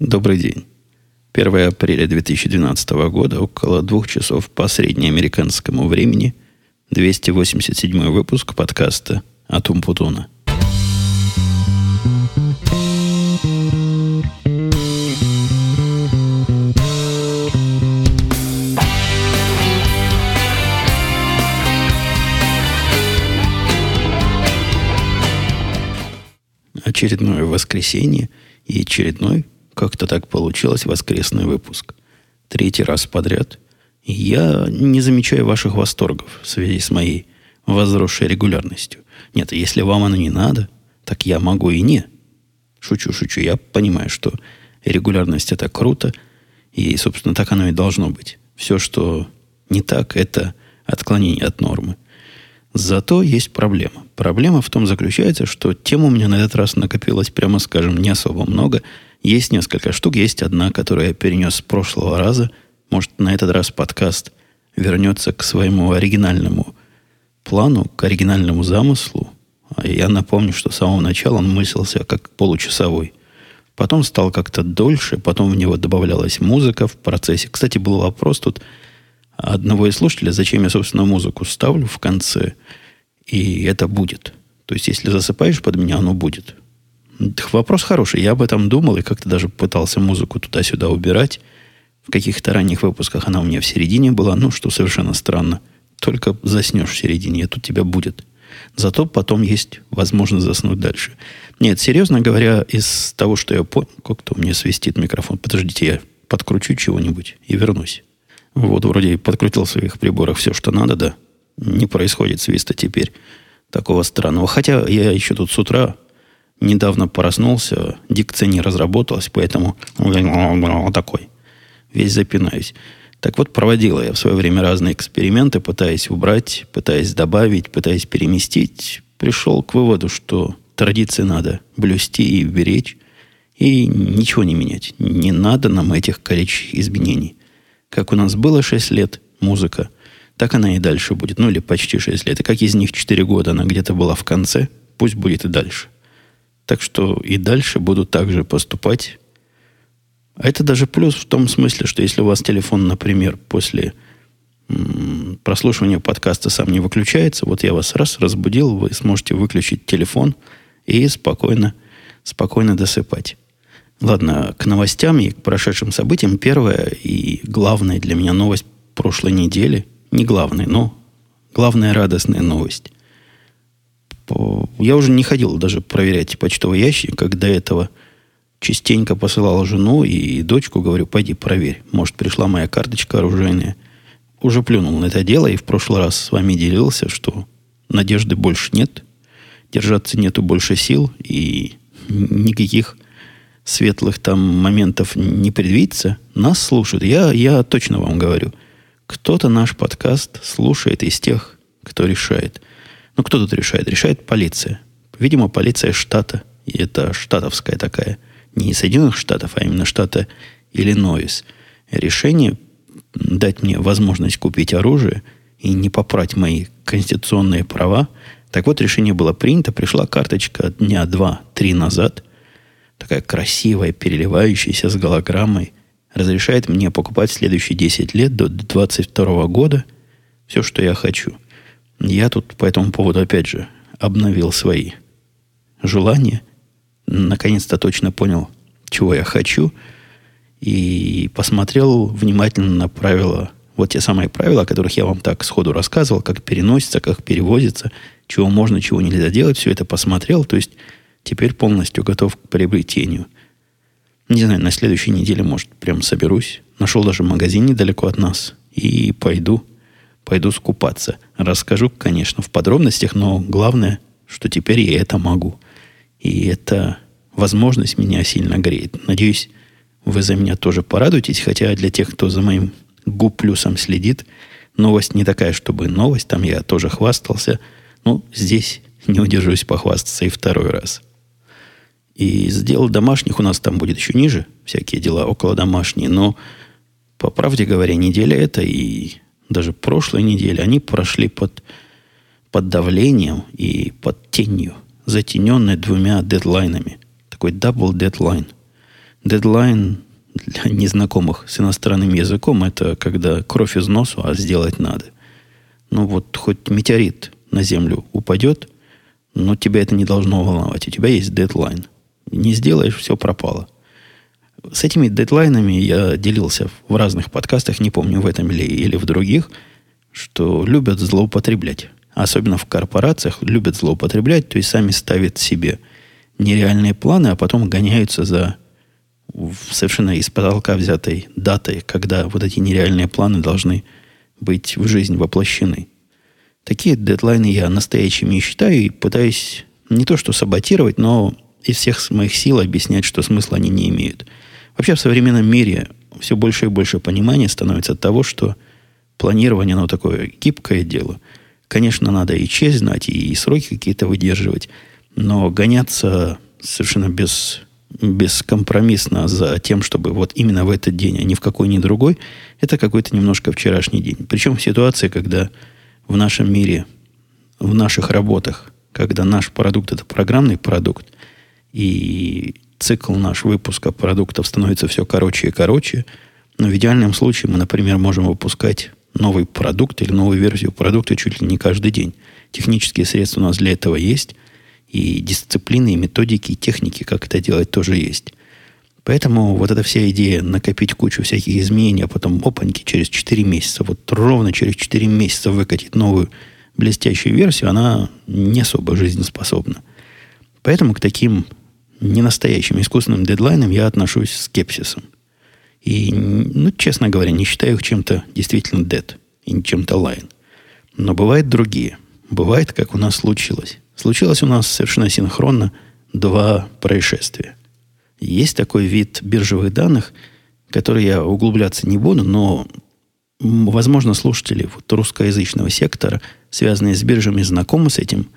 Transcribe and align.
Добрый 0.00 0.38
день. 0.38 0.66
1 1.34 1.68
апреля 1.68 2.08
2012 2.08 2.90
года, 3.10 3.40
около 3.40 3.80
двух 3.80 4.08
часов 4.08 4.50
по 4.50 4.66
среднеамериканскому 4.66 5.86
времени, 5.86 6.34
287 6.90 8.10
выпуск 8.10 8.56
подкаста 8.56 9.22
«Атум 9.46 9.82
Путуна». 9.82 10.26
Очередное 26.84 27.44
воскресенье 27.44 28.28
и 28.66 28.82
очередной 28.82 29.44
как-то 29.74 30.06
так 30.06 30.28
получилось 30.28 30.86
воскресный 30.86 31.44
выпуск. 31.44 31.94
Третий 32.48 32.84
раз 32.84 33.06
подряд. 33.06 33.58
Я 34.02 34.66
не 34.68 35.00
замечаю 35.00 35.46
ваших 35.46 35.74
восторгов 35.74 36.40
в 36.42 36.46
связи 36.46 36.78
с 36.78 36.90
моей 36.90 37.26
возросшей 37.66 38.28
регулярностью. 38.28 39.02
Нет, 39.34 39.52
если 39.52 39.82
вам 39.82 40.04
оно 40.04 40.16
не 40.16 40.30
надо, 40.30 40.68
так 41.04 41.26
я 41.26 41.40
могу 41.40 41.70
и 41.70 41.80
не. 41.80 42.04
Шучу, 42.80 43.12
шучу. 43.12 43.40
Я 43.40 43.56
понимаю, 43.56 44.10
что 44.10 44.32
регулярность 44.84 45.52
это 45.52 45.68
круто, 45.68 46.12
и, 46.72 46.96
собственно, 46.96 47.34
так 47.34 47.50
оно 47.52 47.68
и 47.68 47.72
должно 47.72 48.10
быть. 48.10 48.38
Все, 48.56 48.78
что 48.78 49.26
не 49.70 49.80
так, 49.80 50.16
это 50.16 50.54
отклонение 50.84 51.46
от 51.46 51.60
нормы. 51.60 51.96
Зато 52.74 53.22
есть 53.22 53.52
проблема. 53.52 54.04
Проблема 54.16 54.60
в 54.60 54.68
том 54.68 54.86
заключается, 54.86 55.46
что 55.46 55.72
тем 55.72 56.04
у 56.04 56.10
меня 56.10 56.28
на 56.28 56.34
этот 56.34 56.56
раз 56.56 56.76
накопилось, 56.76 57.30
прямо 57.30 57.58
скажем, 57.58 57.96
не 57.96 58.10
особо 58.10 58.48
много– 58.48 58.82
есть 59.24 59.52
несколько 59.52 59.92
штук, 59.92 60.16
есть 60.16 60.42
одна, 60.42 60.70
которую 60.70 61.08
я 61.08 61.14
перенес 61.14 61.56
с 61.56 61.62
прошлого 61.62 62.18
раза. 62.18 62.50
Может, 62.90 63.18
на 63.18 63.34
этот 63.34 63.50
раз 63.50 63.70
подкаст 63.70 64.32
вернется 64.76 65.32
к 65.32 65.42
своему 65.42 65.92
оригинальному 65.92 66.74
плану, 67.42 67.84
к 67.96 68.04
оригинальному 68.04 68.62
замыслу. 68.62 69.30
А 69.74 69.86
я 69.86 70.08
напомню, 70.08 70.52
что 70.52 70.70
с 70.70 70.76
самого 70.76 71.00
начала 71.00 71.38
он 71.38 71.50
мыслился 71.50 72.04
как 72.04 72.30
получасовой. 72.30 73.14
Потом 73.76 74.04
стал 74.04 74.30
как-то 74.30 74.62
дольше, 74.62 75.18
потом 75.18 75.50
в 75.50 75.56
него 75.56 75.76
добавлялась 75.76 76.40
музыка 76.40 76.86
в 76.86 76.96
процессе. 76.96 77.48
Кстати, 77.50 77.78
был 77.78 77.98
вопрос 77.98 78.40
тут 78.40 78.60
одного 79.36 79.88
из 79.88 79.96
слушателей, 79.96 80.32
зачем 80.32 80.62
я, 80.62 80.70
собственно, 80.70 81.04
музыку 81.04 81.44
ставлю 81.44 81.86
в 81.86 81.98
конце, 81.98 82.54
и 83.26 83.64
это 83.64 83.88
будет. 83.88 84.32
То 84.66 84.74
есть, 84.74 84.86
если 84.88 85.10
засыпаешь 85.10 85.60
под 85.60 85.76
меня, 85.76 85.96
оно 85.96 86.14
будет. 86.14 86.54
Вопрос 87.52 87.82
хороший. 87.82 88.22
Я 88.22 88.32
об 88.32 88.42
этом 88.42 88.68
думал 88.68 88.96
и 88.96 89.02
как-то 89.02 89.28
даже 89.28 89.48
пытался 89.48 90.00
музыку 90.00 90.40
туда-сюда 90.40 90.88
убирать. 90.88 91.40
В 92.02 92.10
каких-то 92.10 92.52
ранних 92.52 92.82
выпусках 92.82 93.28
она 93.28 93.40
у 93.40 93.44
меня 93.44 93.60
в 93.60 93.66
середине 93.66 94.12
была, 94.12 94.36
ну, 94.36 94.50
что 94.50 94.70
совершенно 94.70 95.14
странно. 95.14 95.60
Только 96.00 96.36
заснешь 96.42 96.90
в 96.90 96.96
середине, 96.96 97.44
а 97.44 97.48
тут 97.48 97.62
тебя 97.62 97.84
будет. 97.84 98.24
Зато 98.76 99.06
потом 99.06 99.42
есть 99.42 99.80
возможность 99.90 100.44
заснуть 100.44 100.78
дальше. 100.78 101.12
Нет, 101.60 101.80
серьезно 101.80 102.20
говоря, 102.20 102.64
из 102.68 103.14
того, 103.16 103.36
что 103.36 103.54
я 103.54 103.64
понял, 103.64 103.88
как-то 104.04 104.34
у 104.36 104.40
меня 104.40 104.54
свистит 104.54 104.98
микрофон. 104.98 105.38
Подождите, 105.38 105.86
я 105.86 106.00
подкручу 106.28 106.74
чего-нибудь 106.74 107.36
и 107.46 107.56
вернусь. 107.56 108.02
Вот 108.54 108.84
вроде 108.84 109.18
подкрутил 109.18 109.64
в 109.64 109.70
своих 109.70 109.98
приборах 109.98 110.36
все, 110.36 110.52
что 110.52 110.70
надо, 110.70 110.96
да. 110.96 111.14
Не 111.56 111.86
происходит 111.86 112.40
свиста 112.40 112.74
теперь 112.74 113.12
такого 113.70 114.02
странного. 114.02 114.46
Хотя 114.46 114.84
я 114.86 115.10
еще 115.10 115.34
тут 115.34 115.50
с 115.50 115.58
утра 115.58 115.96
недавно 116.60 117.08
проснулся, 117.08 117.96
дикция 118.08 118.46
не 118.46 118.60
разработалась, 118.60 119.28
поэтому 119.28 119.76
такой. 120.92 121.28
Весь 121.92 122.12
запинаюсь. 122.12 122.74
Так 123.20 123.38
вот, 123.38 123.52
проводила 123.52 124.04
я 124.04 124.12
в 124.12 124.18
свое 124.18 124.36
время 124.36 124.60
разные 124.60 124.92
эксперименты, 124.92 125.60
пытаясь 125.60 126.10
убрать, 126.10 126.66
пытаясь 126.72 127.14
добавить, 127.14 127.70
пытаясь 127.70 128.04
переместить. 128.04 129.02
Пришел 129.16 129.62
к 129.62 129.74
выводу, 129.74 130.08
что 130.08 130.56
традиции 130.74 131.22
надо 131.22 131.60
блюсти 131.76 132.40
и 132.40 132.44
беречь, 132.44 132.98
и 133.56 133.86
ничего 133.86 134.44
не 134.44 134.54
менять. 134.54 134.94
Не 134.98 135.32
надо 135.32 135.68
нам 135.68 135.92
этих 135.92 136.22
количеств 136.22 136.74
изменений. 136.74 137.36
Как 137.88 138.12
у 138.12 138.16
нас 138.16 138.34
было 138.34 138.60
6 138.60 138.90
лет 138.90 139.22
музыка, 139.40 139.88
так 140.36 140.52
она 140.54 140.74
и 140.74 140.80
дальше 140.80 141.14
будет. 141.14 141.38
Ну, 141.38 141.48
или 141.48 141.60
почти 141.60 141.98
6 141.98 142.26
лет. 142.26 142.40
И 142.40 142.42
как 142.42 142.60
из 142.60 142.74
них 142.74 142.92
4 142.92 143.24
года 143.24 143.52
она 143.52 143.64
где-то 143.64 143.94
была 143.94 144.16
в 144.16 144.24
конце, 144.24 144.68
пусть 144.98 145.14
будет 145.14 145.44
и 145.44 145.48
дальше. 145.48 145.86
Так 146.66 146.80
что 146.80 147.20
и 147.22 147.36
дальше 147.36 147.78
буду 147.78 148.06
так 148.06 148.30
же 148.30 148.44
поступать. 148.44 149.18
А 150.36 150.48
это 150.48 150.64
даже 150.64 150.86
плюс 150.86 151.14
в 151.14 151.26
том 151.26 151.48
смысле, 151.48 151.86
что 151.86 152.02
если 152.02 152.20
у 152.20 152.26
вас 152.26 152.42
телефон, 152.42 152.88
например, 152.88 153.36
после 153.36 153.92
прослушивания 155.44 156.00
подкаста 156.00 156.48
сам 156.48 156.68
не 156.68 156.80
выключается, 156.80 157.44
вот 157.46 157.62
я 157.62 157.74
вас 157.74 157.94
раз 157.94 158.18
разбудил, 158.18 158.76
вы 158.76 158.92
сможете 158.94 159.34
выключить 159.34 159.84
телефон 159.84 160.34
и 160.86 161.06
спокойно, 161.08 161.74
спокойно 162.22 162.76
досыпать. 162.76 163.36
Ладно, 164.00 164.54
к 164.56 164.66
новостям 164.66 165.18
и 165.20 165.30
к 165.30 165.42
прошедшим 165.42 165.92
событиям. 165.92 166.38
Первая 166.38 166.86
и 166.86 167.40
главная 167.44 168.00
для 168.00 168.14
меня 168.14 168.32
новость 168.32 168.66
прошлой 168.94 169.32
недели. 169.32 169.86
Не 170.10 170.24
главная, 170.24 170.66
но 170.66 170.98
главная 171.52 171.92
радостная 171.92 172.42
новость 172.42 172.90
я 174.78 174.96
уже 174.96 175.10
не 175.10 175.22
ходил 175.22 175.58
даже 175.58 175.80
проверять 175.80 176.38
почтовый 176.38 176.80
ящик, 176.80 177.16
как 177.16 177.38
до 177.38 177.46
этого 177.46 177.90
частенько 178.60 179.14
посылал 179.14 179.64
жену 179.66 180.04
и 180.04 180.42
дочку, 180.42 180.80
говорю, 180.80 181.06
пойди 181.06 181.34
проверь. 181.34 181.82
Может, 181.92 182.14
пришла 182.14 182.48
моя 182.48 182.66
карточка 182.66 183.18
оружейная. 183.18 183.76
Уже 184.40 184.62
плюнул 184.62 184.98
на 184.98 185.06
это 185.06 185.22
дело 185.22 185.46
и 185.46 185.56
в 185.56 185.64
прошлый 185.64 186.00
раз 186.00 186.16
с 186.16 186.32
вами 186.32 186.54
делился, 186.54 187.08
что 187.08 187.46
надежды 187.88 188.36
больше 188.36 188.70
нет, 188.72 189.04
держаться 189.72 190.18
нету 190.18 190.42
больше 190.42 190.76
сил 190.76 191.12
и 191.18 191.74
никаких 192.08 192.96
светлых 193.64 194.18
там 194.18 194.38
моментов 194.40 195.16
не 195.16 195.50
предвидится. 195.50 196.18
Нас 196.34 196.58
слушают. 196.58 197.04
Я, 197.04 197.32
я 197.32 197.62
точно 197.62 198.00
вам 198.00 198.18
говорю. 198.18 198.52
Кто-то 199.06 199.48
наш 199.48 199.76
подкаст 199.76 200.42
слушает 200.42 201.02
из 201.02 201.20
тех, 201.20 201.58
кто 201.82 202.06
решает– 202.06 202.62
ну, 203.16 203.22
кто 203.22 203.38
тут 203.38 203.52
решает? 203.52 203.88
Решает 203.88 204.26
полиция. 204.26 204.80
Видимо, 205.18 205.48
полиция 205.48 205.92
штата. 205.92 206.42
И 206.66 206.78
это 206.78 207.12
штатовская 207.12 207.76
такая. 207.76 208.18
Не 208.54 208.72
Соединенных 208.72 209.16
Штатов, 209.16 209.52
а 209.54 209.64
именно 209.64 209.84
штата 209.84 210.26
Иллинойс. 210.72 211.44
Решение 211.90 212.58
дать 213.14 213.62
мне 213.62 213.78
возможность 213.78 214.38
купить 214.38 214.74
оружие 214.74 215.22
и 215.58 215.70
не 215.70 215.90
попрать 215.90 216.36
мои 216.36 216.66
конституционные 216.84 217.64
права. 217.64 218.08
Так 218.50 218.66
вот, 218.66 218.80
решение 218.80 219.14
было 219.14 219.32
принято. 219.32 219.72
Пришла 219.72 220.06
карточка 220.06 220.70
дня 220.70 221.04
два-три 221.06 221.74
назад. 221.74 222.24
Такая 222.98 223.20
красивая, 223.20 223.92
переливающаяся 223.92 224.88
с 224.88 224.96
голограммой. 224.96 225.72
Разрешает 226.12 226.68
мне 226.68 226.90
покупать 226.90 227.30
следующие 227.30 227.76
10 227.76 228.14
лет 228.14 228.36
до 228.36 228.48
22 228.48 229.46
года 229.46 229.84
все, 230.46 230.62
что 230.62 230.82
я 230.82 230.94
хочу– 230.94 231.36
я 232.00 232.28
тут 232.28 232.54
по 232.56 232.64
этому 232.64 232.92
поводу, 232.92 233.20
опять 233.20 233.46
же, 233.46 233.68
обновил 233.98 234.52
свои 234.52 234.92
желания. 235.82 236.42
Наконец-то 237.06 237.78
точно 237.78 238.12
понял, 238.12 238.50
чего 238.88 239.14
я 239.14 239.24
хочу. 239.24 239.72
И 240.60 241.30
посмотрел 241.34 242.06
внимательно 242.06 242.70
на 242.70 242.88
правила, 242.88 243.50
вот 243.76 243.90
те 243.90 244.00
самые 244.00 244.28
правила, 244.28 244.62
о 244.62 244.66
которых 244.66 244.96
я 244.96 245.04
вам 245.04 245.20
так 245.20 245.44
сходу 245.44 245.72
рассказывал, 245.72 246.22
как 246.22 246.42
переносится, 246.42 247.00
как 247.00 247.22
перевозится, 247.22 247.90
чего 248.26 248.48
можно, 248.48 248.80
чего 248.80 249.00
нельзя 249.00 249.30
делать. 249.30 249.58
Все 249.58 249.70
это 249.70 249.84
посмотрел. 249.84 250.44
То 250.44 250.56
есть 250.56 250.70
теперь 251.22 251.54
полностью 251.54 252.04
готов 252.04 252.36
к 252.36 252.48
приобретению. 252.48 253.26
Не 254.28 254.44
знаю, 254.44 254.60
на 254.60 254.70
следующей 254.70 255.10
неделе, 255.10 255.42
может, 255.42 255.68
прям 255.68 256.00
соберусь. 256.00 256.62
Нашел 256.78 257.04
даже 257.04 257.22
магазин 257.22 257.66
недалеко 257.66 258.06
от 258.06 258.16
нас. 258.16 258.54
И 258.72 259.12
пойду 259.12 259.64
пойду 260.24 260.50
скупаться. 260.50 261.18
Расскажу, 261.36 261.90
конечно, 261.90 262.42
в 262.42 262.50
подробностях, 262.50 263.14
но 263.14 263.38
главное, 263.38 264.00
что 264.26 264.48
теперь 264.48 264.80
я 264.80 265.00
это 265.00 265.18
могу. 265.18 265.58
И 266.18 266.46
эта 266.46 266.98
возможность 267.32 267.98
меня 267.98 268.24
сильно 268.24 268.58
греет. 268.58 269.06
Надеюсь, 269.06 269.50
вы 270.04 270.22
за 270.22 270.36
меня 270.36 270.56
тоже 270.56 270.82
порадуетесь, 270.82 271.40
хотя 271.40 271.74
для 271.74 271.90
тех, 271.90 272.10
кто 272.10 272.30
за 272.30 272.40
моим 272.40 272.72
губ 273.06 273.36
плюсом 273.36 273.76
следит, 273.76 274.24
новость 274.76 275.14
не 275.14 275.24
такая, 275.24 275.52
чтобы 275.52 275.88
новость, 275.88 276.28
там 276.28 276.42
я 276.42 276.62
тоже 276.62 276.88
хвастался. 276.88 277.60
Ну, 278.04 278.24
здесь 278.34 278.82
не 279.06 279.20
удержусь 279.20 279.64
похвастаться 279.64 280.24
и 280.24 280.30
второй 280.30 280.70
раз. 280.70 281.02
И 282.14 282.48
сделал 282.48 282.88
домашних, 282.88 283.40
у 283.40 283.42
нас 283.42 283.58
там 283.58 283.78
будет 283.78 283.96
еще 283.96 284.12
ниже, 284.14 284.46
всякие 284.64 285.00
дела 285.00 285.26
около 285.26 285.54
домашние, 285.54 286.08
но, 286.08 286.36
по 287.18 287.30
правде 287.30 287.64
говоря, 287.64 287.96
неделя 287.96 288.36
это 288.36 288.62
и 288.62 289.14
даже 289.48 289.72
прошлой 289.72 290.22
неделе, 290.22 290.62
они 290.62 290.80
прошли 290.80 291.28
под, 291.28 291.62
под 292.50 292.68
давлением 292.68 293.44
и 293.52 293.92
под 294.00 294.30
тенью, 294.30 294.74
затененной 295.06 295.76
двумя 295.76 296.22
дедлайнами. 296.22 296.98
Такой 297.28 297.52
double 297.52 297.92
deadline. 297.92 298.46
Дедлайн 299.24 299.98
для 300.34 300.62
незнакомых 300.70 301.44
с 301.48 301.60
иностранным 301.60 302.12
языком 302.12 302.64
это 302.64 302.96
когда 302.96 303.42
кровь 303.42 303.76
из 303.76 303.88
носу, 303.88 304.22
а 304.24 304.34
сделать 304.34 304.78
надо. 304.78 305.06
Ну 305.90 306.06
вот 306.06 306.36
хоть 306.36 306.68
метеорит 306.70 307.32
на 307.50 307.62
Землю 307.62 308.04
упадет, 308.12 308.68
но 309.34 309.56
тебя 309.56 309.82
это 309.82 309.94
не 309.94 310.04
должно 310.04 310.42
волновать. 310.42 310.88
У 310.88 310.90
тебя 310.90 311.08
есть 311.08 311.34
дедлайн. 311.34 311.86
Не 312.30 312.54
сделаешь, 312.54 312.96
все 312.96 313.16
пропало. 313.16 313.68
С 314.72 314.84
этими 314.84 315.08
дедлайнами 315.08 315.72
я 315.72 316.16
делился 316.16 316.68
в 316.88 316.96
разных 316.96 317.30
подкастах, 317.30 317.80
не 317.80 317.90
помню, 317.90 318.20
в 318.20 318.26
этом 318.26 318.50
или, 318.50 318.62
или 318.62 318.96
в 318.96 319.04
других, 319.04 319.50
что 320.10 320.64
любят 320.64 321.00
злоупотреблять. 321.00 321.88
Особенно 322.14 322.56
в 322.56 322.64
корпорациях 322.66 323.42
любят 323.42 323.76
злоупотреблять, 323.76 324.48
то 324.48 324.56
есть 324.56 324.70
сами 324.70 324.90
ставят 324.90 325.38
себе 325.38 325.80
нереальные 326.38 326.94
планы, 326.94 327.28
а 327.28 327.36
потом 327.36 327.68
гоняются 327.68 328.24
за 328.24 328.56
совершенно 329.70 330.16
из 330.16 330.30
потолка 330.30 330.76
взятой 330.76 331.28
датой, 331.34 331.82
когда 331.84 332.28
вот 332.28 332.42
эти 332.42 332.60
нереальные 332.60 333.08
планы 333.08 333.40
должны 333.40 333.84
быть 334.40 334.76
в 334.76 334.86
жизнь 334.86 335.16
воплощены. 335.16 335.88
Такие 336.62 336.96
дедлайны 336.96 337.46
я 337.46 337.68
настоящими 337.68 338.38
считаю 338.38 338.74
и 338.74 338.90
пытаюсь 338.90 339.64
не 339.90 340.04
то 340.04 340.16
что 340.16 340.32
саботировать, 340.32 340.98
но 340.98 341.34
из 341.62 341.76
всех 341.76 342.10
моих 342.10 342.34
сил 342.34 342.60
объяснять, 342.60 343.04
что 343.04 343.22
смысла 343.22 343.56
они 343.56 343.68
не 343.68 343.88
имеют. 343.88 344.26
Вообще 344.76 344.94
в 344.94 345.00
современном 345.00 345.46
мире 345.46 345.88
все 346.20 346.36
больше 346.36 346.66
и 346.66 346.68
больше 346.68 346.98
понимания 346.98 347.48
становится 347.48 347.92
от 347.92 348.00
того, 348.00 348.22
что 348.22 348.56
планирование, 349.16 349.74
оно 349.74 349.86
такое 349.86 350.30
гибкое 350.40 350.82
дело. 350.82 351.20
Конечно, 351.68 352.10
надо 352.10 352.34
и 352.34 352.46
честь 352.46 352.78
знать, 352.78 353.08
и 353.08 353.34
сроки 353.34 353.68
какие-то 353.70 354.06
выдерживать, 354.06 354.68
но 355.16 355.50
гоняться 355.50 356.38
совершенно 356.60 357.08
без 357.08 357.62
бескомпромиссно 358.00 359.28
за 359.28 359.58
тем, 359.60 359.82
чтобы 359.82 360.12
вот 360.12 360.32
именно 360.34 360.64
в 360.64 360.70
этот 360.70 360.96
день, 360.96 361.18
а 361.18 361.22
не 361.22 361.36
в 361.36 361.40
какой 361.40 361.68
ни 361.68 361.78
другой, 361.78 362.18
это 362.60 362.76
какой-то 362.76 363.14
немножко 363.14 363.52
вчерашний 363.52 364.00
день. 364.02 364.26
Причем 364.28 364.56
в 364.56 364.62
ситуации, 364.62 365.08
когда 365.08 365.50
в 366.08 366.16
нашем 366.16 366.52
мире, 366.52 366.86
в 367.60 367.72
наших 367.72 368.10
работах, 368.10 368.72
когда 368.92 369.24
наш 369.24 369.52
продукт 369.52 369.92
это 369.92 370.04
программный 370.04 370.56
продукт, 370.56 371.06
и 371.72 372.56
цикл 372.78 373.14
наш 373.14 373.44
выпуска 373.44 373.92
продуктов 373.92 374.46
становится 374.46 374.88
все 374.88 375.04
короче 375.04 375.48
и 375.48 375.50
короче, 375.50 376.04
но 376.58 376.68
в 376.68 376.76
идеальном 376.76 377.14
случае 377.14 377.50
мы, 377.50 377.58
например, 377.58 377.98
можем 377.98 378.26
выпускать 378.26 378.90
новый 379.14 379.46
продукт 379.46 380.02
или 380.02 380.12
новую 380.12 380.40
версию 380.40 380.72
продукта 380.72 381.16
чуть 381.16 381.40
ли 381.40 381.46
не 381.46 381.56
каждый 381.56 381.90
день. 381.90 382.14
Технические 382.52 383.06
средства 383.06 383.40
у 383.40 383.44
нас 383.44 383.56
для 383.56 383.72
этого 383.72 383.96
есть– 383.96 384.34
и 384.94 385.20
дисциплины, 385.20 385.94
и 385.94 385.96
методики, 385.96 386.52
и 386.52 386.56
техники, 386.56 387.02
как 387.02 387.26
это 387.26 387.40
делать, 387.40 387.70
тоже 387.70 387.96
есть. 387.96 388.32
Поэтому 389.02 389.56
вот 389.56 389.72
эта 389.72 389.82
вся 389.82 390.08
идея 390.10 390.40
накопить 390.40 390.94
кучу 390.94 391.24
всяких 391.24 391.56
изменений, 391.56 392.02
а 392.02 392.08
потом 392.08 392.40
опаньки 392.44 392.84
через 392.84 393.08
4 393.08 393.42
месяца, 393.42 393.82
вот 393.82 394.00
ровно 394.12 394.52
через 394.52 394.76
4 394.76 395.06
месяца 395.08 395.50
выкатить 395.50 395.96
новую 395.96 396.30
блестящую 396.76 397.34
версию, 397.34 397.70
она 397.70 398.08
не 398.28 398.60
особо 398.60 398.94
жизнеспособна. 398.94 399.82
Поэтому 400.62 400.94
к 400.94 401.00
таким 401.00 401.44
ненастоящим 402.04 402.80
искусственным 402.80 403.24
дедлайнам 403.24 403.70
я 403.70 403.86
отношусь 403.86 404.30
с 404.30 404.44
скепсисом. 404.44 405.04
И, 405.80 406.12
ну, 406.12 406.70
честно 406.70 407.08
говоря, 407.08 407.30
не 407.30 407.44
считаю 407.44 407.74
их 407.74 407.82
чем-то 407.82 408.24
действительно 408.34 408.84
dead 408.84 409.16
и 409.44 409.62
чем-то 409.62 409.96
line. 409.96 410.30
Но 410.96 411.14
бывают 411.14 411.48
другие. 411.48 411.98
Бывает, 412.30 412.72
как 412.72 412.94
у 412.94 412.98
нас 412.98 413.16
случилось. 413.16 413.78
Случилось 413.94 414.42
у 414.42 414.46
нас 414.46 414.66
совершенно 414.66 415.10
синхронно 415.10 415.72
два 416.12 416.68
происшествия. 416.80 417.56
Есть 418.18 418.56
такой 418.56 418.86
вид 418.86 419.20
биржевых 419.22 419.72
данных, 419.72 420.12
который 420.70 421.04
я 421.04 421.22
углубляться 421.22 421.88
не 421.88 421.98
буду, 421.98 422.24
но, 422.24 422.66
возможно, 423.40 424.14
слушатели 424.14 424.68
вот 424.74 424.90
русскоязычного 424.90 425.68
сектора, 425.68 426.20
связанные 426.50 426.94
с 426.94 427.02
биржами, 427.02 427.42
знакомы 427.42 427.90
с 427.90 427.98
этим, 427.98 428.28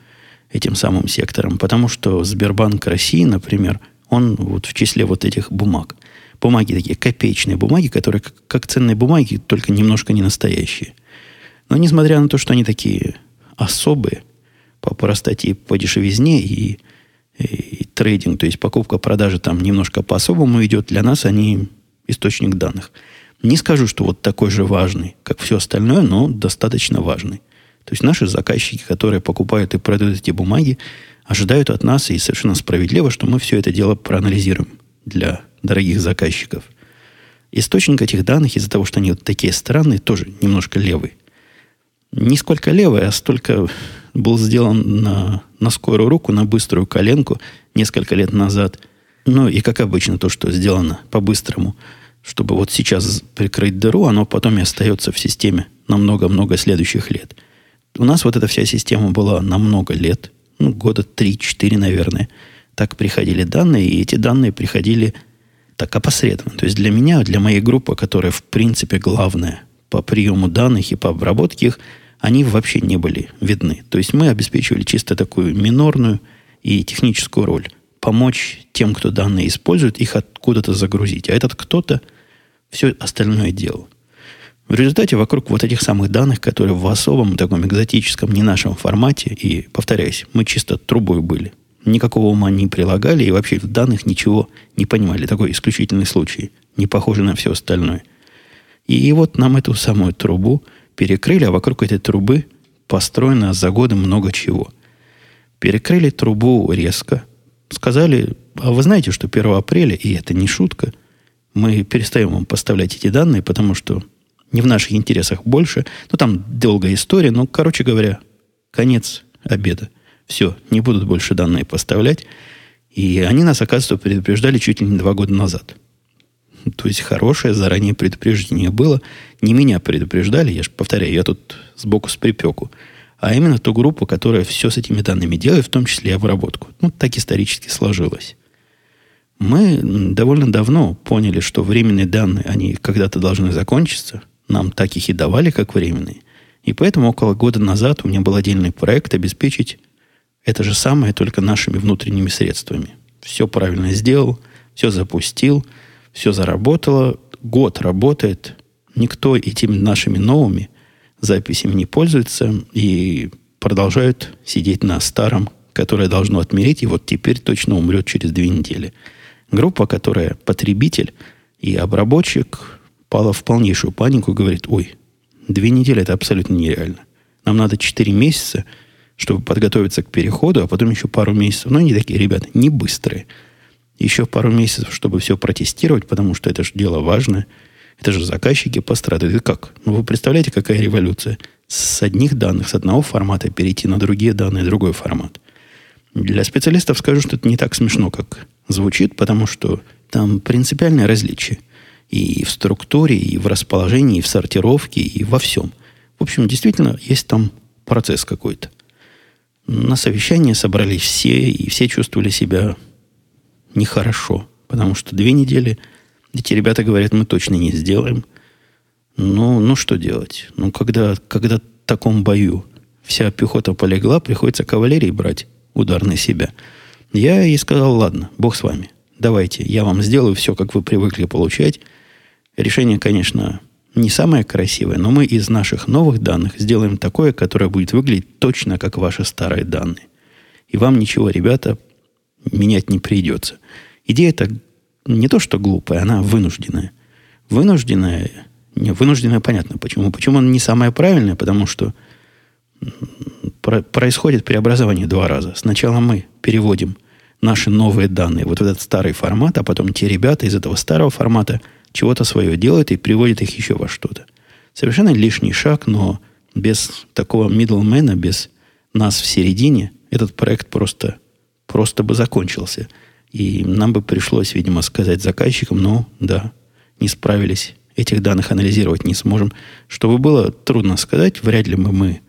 этим 0.52 0.76
самым 0.76 1.08
сектором, 1.08 1.58
потому 1.58 1.88
что 1.88 2.24
Сбербанк 2.24 2.86
России, 2.88 3.24
например, 3.24 3.80
он 4.10 4.36
вот 4.36 4.66
в 4.66 4.74
числе 4.74 5.06
вот 5.06 5.26
этих 5.26 5.52
бумаг. 5.52 5.96
Бумаги 6.40 6.74
такие, 6.74 6.96
копеечные 6.96 7.58
бумаги, 7.58 7.88
которые 7.88 8.22
как, 8.22 8.36
как 8.48 8.68
ценные 8.68 8.96
бумаги, 8.96 9.38
только 9.38 9.72
немножко 9.72 10.14
не 10.14 10.22
настоящие. 10.22 10.94
Но 11.70 11.78
несмотря 11.78 12.20
на 12.20 12.30
то, 12.30 12.38
что 12.38 12.54
они 12.54 12.64
такие 12.64 13.16
особые, 13.58 14.24
по 14.80 14.94
простоте, 14.94 15.56
по 15.56 15.78
дешевизне 15.78 16.40
и, 16.40 16.80
и 17.38 17.86
трейдинг, 17.94 18.40
то 18.40 18.46
есть 18.46 18.60
покупка-продажа 18.60 19.40
там 19.40 19.60
немножко 19.60 20.04
по-особому 20.04 20.64
идет, 20.64 20.88
для 20.88 21.04
нас 21.04 21.26
они 21.26 21.68
источник 22.08 22.56
данных. 22.56 22.92
Не 23.44 23.58
скажу, 23.58 23.88
что 23.88 24.04
вот 24.04 24.22
такой 24.22 24.50
же 24.50 24.64
важный, 24.64 25.16
как 25.24 25.40
все 25.40 25.58
остальное, 25.58 26.02
но 26.02 26.28
достаточно 26.28 27.02
важный. 27.02 27.42
То 27.88 27.94
есть 27.94 28.04
наши 28.04 28.28
заказчики, 28.28 28.84
которые 28.86 29.22
покупают 29.22 29.74
и 29.74 29.78
продают 29.78 30.18
эти 30.18 30.32
бумаги, 30.32 30.78
ожидают 31.24 31.70
от 31.70 31.86
нас, 31.86 32.10
и 32.10 32.18
совершенно 32.18 32.54
справедливо, 32.54 33.10
что 33.10 33.28
мы 33.28 33.40
все 33.40 33.58
это 33.58 33.72
дело 33.72 33.96
проанализируем 33.96 34.68
для 35.06 35.40
дорогих 35.64 36.02
заказчиков. 36.02 36.66
Источник 37.54 38.02
этих 38.02 38.26
данных 38.26 38.58
из-за 38.58 38.70
того, 38.70 38.84
что 38.84 39.00
они 39.00 39.12
вот 39.12 39.24
такие 39.24 39.54
странные, 39.54 40.00
тоже 40.00 40.28
немножко 40.42 40.80
левый. 40.80 41.14
Не 42.12 42.36
сколько 42.36 42.72
левый, 42.72 43.08
а 43.08 43.12
столько 43.14 43.68
был 44.14 44.38
сделан 44.38 45.02
на, 45.02 45.44
на 45.62 45.70
скорую 45.70 46.10
руку, 46.10 46.34
на 46.34 46.44
быструю 46.44 46.88
коленку 46.88 47.40
несколько 47.74 48.16
лет 48.16 48.34
назад. 48.34 48.82
Ну 49.26 49.48
и, 49.48 49.62
как 49.62 49.80
обычно, 49.80 50.18
то, 50.18 50.28
что 50.28 50.52
сделано 50.52 51.00
по-быстрому, 51.10 51.78
чтобы 52.22 52.56
вот 52.56 52.70
сейчас 52.70 53.24
прикрыть 53.34 53.80
дыру, 53.80 54.08
оно 54.08 54.26
потом 54.26 54.58
и 54.58 54.62
остается 54.62 55.14
в 55.14 55.20
системе 55.20 55.68
на 55.88 55.96
много-много 55.96 56.58
следующих 56.58 57.12
лет. 57.12 57.34
У 57.98 58.06
нас 58.06 58.26
вот 58.26 58.36
эта 58.36 58.48
вся 58.48 58.66
система 58.66 59.12
была 59.12 59.42
на 59.42 59.58
много 59.58 59.94
лет, 59.94 60.32
ну, 60.60 60.74
года 60.74 61.04
3-4, 61.04 61.78
наверное. 61.78 62.30
Так 62.76 62.96
приходили 62.96 63.44
данные, 63.44 63.88
и 63.88 64.02
эти 64.02 64.16
данные 64.16 64.52
приходили 64.52 65.14
так 65.76 65.96
опосредованно. 65.96 66.58
То 66.58 66.66
есть 66.66 66.76
для 66.76 66.92
меня, 66.92 67.24
для 67.24 67.40
моей 67.40 67.62
группы, 67.62 67.96
которая, 67.96 68.32
в 68.32 68.44
принципе, 68.44 68.98
главная 68.98 69.62
по 69.90 70.02
приему 70.02 70.48
данных 70.48 70.92
и 70.92 70.96
по 70.96 71.10
обработке 71.10 71.68
их– 71.68 71.80
они 72.20 72.44
вообще 72.44 72.82
не 72.82 72.98
были 72.98 73.30
видны. 73.42 73.84
То 73.90 73.98
есть 73.98 74.14
мы 74.14 74.30
обеспечивали 74.30 74.84
чисто 74.84 75.16
такую 75.16 75.56
минорную 75.56 76.20
и 76.64 76.84
техническую 76.84 77.46
роль. 77.46 77.68
Помочь 78.00 78.68
тем, 78.74 78.94
кто 78.94 79.12
данные 79.12 79.48
использует, 79.48 80.00
их 80.00 80.16
откуда-то 80.16 80.74
загрузить. 80.74 81.30
А 81.30 81.34
этот 81.34 81.56
кто-то 81.56 82.02
все 82.70 82.96
остальное 83.00 83.52
делал. 83.52 83.88
В 84.68 84.74
результате 84.74 85.16
вокруг 85.16 85.50
вот 85.50 85.64
этих 85.64 85.82
самых 85.82 86.12
данных, 86.12 86.42
которые 86.42 86.76
в 86.76 86.86
особом, 86.88 87.38
таком 87.38 87.66
экзотическом, 87.66 88.32
не 88.32 88.44
нашем 88.44 88.76
формате, 88.76 89.34
и, 89.34 89.68
повторяюсь, 89.72 90.26
мы 90.34 90.44
чисто 90.46 90.78
трубой 90.78 91.22
были. 91.22 91.54
Никакого 91.86 92.28
ума 92.28 92.50
не 92.50 92.68
прилагали 92.68 93.24
и 93.24 93.32
вообще 93.32 93.60
в 93.60 93.68
данных 93.68 94.06
ничего 94.06 94.50
не 94.76 94.86
понимали. 94.86 95.26
Такой 95.26 95.52
исключительный 95.52 96.06
случай, 96.06 96.52
не 96.76 96.86
похожий 96.86 97.24
на 97.24 97.36
все 97.36 97.52
остальное. 97.52 98.04
И 98.88 99.12
вот 99.14 99.38
нам 99.38 99.58
эту 99.58 99.74
самую 99.74 100.14
трубу– 100.14 100.64
перекрыли, 100.98 101.46
а 101.46 101.52
вокруг 101.52 101.84
этой 101.84 102.00
трубы 102.00 102.46
построено 102.88 103.54
за 103.54 103.70
годы 103.70 103.96
много 103.96 104.34
чего. 104.34 104.74
Перекрыли 105.60 106.10
трубу 106.10 106.70
резко. 106.72 107.24
Сказали, 107.70 108.36
а 108.56 108.72
вы 108.72 108.84
знаете, 108.84 109.12
что 109.12 109.28
1 109.28 109.54
апреля, 109.54 109.96
и 109.96 110.14
это 110.14 110.34
не 110.34 110.48
шутка, 110.48 110.92
мы 111.54 111.84
перестаем 111.84 112.30
вам 112.30 112.46
поставлять 112.46 112.96
эти 112.96 113.08
данные, 113.08 113.42
потому 113.42 113.76
что 113.76 114.04
не 114.52 114.62
в 114.62 114.68
наших 114.68 114.94
интересах 114.94 115.44
больше. 115.44 115.86
Ну, 116.12 116.18
там 116.18 116.46
долгая 116.48 116.94
история, 116.94 117.32
но, 117.32 117.48
короче 117.48 117.84
говоря, 117.84 118.20
конец 118.72 119.24
обеда. 119.44 119.90
Все, 120.26 120.56
не 120.72 120.82
будут 120.82 121.06
больше 121.06 121.34
данные 121.34 121.66
поставлять. 121.66 122.26
И 122.90 123.20
они 123.20 123.44
нас, 123.44 123.62
оказывается, 123.62 123.98
предупреждали 123.98 124.58
чуть 124.58 124.82
ли 124.82 124.88
не 124.88 124.98
два 124.98 125.14
года 125.14 125.34
назад. 125.34 125.76
То 126.76 126.88
есть 126.88 127.02
хорошее 127.02 127.54
заранее 127.54 127.94
предупреждение 127.94 128.72
было. 128.72 129.02
Не 129.42 129.54
меня 129.54 129.80
предупреждали, 129.80 130.52
я 130.52 130.64
же 130.64 130.72
повторяю, 130.72 131.14
я 131.14 131.24
тут 131.24 131.58
сбоку 131.76 132.10
с 132.10 132.18
припеку. 132.18 132.72
А 133.20 133.34
именно 133.34 133.58
ту 133.58 133.74
группу, 133.74 134.06
которая 134.06 134.44
все 134.44 134.70
с 134.70 134.78
этими 134.78 135.02
данными 135.02 135.38
делает, 135.38 135.66
в 135.66 135.70
том 135.70 135.86
числе 135.86 136.12
и 136.12 136.14
обработку. 136.14 136.70
Ну, 136.82 136.92
так 136.92 137.18
исторически 137.18 137.70
сложилось. 137.70 138.36
Мы 139.40 139.80
довольно 140.14 140.52
давно 140.52 140.96
поняли, 140.96 141.40
что 141.40 141.64
временные 141.64 142.06
данные, 142.06 142.46
они 142.46 142.74
когда-то 142.74 143.20
должны 143.20 143.52
закончиться. 143.52 144.24
Нам 144.48 144.72
так 144.72 144.96
их 144.96 145.10
и 145.10 145.14
давали, 145.14 145.52
как 145.52 145.76
временные. 145.76 146.22
И 146.64 146.74
поэтому 146.74 147.10
около 147.10 147.34
года 147.34 147.60
назад 147.60 148.02
у 148.04 148.08
меня 148.08 148.22
был 148.22 148.36
отдельный 148.36 148.72
проект 148.72 149.14
обеспечить 149.14 149.80
это 150.44 150.64
же 150.64 150.74
самое, 150.74 151.14
только 151.14 151.42
нашими 151.42 151.78
внутренними 151.78 152.30
средствами. 152.30 152.96
Все 153.22 153.48
правильно 153.48 153.92
сделал, 153.92 154.40
все 154.74 154.92
запустил– 154.92 155.66
все 156.18 156.32
заработало, 156.32 157.20
год 157.44 157.80
работает, 157.80 158.56
никто 158.96 159.38
этими 159.38 159.76
нашими 159.76 160.18
новыми 160.18 160.72
записями 161.22 161.76
не 161.76 161.86
пользуется 161.86 162.56
и 162.74 163.30
продолжают 163.60 164.36
сидеть 164.44 164.84
на 164.84 165.00
старом, 165.00 165.48
которое 165.74 166.08
должно 166.10 166.40
отмереть, 166.40 166.82
и 166.82 166.88
вот 166.88 167.06
теперь 167.06 167.40
точно 167.40 167.78
умрет 167.78 168.08
через 168.08 168.32
две 168.32 168.50
недели. 168.50 168.94
Группа, 169.52 169.86
которая 169.86 170.36
потребитель 170.44 171.14
и 171.60 171.76
обработчик 171.76 172.77
пала 173.10 173.34
в 173.34 173.44
полнейшую 173.44 173.92
панику 173.92 174.32
и 174.32 174.36
говорит, 174.36 174.66
ой, 174.68 174.96
две 175.48 175.70
недели 175.70 176.02
это 176.02 176.14
абсолютно 176.14 176.54
нереально. 176.54 177.00
Нам 177.46 177.58
надо 177.58 177.78
четыре 177.78 178.12
месяца, 178.12 178.66
чтобы 179.16 179.42
подготовиться 179.42 180.04
к 180.04 180.12
переходу, 180.12 180.64
а 180.64 180.68
потом 180.68 180.90
еще 180.90 181.08
пару 181.08 181.34
месяцев. 181.34 181.72
Но 181.72 181.80
они 181.80 181.94
такие, 181.94 182.20
ребята, 182.20 182.48
не 182.54 182.70
быстрые. 182.70 183.26
Еще 183.98 184.26
пару 184.26 184.52
месяцев, 184.52 184.94
чтобы 184.94 185.20
все 185.20 185.38
протестировать, 185.38 186.08
потому 186.08 186.36
что 186.36 186.50
это 186.50 186.64
же 186.64 186.72
дело 186.76 187.00
важное. 187.00 187.48
Это 188.00 188.12
же 188.12 188.24
заказчики 188.24 188.80
пострадают. 188.80 189.36
И 189.36 189.40
как? 189.40 189.74
Ну, 189.86 189.94
вы 189.94 190.04
представляете, 190.04 190.52
какая 190.52 190.80
революция? 190.80 191.40
С 191.68 192.04
одних 192.04 192.36
данных, 192.36 192.70
с 192.70 192.76
одного 192.76 193.02
формата 193.02 193.50
перейти 193.50 193.88
на 193.88 193.98
другие 193.98 194.34
данные, 194.34 194.64
другой 194.64 194.94
формат. 194.94 195.40
Для 196.14 196.44
специалистов 196.44 196.98
скажу, 196.98 197.22
что 197.22 197.36
это 197.36 197.48
не 197.48 197.58
так 197.58 197.76
смешно, 197.76 198.12
как 198.12 198.48
звучит, 198.68 199.16
потому 199.16 199.48
что 199.48 199.82
там 200.10 200.40
принципиальное 200.40 201.08
различие. 201.08 201.60
И 202.10 202.44
в 202.44 202.52
структуре, 202.52 203.18
и 203.18 203.38
в 203.38 203.48
расположении, 203.48 204.20
и 204.20 204.22
в 204.22 204.28
сортировке, 204.28 205.02
и 205.02 205.24
во 205.24 205.40
всем. 205.40 205.74
В 206.20 206.24
общем, 206.24 206.48
действительно, 206.48 206.98
есть 207.02 207.28
там 207.28 207.52
процесс 207.86 208.26
какой-то. 208.26 208.70
На 209.68 209.96
совещание 209.98 210.56
собрались 210.56 211.02
все, 211.02 211.50
и 211.50 211.70
все 211.70 211.88
чувствовали 211.88 212.30
себя 212.30 212.78
нехорошо. 213.76 214.48
Потому 214.68 214.96
что 214.96 215.16
две 215.16 215.34
недели 215.34 215.78
эти 216.34 216.54
ребята 216.54 216.84
говорят, 216.84 217.14
мы 217.14 217.26
точно 217.26 217.56
не 217.56 217.72
сделаем. 217.72 218.26
Ну, 219.18 219.60
ну 219.60 219.76
что 219.76 219.98
делать? 219.98 220.50
Ну, 220.56 220.72
когда, 220.72 221.16
когда 221.28 221.58
в 221.58 221.62
таком 221.86 222.24
бою 222.24 222.66
вся 223.02 223.32
пехота 223.32 223.74
полегла, 223.74 224.20
приходится 224.20 224.64
кавалерии 224.64 225.12
брать 225.12 225.48
удар 225.74 226.04
на 226.06 226.18
себя. 226.18 226.52
Я 227.14 227.42
ей 227.42 227.58
сказал, 227.58 227.96
ладно, 227.96 228.30
бог 228.38 228.56
с 228.56 228.64
вами. 228.64 228.92
Давайте, 229.18 229.64
я 229.64 229.84
вам 229.84 230.02
сделаю 230.02 230.36
все, 230.36 230.54
как 230.56 230.76
вы 230.76 230.82
привыкли 230.82 231.26
получать. 231.26 231.80
Решение, 232.58 232.98
конечно, 232.98 233.62
не 233.94 234.10
самое 234.10 234.44
красивое, 234.44 234.98
но 234.98 235.12
мы 235.12 235.26
из 235.26 235.48
наших 235.48 235.88
новых 235.88 236.20
данных 236.20 236.54
сделаем 236.58 236.98
такое, 236.98 237.32
которое 237.32 237.70
будет 237.70 237.94
выглядеть 237.94 238.40
точно 238.40 238.80
как 238.80 238.98
ваши 238.98 239.24
старые 239.24 239.64
данные. 239.64 240.08
И 240.68 240.76
вам 240.78 241.00
ничего, 241.00 241.30
ребята, 241.30 241.78
менять 242.52 242.90
не 242.90 243.00
придется. 243.00 243.58
Идея 244.06 244.30
это 244.30 244.50
не 245.06 245.28
то, 245.28 245.40
что 245.40 245.60
глупая, 245.60 246.02
она 246.02 246.22
вынужденная. 246.22 246.92
Вынужденная, 247.50 248.30
не, 248.76 248.92
вынужденная 248.92 249.40
понятно 249.40 249.78
почему. 249.78 250.12
Почему 250.12 250.40
она 250.40 250.50
не 250.50 250.60
самая 250.60 250.92
правильная? 250.92 251.36
Потому 251.36 251.68
что 251.68 251.94
про, 253.62 253.82
происходит 253.84 254.46
преобразование 254.46 255.08
два 255.08 255.28
раза. 255.28 255.54
Сначала 255.56 256.00
мы 256.00 256.26
переводим 256.42 256.98
наши 257.42 257.70
новые 257.70 258.08
данные 258.08 258.46
вот 258.46 258.60
в 258.60 258.64
этот 258.64 258.82
старый 258.82 259.14
формат, 259.14 259.58
а 259.58 259.64
потом 259.64 259.94
те 259.94 260.08
ребята 260.08 260.46
из 260.46 260.56
этого 260.56 260.76
старого 260.76 261.10
формата 261.10 261.62
чего-то 261.92 262.24
свое 262.24 262.58
делают 262.58 262.92
и 262.92 262.98
приводят 262.98 263.42
их 263.42 263.58
еще 263.58 263.76
во 263.76 263.88
что-то. 263.88 264.26
Совершенно 264.74 265.10
лишний 265.10 265.54
шаг, 265.54 265.88
но 265.88 266.20
без 266.54 267.06
такого 267.14 267.50
middlemana, 267.50 268.16
без 268.16 268.50
нас 268.94 269.20
в 269.20 269.26
середине, 269.26 269.92
этот 270.12 270.36
проект 270.36 270.70
просто, 270.70 271.18
просто 271.66 272.04
бы 272.04 272.16
закончился. 272.16 272.88
И 273.32 273.64
нам 273.66 273.94
бы 273.94 274.02
пришлось, 274.02 274.54
видимо, 274.54 274.82
сказать 274.82 275.22
заказчикам, 275.22 275.82
ну, 275.82 276.06
да, 276.20 276.54
не 277.00 277.08
справились, 277.08 277.76
этих 277.96 278.22
данных 278.22 278.52
анализировать 278.52 279.04
не 279.04 279.14
сможем. 279.14 279.52
Чтобы 279.88 280.18
было 280.18 280.52
трудно 280.52 280.98
сказать, 280.98 281.44
вряд 281.44 281.68
ли 281.68 281.76
бы 281.76 281.92
мы 281.92 282.22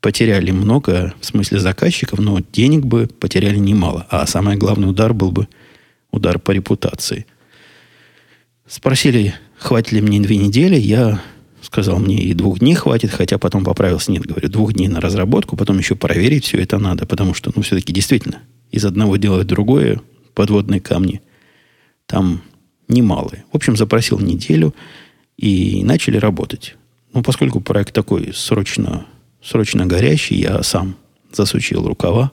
потеряли 0.00 0.50
много, 0.50 1.14
в 1.20 1.24
смысле 1.24 1.60
заказчиков, 1.60 2.18
но 2.18 2.40
денег 2.52 2.84
бы 2.84 3.06
потеряли 3.06 3.58
немало. 3.58 4.06
А 4.10 4.26
самый 4.26 4.56
главный 4.56 4.88
удар 4.90 5.14
был 5.14 5.30
бы 5.30 5.48
удар 6.10 6.38
по 6.38 6.50
репутации. 6.50 7.26
Спросили, 8.66 9.34
хватит 9.58 9.92
ли 9.92 10.00
мне 10.00 10.20
две 10.20 10.36
недели. 10.36 10.76
Я 10.76 11.22
сказал, 11.60 11.98
мне 11.98 12.16
и 12.16 12.34
двух 12.34 12.60
дней 12.60 12.74
хватит, 12.74 13.10
хотя 13.10 13.38
потом 13.38 13.64
поправился. 13.64 14.12
Нет, 14.12 14.26
говорю, 14.26 14.48
двух 14.48 14.72
дней 14.72 14.88
на 14.88 15.00
разработку, 15.00 15.56
потом 15.56 15.78
еще 15.78 15.94
проверить 15.94 16.44
все 16.44 16.58
это 16.58 16.78
надо, 16.78 17.06
потому 17.06 17.34
что, 17.34 17.52
ну, 17.54 17.62
все-таки 17.62 17.92
действительно, 17.92 18.42
из 18.70 18.84
одного 18.84 19.16
делать 19.16 19.46
другое, 19.46 20.00
подводные 20.34 20.80
камни, 20.80 21.20
там 22.06 22.42
немалые. 22.88 23.44
В 23.52 23.56
общем, 23.56 23.76
запросил 23.76 24.18
неделю 24.18 24.74
и 25.36 25.82
начали 25.84 26.16
работать. 26.16 26.76
Ну, 27.12 27.22
поскольку 27.22 27.60
проект 27.60 27.94
такой 27.94 28.32
срочно 28.34 29.06
срочно 29.44 29.86
горящий, 29.86 30.36
я 30.36 30.62
сам 30.62 30.96
засучил 31.32 31.86
рукава 31.86 32.32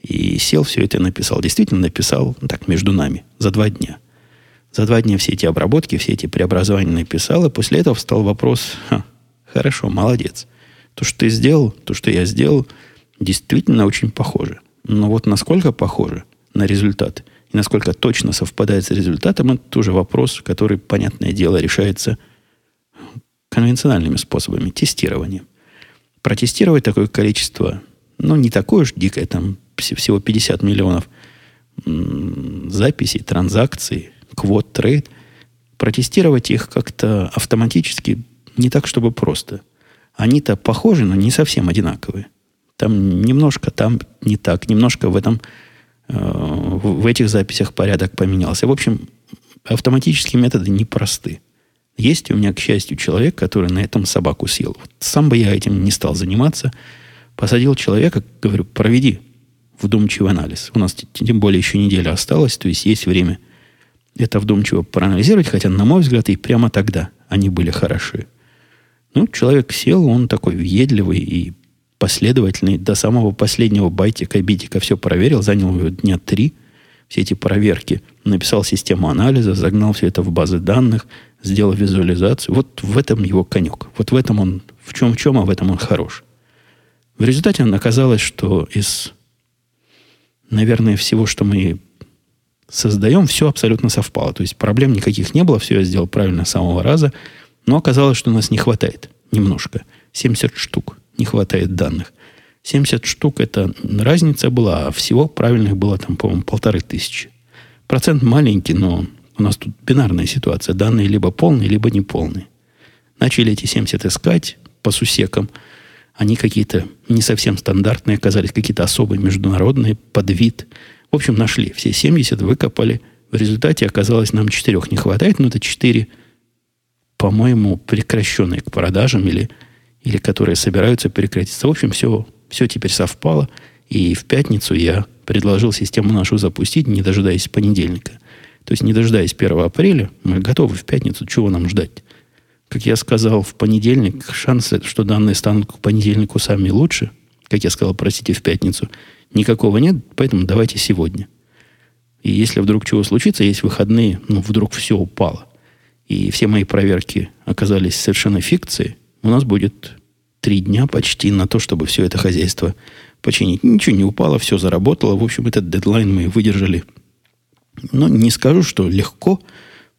и 0.00 0.38
сел, 0.38 0.62
все 0.62 0.84
это 0.84 1.00
написал. 1.00 1.40
Действительно 1.40 1.80
написал, 1.80 2.34
так, 2.48 2.66
между 2.66 2.92
нами, 2.92 3.24
за 3.38 3.50
два 3.50 3.68
дня. 3.68 3.98
За 4.72 4.86
два 4.86 5.02
дня 5.02 5.18
все 5.18 5.32
эти 5.32 5.46
обработки, 5.46 5.98
все 5.98 6.12
эти 6.12 6.26
преобразования 6.26 6.92
написал, 6.92 7.44
и 7.46 7.50
после 7.50 7.80
этого 7.80 7.94
встал 7.94 8.22
вопрос, 8.22 8.74
Ха, 8.88 9.04
хорошо, 9.44 9.88
молодец. 9.88 10.46
То, 10.94 11.04
что 11.04 11.20
ты 11.20 11.28
сделал, 11.28 11.70
то, 11.70 11.94
что 11.94 12.10
я 12.10 12.24
сделал, 12.24 12.66
действительно 13.18 13.86
очень 13.86 14.10
похоже. 14.10 14.60
Но 14.84 15.08
вот 15.08 15.26
насколько 15.26 15.72
похоже 15.72 16.24
на 16.54 16.66
результат, 16.66 17.24
и 17.52 17.56
насколько 17.56 17.92
точно 17.92 18.32
совпадает 18.32 18.84
с 18.84 18.90
результатом, 18.90 19.52
это 19.52 19.62
тоже 19.68 19.92
вопрос, 19.92 20.40
который, 20.42 20.78
понятное 20.78 21.32
дело, 21.32 21.56
решается 21.56 22.18
конвенциональными 23.48 24.16
способами, 24.16 24.70
тестированием 24.70 25.46
протестировать 26.22 26.84
такое 26.84 27.06
количество, 27.06 27.82
ну, 28.18 28.36
не 28.36 28.50
такое 28.50 28.82
уж 28.82 28.92
дикое, 28.94 29.26
там 29.26 29.56
всего 29.76 30.20
50 30.20 30.62
миллионов 30.62 31.08
записей, 31.84 33.20
транзакций, 33.20 34.10
квот, 34.40 34.72
трейд, 34.72 35.10
протестировать 35.76 36.50
их 36.50 36.68
как-то 36.70 37.30
автоматически 37.34 38.22
не 38.56 38.70
так, 38.70 38.86
чтобы 38.86 39.12
просто. 39.12 39.60
Они-то 40.14 40.56
похожи, 40.56 41.04
но 41.04 41.14
не 41.14 41.30
совсем 41.30 41.68
одинаковые. 41.68 42.26
Там 42.76 43.20
немножко 43.20 43.70
там 43.70 44.00
не 44.22 44.36
так, 44.36 44.68
немножко 44.70 45.10
в 45.10 45.16
этом 45.16 45.42
э, 46.08 46.18
в 46.18 47.06
этих 47.06 47.28
записях 47.28 47.74
порядок 47.74 48.16
поменялся. 48.16 48.66
В 48.66 48.72
общем, 48.72 49.08
автоматические 49.64 50.40
методы 50.40 50.70
непросты. 50.70 51.40
Есть 51.98 52.30
у 52.30 52.36
меня, 52.36 52.54
к 52.54 52.58
счастью, 52.58 52.96
человек, 52.96 53.34
который 53.34 53.70
на 53.70 53.80
этом 53.80 54.06
собаку 54.06 54.46
съел. 54.46 54.74
Вот 54.80 54.90
сам 55.00 55.28
бы 55.28 55.36
я 55.36 55.54
этим 55.54 55.84
не 55.84 55.90
стал 55.90 56.14
заниматься. 56.14 56.72
Посадил 57.36 57.74
человека, 57.74 58.22
говорю, 58.40 58.64
проведи 58.64 59.20
вдумчивый 59.78 60.30
анализ. 60.30 60.70
У 60.74 60.78
нас 60.78 60.96
тем 61.12 61.40
более 61.40 61.58
еще 61.58 61.76
неделя 61.76 62.12
осталась, 62.12 62.56
то 62.56 62.68
есть 62.68 62.86
есть 62.86 63.04
время 63.04 63.38
это 64.16 64.40
вдумчиво 64.40 64.82
проанализировать, 64.82 65.48
хотя, 65.48 65.68
на 65.68 65.84
мой 65.84 66.02
взгляд, 66.02 66.28
и 66.28 66.36
прямо 66.36 66.70
тогда 66.70 67.10
они 67.28 67.48
были 67.48 67.70
хороши. 67.70 68.26
Ну, 69.14 69.26
человек 69.26 69.72
сел, 69.72 70.06
он 70.06 70.28
такой 70.28 70.54
въедливый 70.56 71.18
и 71.18 71.52
последовательный, 71.98 72.78
до 72.78 72.94
самого 72.94 73.32
последнего 73.32 73.88
байтика, 73.90 74.40
битика 74.40 74.80
все 74.80 74.96
проверил, 74.96 75.42
занял 75.42 75.74
его 75.74 75.88
дня 75.88 76.18
три, 76.18 76.54
все 77.08 77.22
эти 77.22 77.34
проверки, 77.34 78.02
написал 78.24 78.62
систему 78.62 79.08
анализа, 79.08 79.54
загнал 79.54 79.92
все 79.92 80.06
это 80.06 80.22
в 80.22 80.30
базы 80.30 80.60
данных, 80.60 81.06
сделал 81.42 81.72
визуализацию. 81.72 82.54
Вот 82.54 82.82
в 82.82 82.96
этом 82.96 83.24
его 83.24 83.44
конек. 83.44 83.88
Вот 83.98 84.12
в 84.12 84.16
этом 84.16 84.38
он, 84.38 84.62
в 84.82 84.94
чем 84.94 85.12
в 85.12 85.16
чем, 85.16 85.36
а 85.36 85.42
в 85.42 85.50
этом 85.50 85.70
он 85.72 85.76
хорош. 85.76 86.22
В 87.18 87.24
результате 87.24 87.64
оказалось, 87.64 88.20
что 88.20 88.66
из, 88.72 89.12
наверное, 90.48 90.96
всего, 90.96 91.26
что 91.26 91.44
мы 91.44 91.80
создаем, 92.70 93.26
все 93.26 93.48
абсолютно 93.48 93.88
совпало. 93.88 94.32
То 94.32 94.42
есть 94.42 94.56
проблем 94.56 94.92
никаких 94.92 95.34
не 95.34 95.44
было, 95.44 95.58
все 95.58 95.78
я 95.78 95.84
сделал 95.84 96.06
правильно 96.06 96.44
с 96.44 96.50
самого 96.50 96.82
раза, 96.82 97.12
но 97.66 97.76
оказалось, 97.76 98.16
что 98.16 98.30
у 98.30 98.34
нас 98.34 98.50
не 98.50 98.58
хватает 98.58 99.10
немножко. 99.32 99.82
70 100.12 100.56
штук 100.56 100.96
не 101.18 101.24
хватает 101.24 101.74
данных. 101.74 102.12
70 102.62 103.04
штук 103.04 103.40
это 103.40 103.72
разница 103.82 104.50
была, 104.50 104.86
а 104.86 104.92
всего 104.92 105.28
правильных 105.28 105.76
было 105.76 105.98
там, 105.98 106.16
по-моему, 106.16 106.42
полторы 106.42 106.80
тысячи. 106.80 107.30
Процент 107.86 108.22
маленький, 108.22 108.74
но 108.74 109.06
у 109.38 109.42
нас 109.42 109.56
тут 109.56 109.74
бинарная 109.86 110.26
ситуация. 110.26 110.74
Данные 110.74 111.08
либо 111.08 111.30
полные, 111.30 111.68
либо 111.68 111.90
неполные. 111.90 112.46
Начали 113.18 113.52
эти 113.52 113.66
70 113.66 114.04
искать 114.04 114.58
по 114.82 114.90
сусекам. 114.90 115.48
Они 116.14 116.36
какие-то 116.36 116.86
не 117.08 117.22
совсем 117.22 117.56
стандартные 117.56 118.16
оказались, 118.16 118.52
какие-то 118.52 118.82
особые 118.82 119.20
международные, 119.20 119.94
под 119.94 120.30
вид. 120.30 120.66
В 121.10 121.16
общем, 121.16 121.34
нашли. 121.34 121.72
Все 121.72 121.92
70 121.92 122.40
выкопали. 122.42 123.00
В 123.30 123.36
результате 123.36 123.86
оказалось, 123.86 124.32
нам 124.32 124.48
четырех 124.48 124.90
не 124.90 124.96
хватает, 124.96 125.38
но 125.38 125.48
это 125.48 125.60
четыре, 125.60 126.08
по-моему, 127.16 127.76
прекращенные 127.76 128.60
к 128.60 128.70
продажам 128.70 129.26
или, 129.26 129.50
или 130.02 130.16
которые 130.16 130.56
собираются 130.56 131.10
прекратиться. 131.10 131.66
В 131.66 131.70
общем, 131.70 131.90
все, 131.90 132.26
все 132.48 132.66
теперь 132.66 132.92
совпало. 132.92 133.48
И 133.88 134.14
в 134.14 134.24
пятницу 134.24 134.74
я 134.74 135.06
предложил 135.26 135.72
систему 135.72 136.12
нашу 136.12 136.38
запустить, 136.38 136.86
не 136.86 137.02
дожидаясь 137.02 137.48
понедельника– 137.48 138.12
то 138.64 138.72
есть, 138.72 138.82
не 138.82 138.92
дожидаясь 138.92 139.34
1 139.36 139.58
апреля, 139.58 140.10
мы 140.22 140.38
готовы 140.38 140.76
в 140.76 140.84
пятницу. 140.84 141.26
Чего 141.26 141.50
нам 141.50 141.68
ждать? 141.68 141.90
Как 142.68 142.86
я 142.86 142.94
сказал, 142.96 143.42
в 143.42 143.54
понедельник 143.54 144.24
шансы, 144.32 144.80
что 144.84 145.02
данные 145.02 145.34
станут 145.34 145.72
к 145.72 145.78
понедельнику 145.78 146.38
сами 146.38 146.68
лучше, 146.68 147.10
как 147.48 147.64
я 147.64 147.70
сказал, 147.70 147.94
простите, 147.94 148.32
в 148.32 148.42
пятницу, 148.42 148.88
никакого 149.34 149.78
нет, 149.78 149.96
поэтому 150.16 150.44
давайте 150.44 150.78
сегодня. 150.78 151.28
И 152.22 152.30
если 152.30 152.60
вдруг 152.60 152.84
чего 152.84 153.02
случится, 153.02 153.44
есть 153.44 153.62
выходные, 153.62 154.20
ну, 154.28 154.40
вдруг 154.40 154.72
все 154.72 154.96
упало, 154.96 155.46
и 156.06 156.30
все 156.30 156.46
мои 156.46 156.64
проверки 156.64 157.30
оказались 157.44 157.96
совершенно 157.96 158.40
фикцией, 158.40 158.96
у 159.22 159.28
нас 159.28 159.44
будет 159.44 159.92
три 160.40 160.60
дня 160.60 160.86
почти 160.86 161.30
на 161.30 161.46
то, 161.46 161.58
чтобы 161.58 161.86
все 161.86 162.04
это 162.04 162.18
хозяйство 162.18 162.74
починить. 163.20 163.62
Ничего 163.62 163.96
не 163.96 164.04
упало, 164.04 164.38
все 164.38 164.58
заработало. 164.58 165.16
В 165.16 165.22
общем, 165.22 165.46
этот 165.46 165.68
дедлайн 165.68 166.12
мы 166.14 166.28
выдержали. 166.28 166.84
Но 167.92 168.08
не 168.08 168.30
скажу, 168.30 168.62
что 168.62 168.88
легко. 168.88 169.40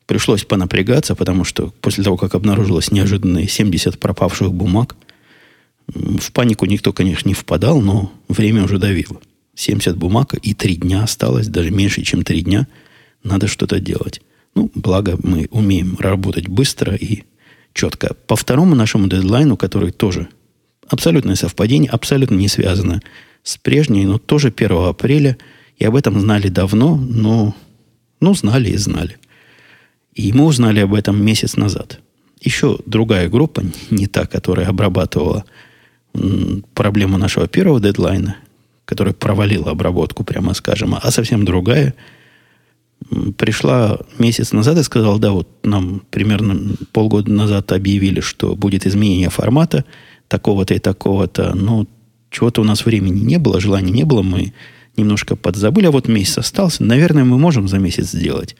Пришлось 0.07 0.43
понапрягаться, 0.43 1.15
потому 1.15 1.43
что 1.43 1.73
после 1.79 2.03
того, 2.03 2.17
как 2.17 2.35
обнаружилось 2.35 2.91
неожиданные 2.91 3.47
70 3.47 4.00
пропавших 4.00 4.51
бумаг, 4.51 4.95
в 5.93 6.31
панику 6.31 6.65
никто, 6.65 6.93
конечно, 6.93 7.27
не 7.27 7.33
впадал, 7.33 7.81
но 7.81 8.12
время 8.27 8.63
уже 8.63 8.77
давило. 8.77 9.21
70 9.55 9.98
бумаг 9.98 10.33
и 10.41 10.53
3 10.53 10.77
дня 10.77 11.03
осталось, 11.03 11.48
даже 11.48 11.71
меньше, 11.71 12.01
чем 12.03 12.24
3 12.24 12.41
дня. 12.41 12.67
Надо 13.24 13.48
что-то 13.48 13.79
делать. 13.79 14.21
Ну, 14.55 14.71
благо 14.75 15.17
мы 15.21 15.48
умеем 15.51 15.98
работать 16.00 16.48
быстро 16.48 16.95
и 16.95 17.24
четко. 17.74 18.15
По 18.27 18.36
второму 18.36 18.75
нашему 18.75 19.07
дедлайну, 19.07 19.57
который 19.57 19.91
тоже 19.91 20.27
абсолютное 20.88 21.36
совпадение, 21.36 21.89
абсолютно 21.89 22.36
не 22.36 22.48
связано 22.48 23.01
с 23.43 23.57
прежней, 23.57 24.05
но 24.05 24.17
тоже 24.17 24.53
1 24.55 24.71
апреля, 24.71 25.38
и 25.77 25.86
об 25.86 25.95
этом 25.95 26.19
знали 26.19 26.48
давно, 26.48 26.95
но 26.95 27.55
ну, 28.19 28.33
знали 28.36 28.69
и 28.69 28.77
знали. 28.77 29.17
И 30.13 30.31
мы 30.33 30.45
узнали 30.45 30.79
об 30.79 30.93
этом 30.93 31.24
месяц 31.24 31.55
назад. 31.55 32.00
Еще 32.39 32.79
другая 32.86 33.29
группа, 33.29 33.63
не 33.89 34.07
та, 34.07 34.25
которая 34.25 34.67
обрабатывала 34.67 35.45
проблему 36.74 37.18
нашего 37.18 37.48
первого 37.48 37.80
дедлайна, 37.80 38.38
которая 38.86 39.13
провалила 39.13 39.72
обработку, 39.72 40.24
прямо 40.24 40.53
скажем, 40.53 40.96
а 41.01 41.12
совсем 41.12 41.46
другая– 41.46 41.94
пришла 43.38 44.00
месяц 44.20 44.51
назад 44.51 44.77
и 44.77 44.84
сказала, 44.84 45.20
да, 45.20 45.32
вот 45.32 45.48
нам 45.63 46.01
примерно 46.12 46.75
полгода 46.91 47.32
назад 47.32 47.72
объявили, 47.72 48.20
что 48.20 48.56
будет 48.56 48.86
изменение 48.86 49.30
формата 49.30 49.86
такого-то 50.27 50.74
и 50.74 50.80
такого-то, 50.80 51.53
но 51.56 51.86
чего-то 52.30 52.62
у 52.62 52.63
нас 52.63 52.86
времени 52.86 53.20
не 53.20 53.38
было, 53.38 53.60
желания 53.60 53.91
не 53.91 54.03
было, 54.03 54.22
мы 54.22 54.53
немножко 54.96 55.36
подзабыли, 55.36 55.88
а 55.88 55.91
вот 55.91 56.08
месяц 56.08 56.38
остался, 56.38 56.84
наверное, 56.84 57.25
мы 57.25 57.38
можем 57.38 57.68
за 57.68 57.80
месяц 57.80 58.12
сделать, 58.12 58.56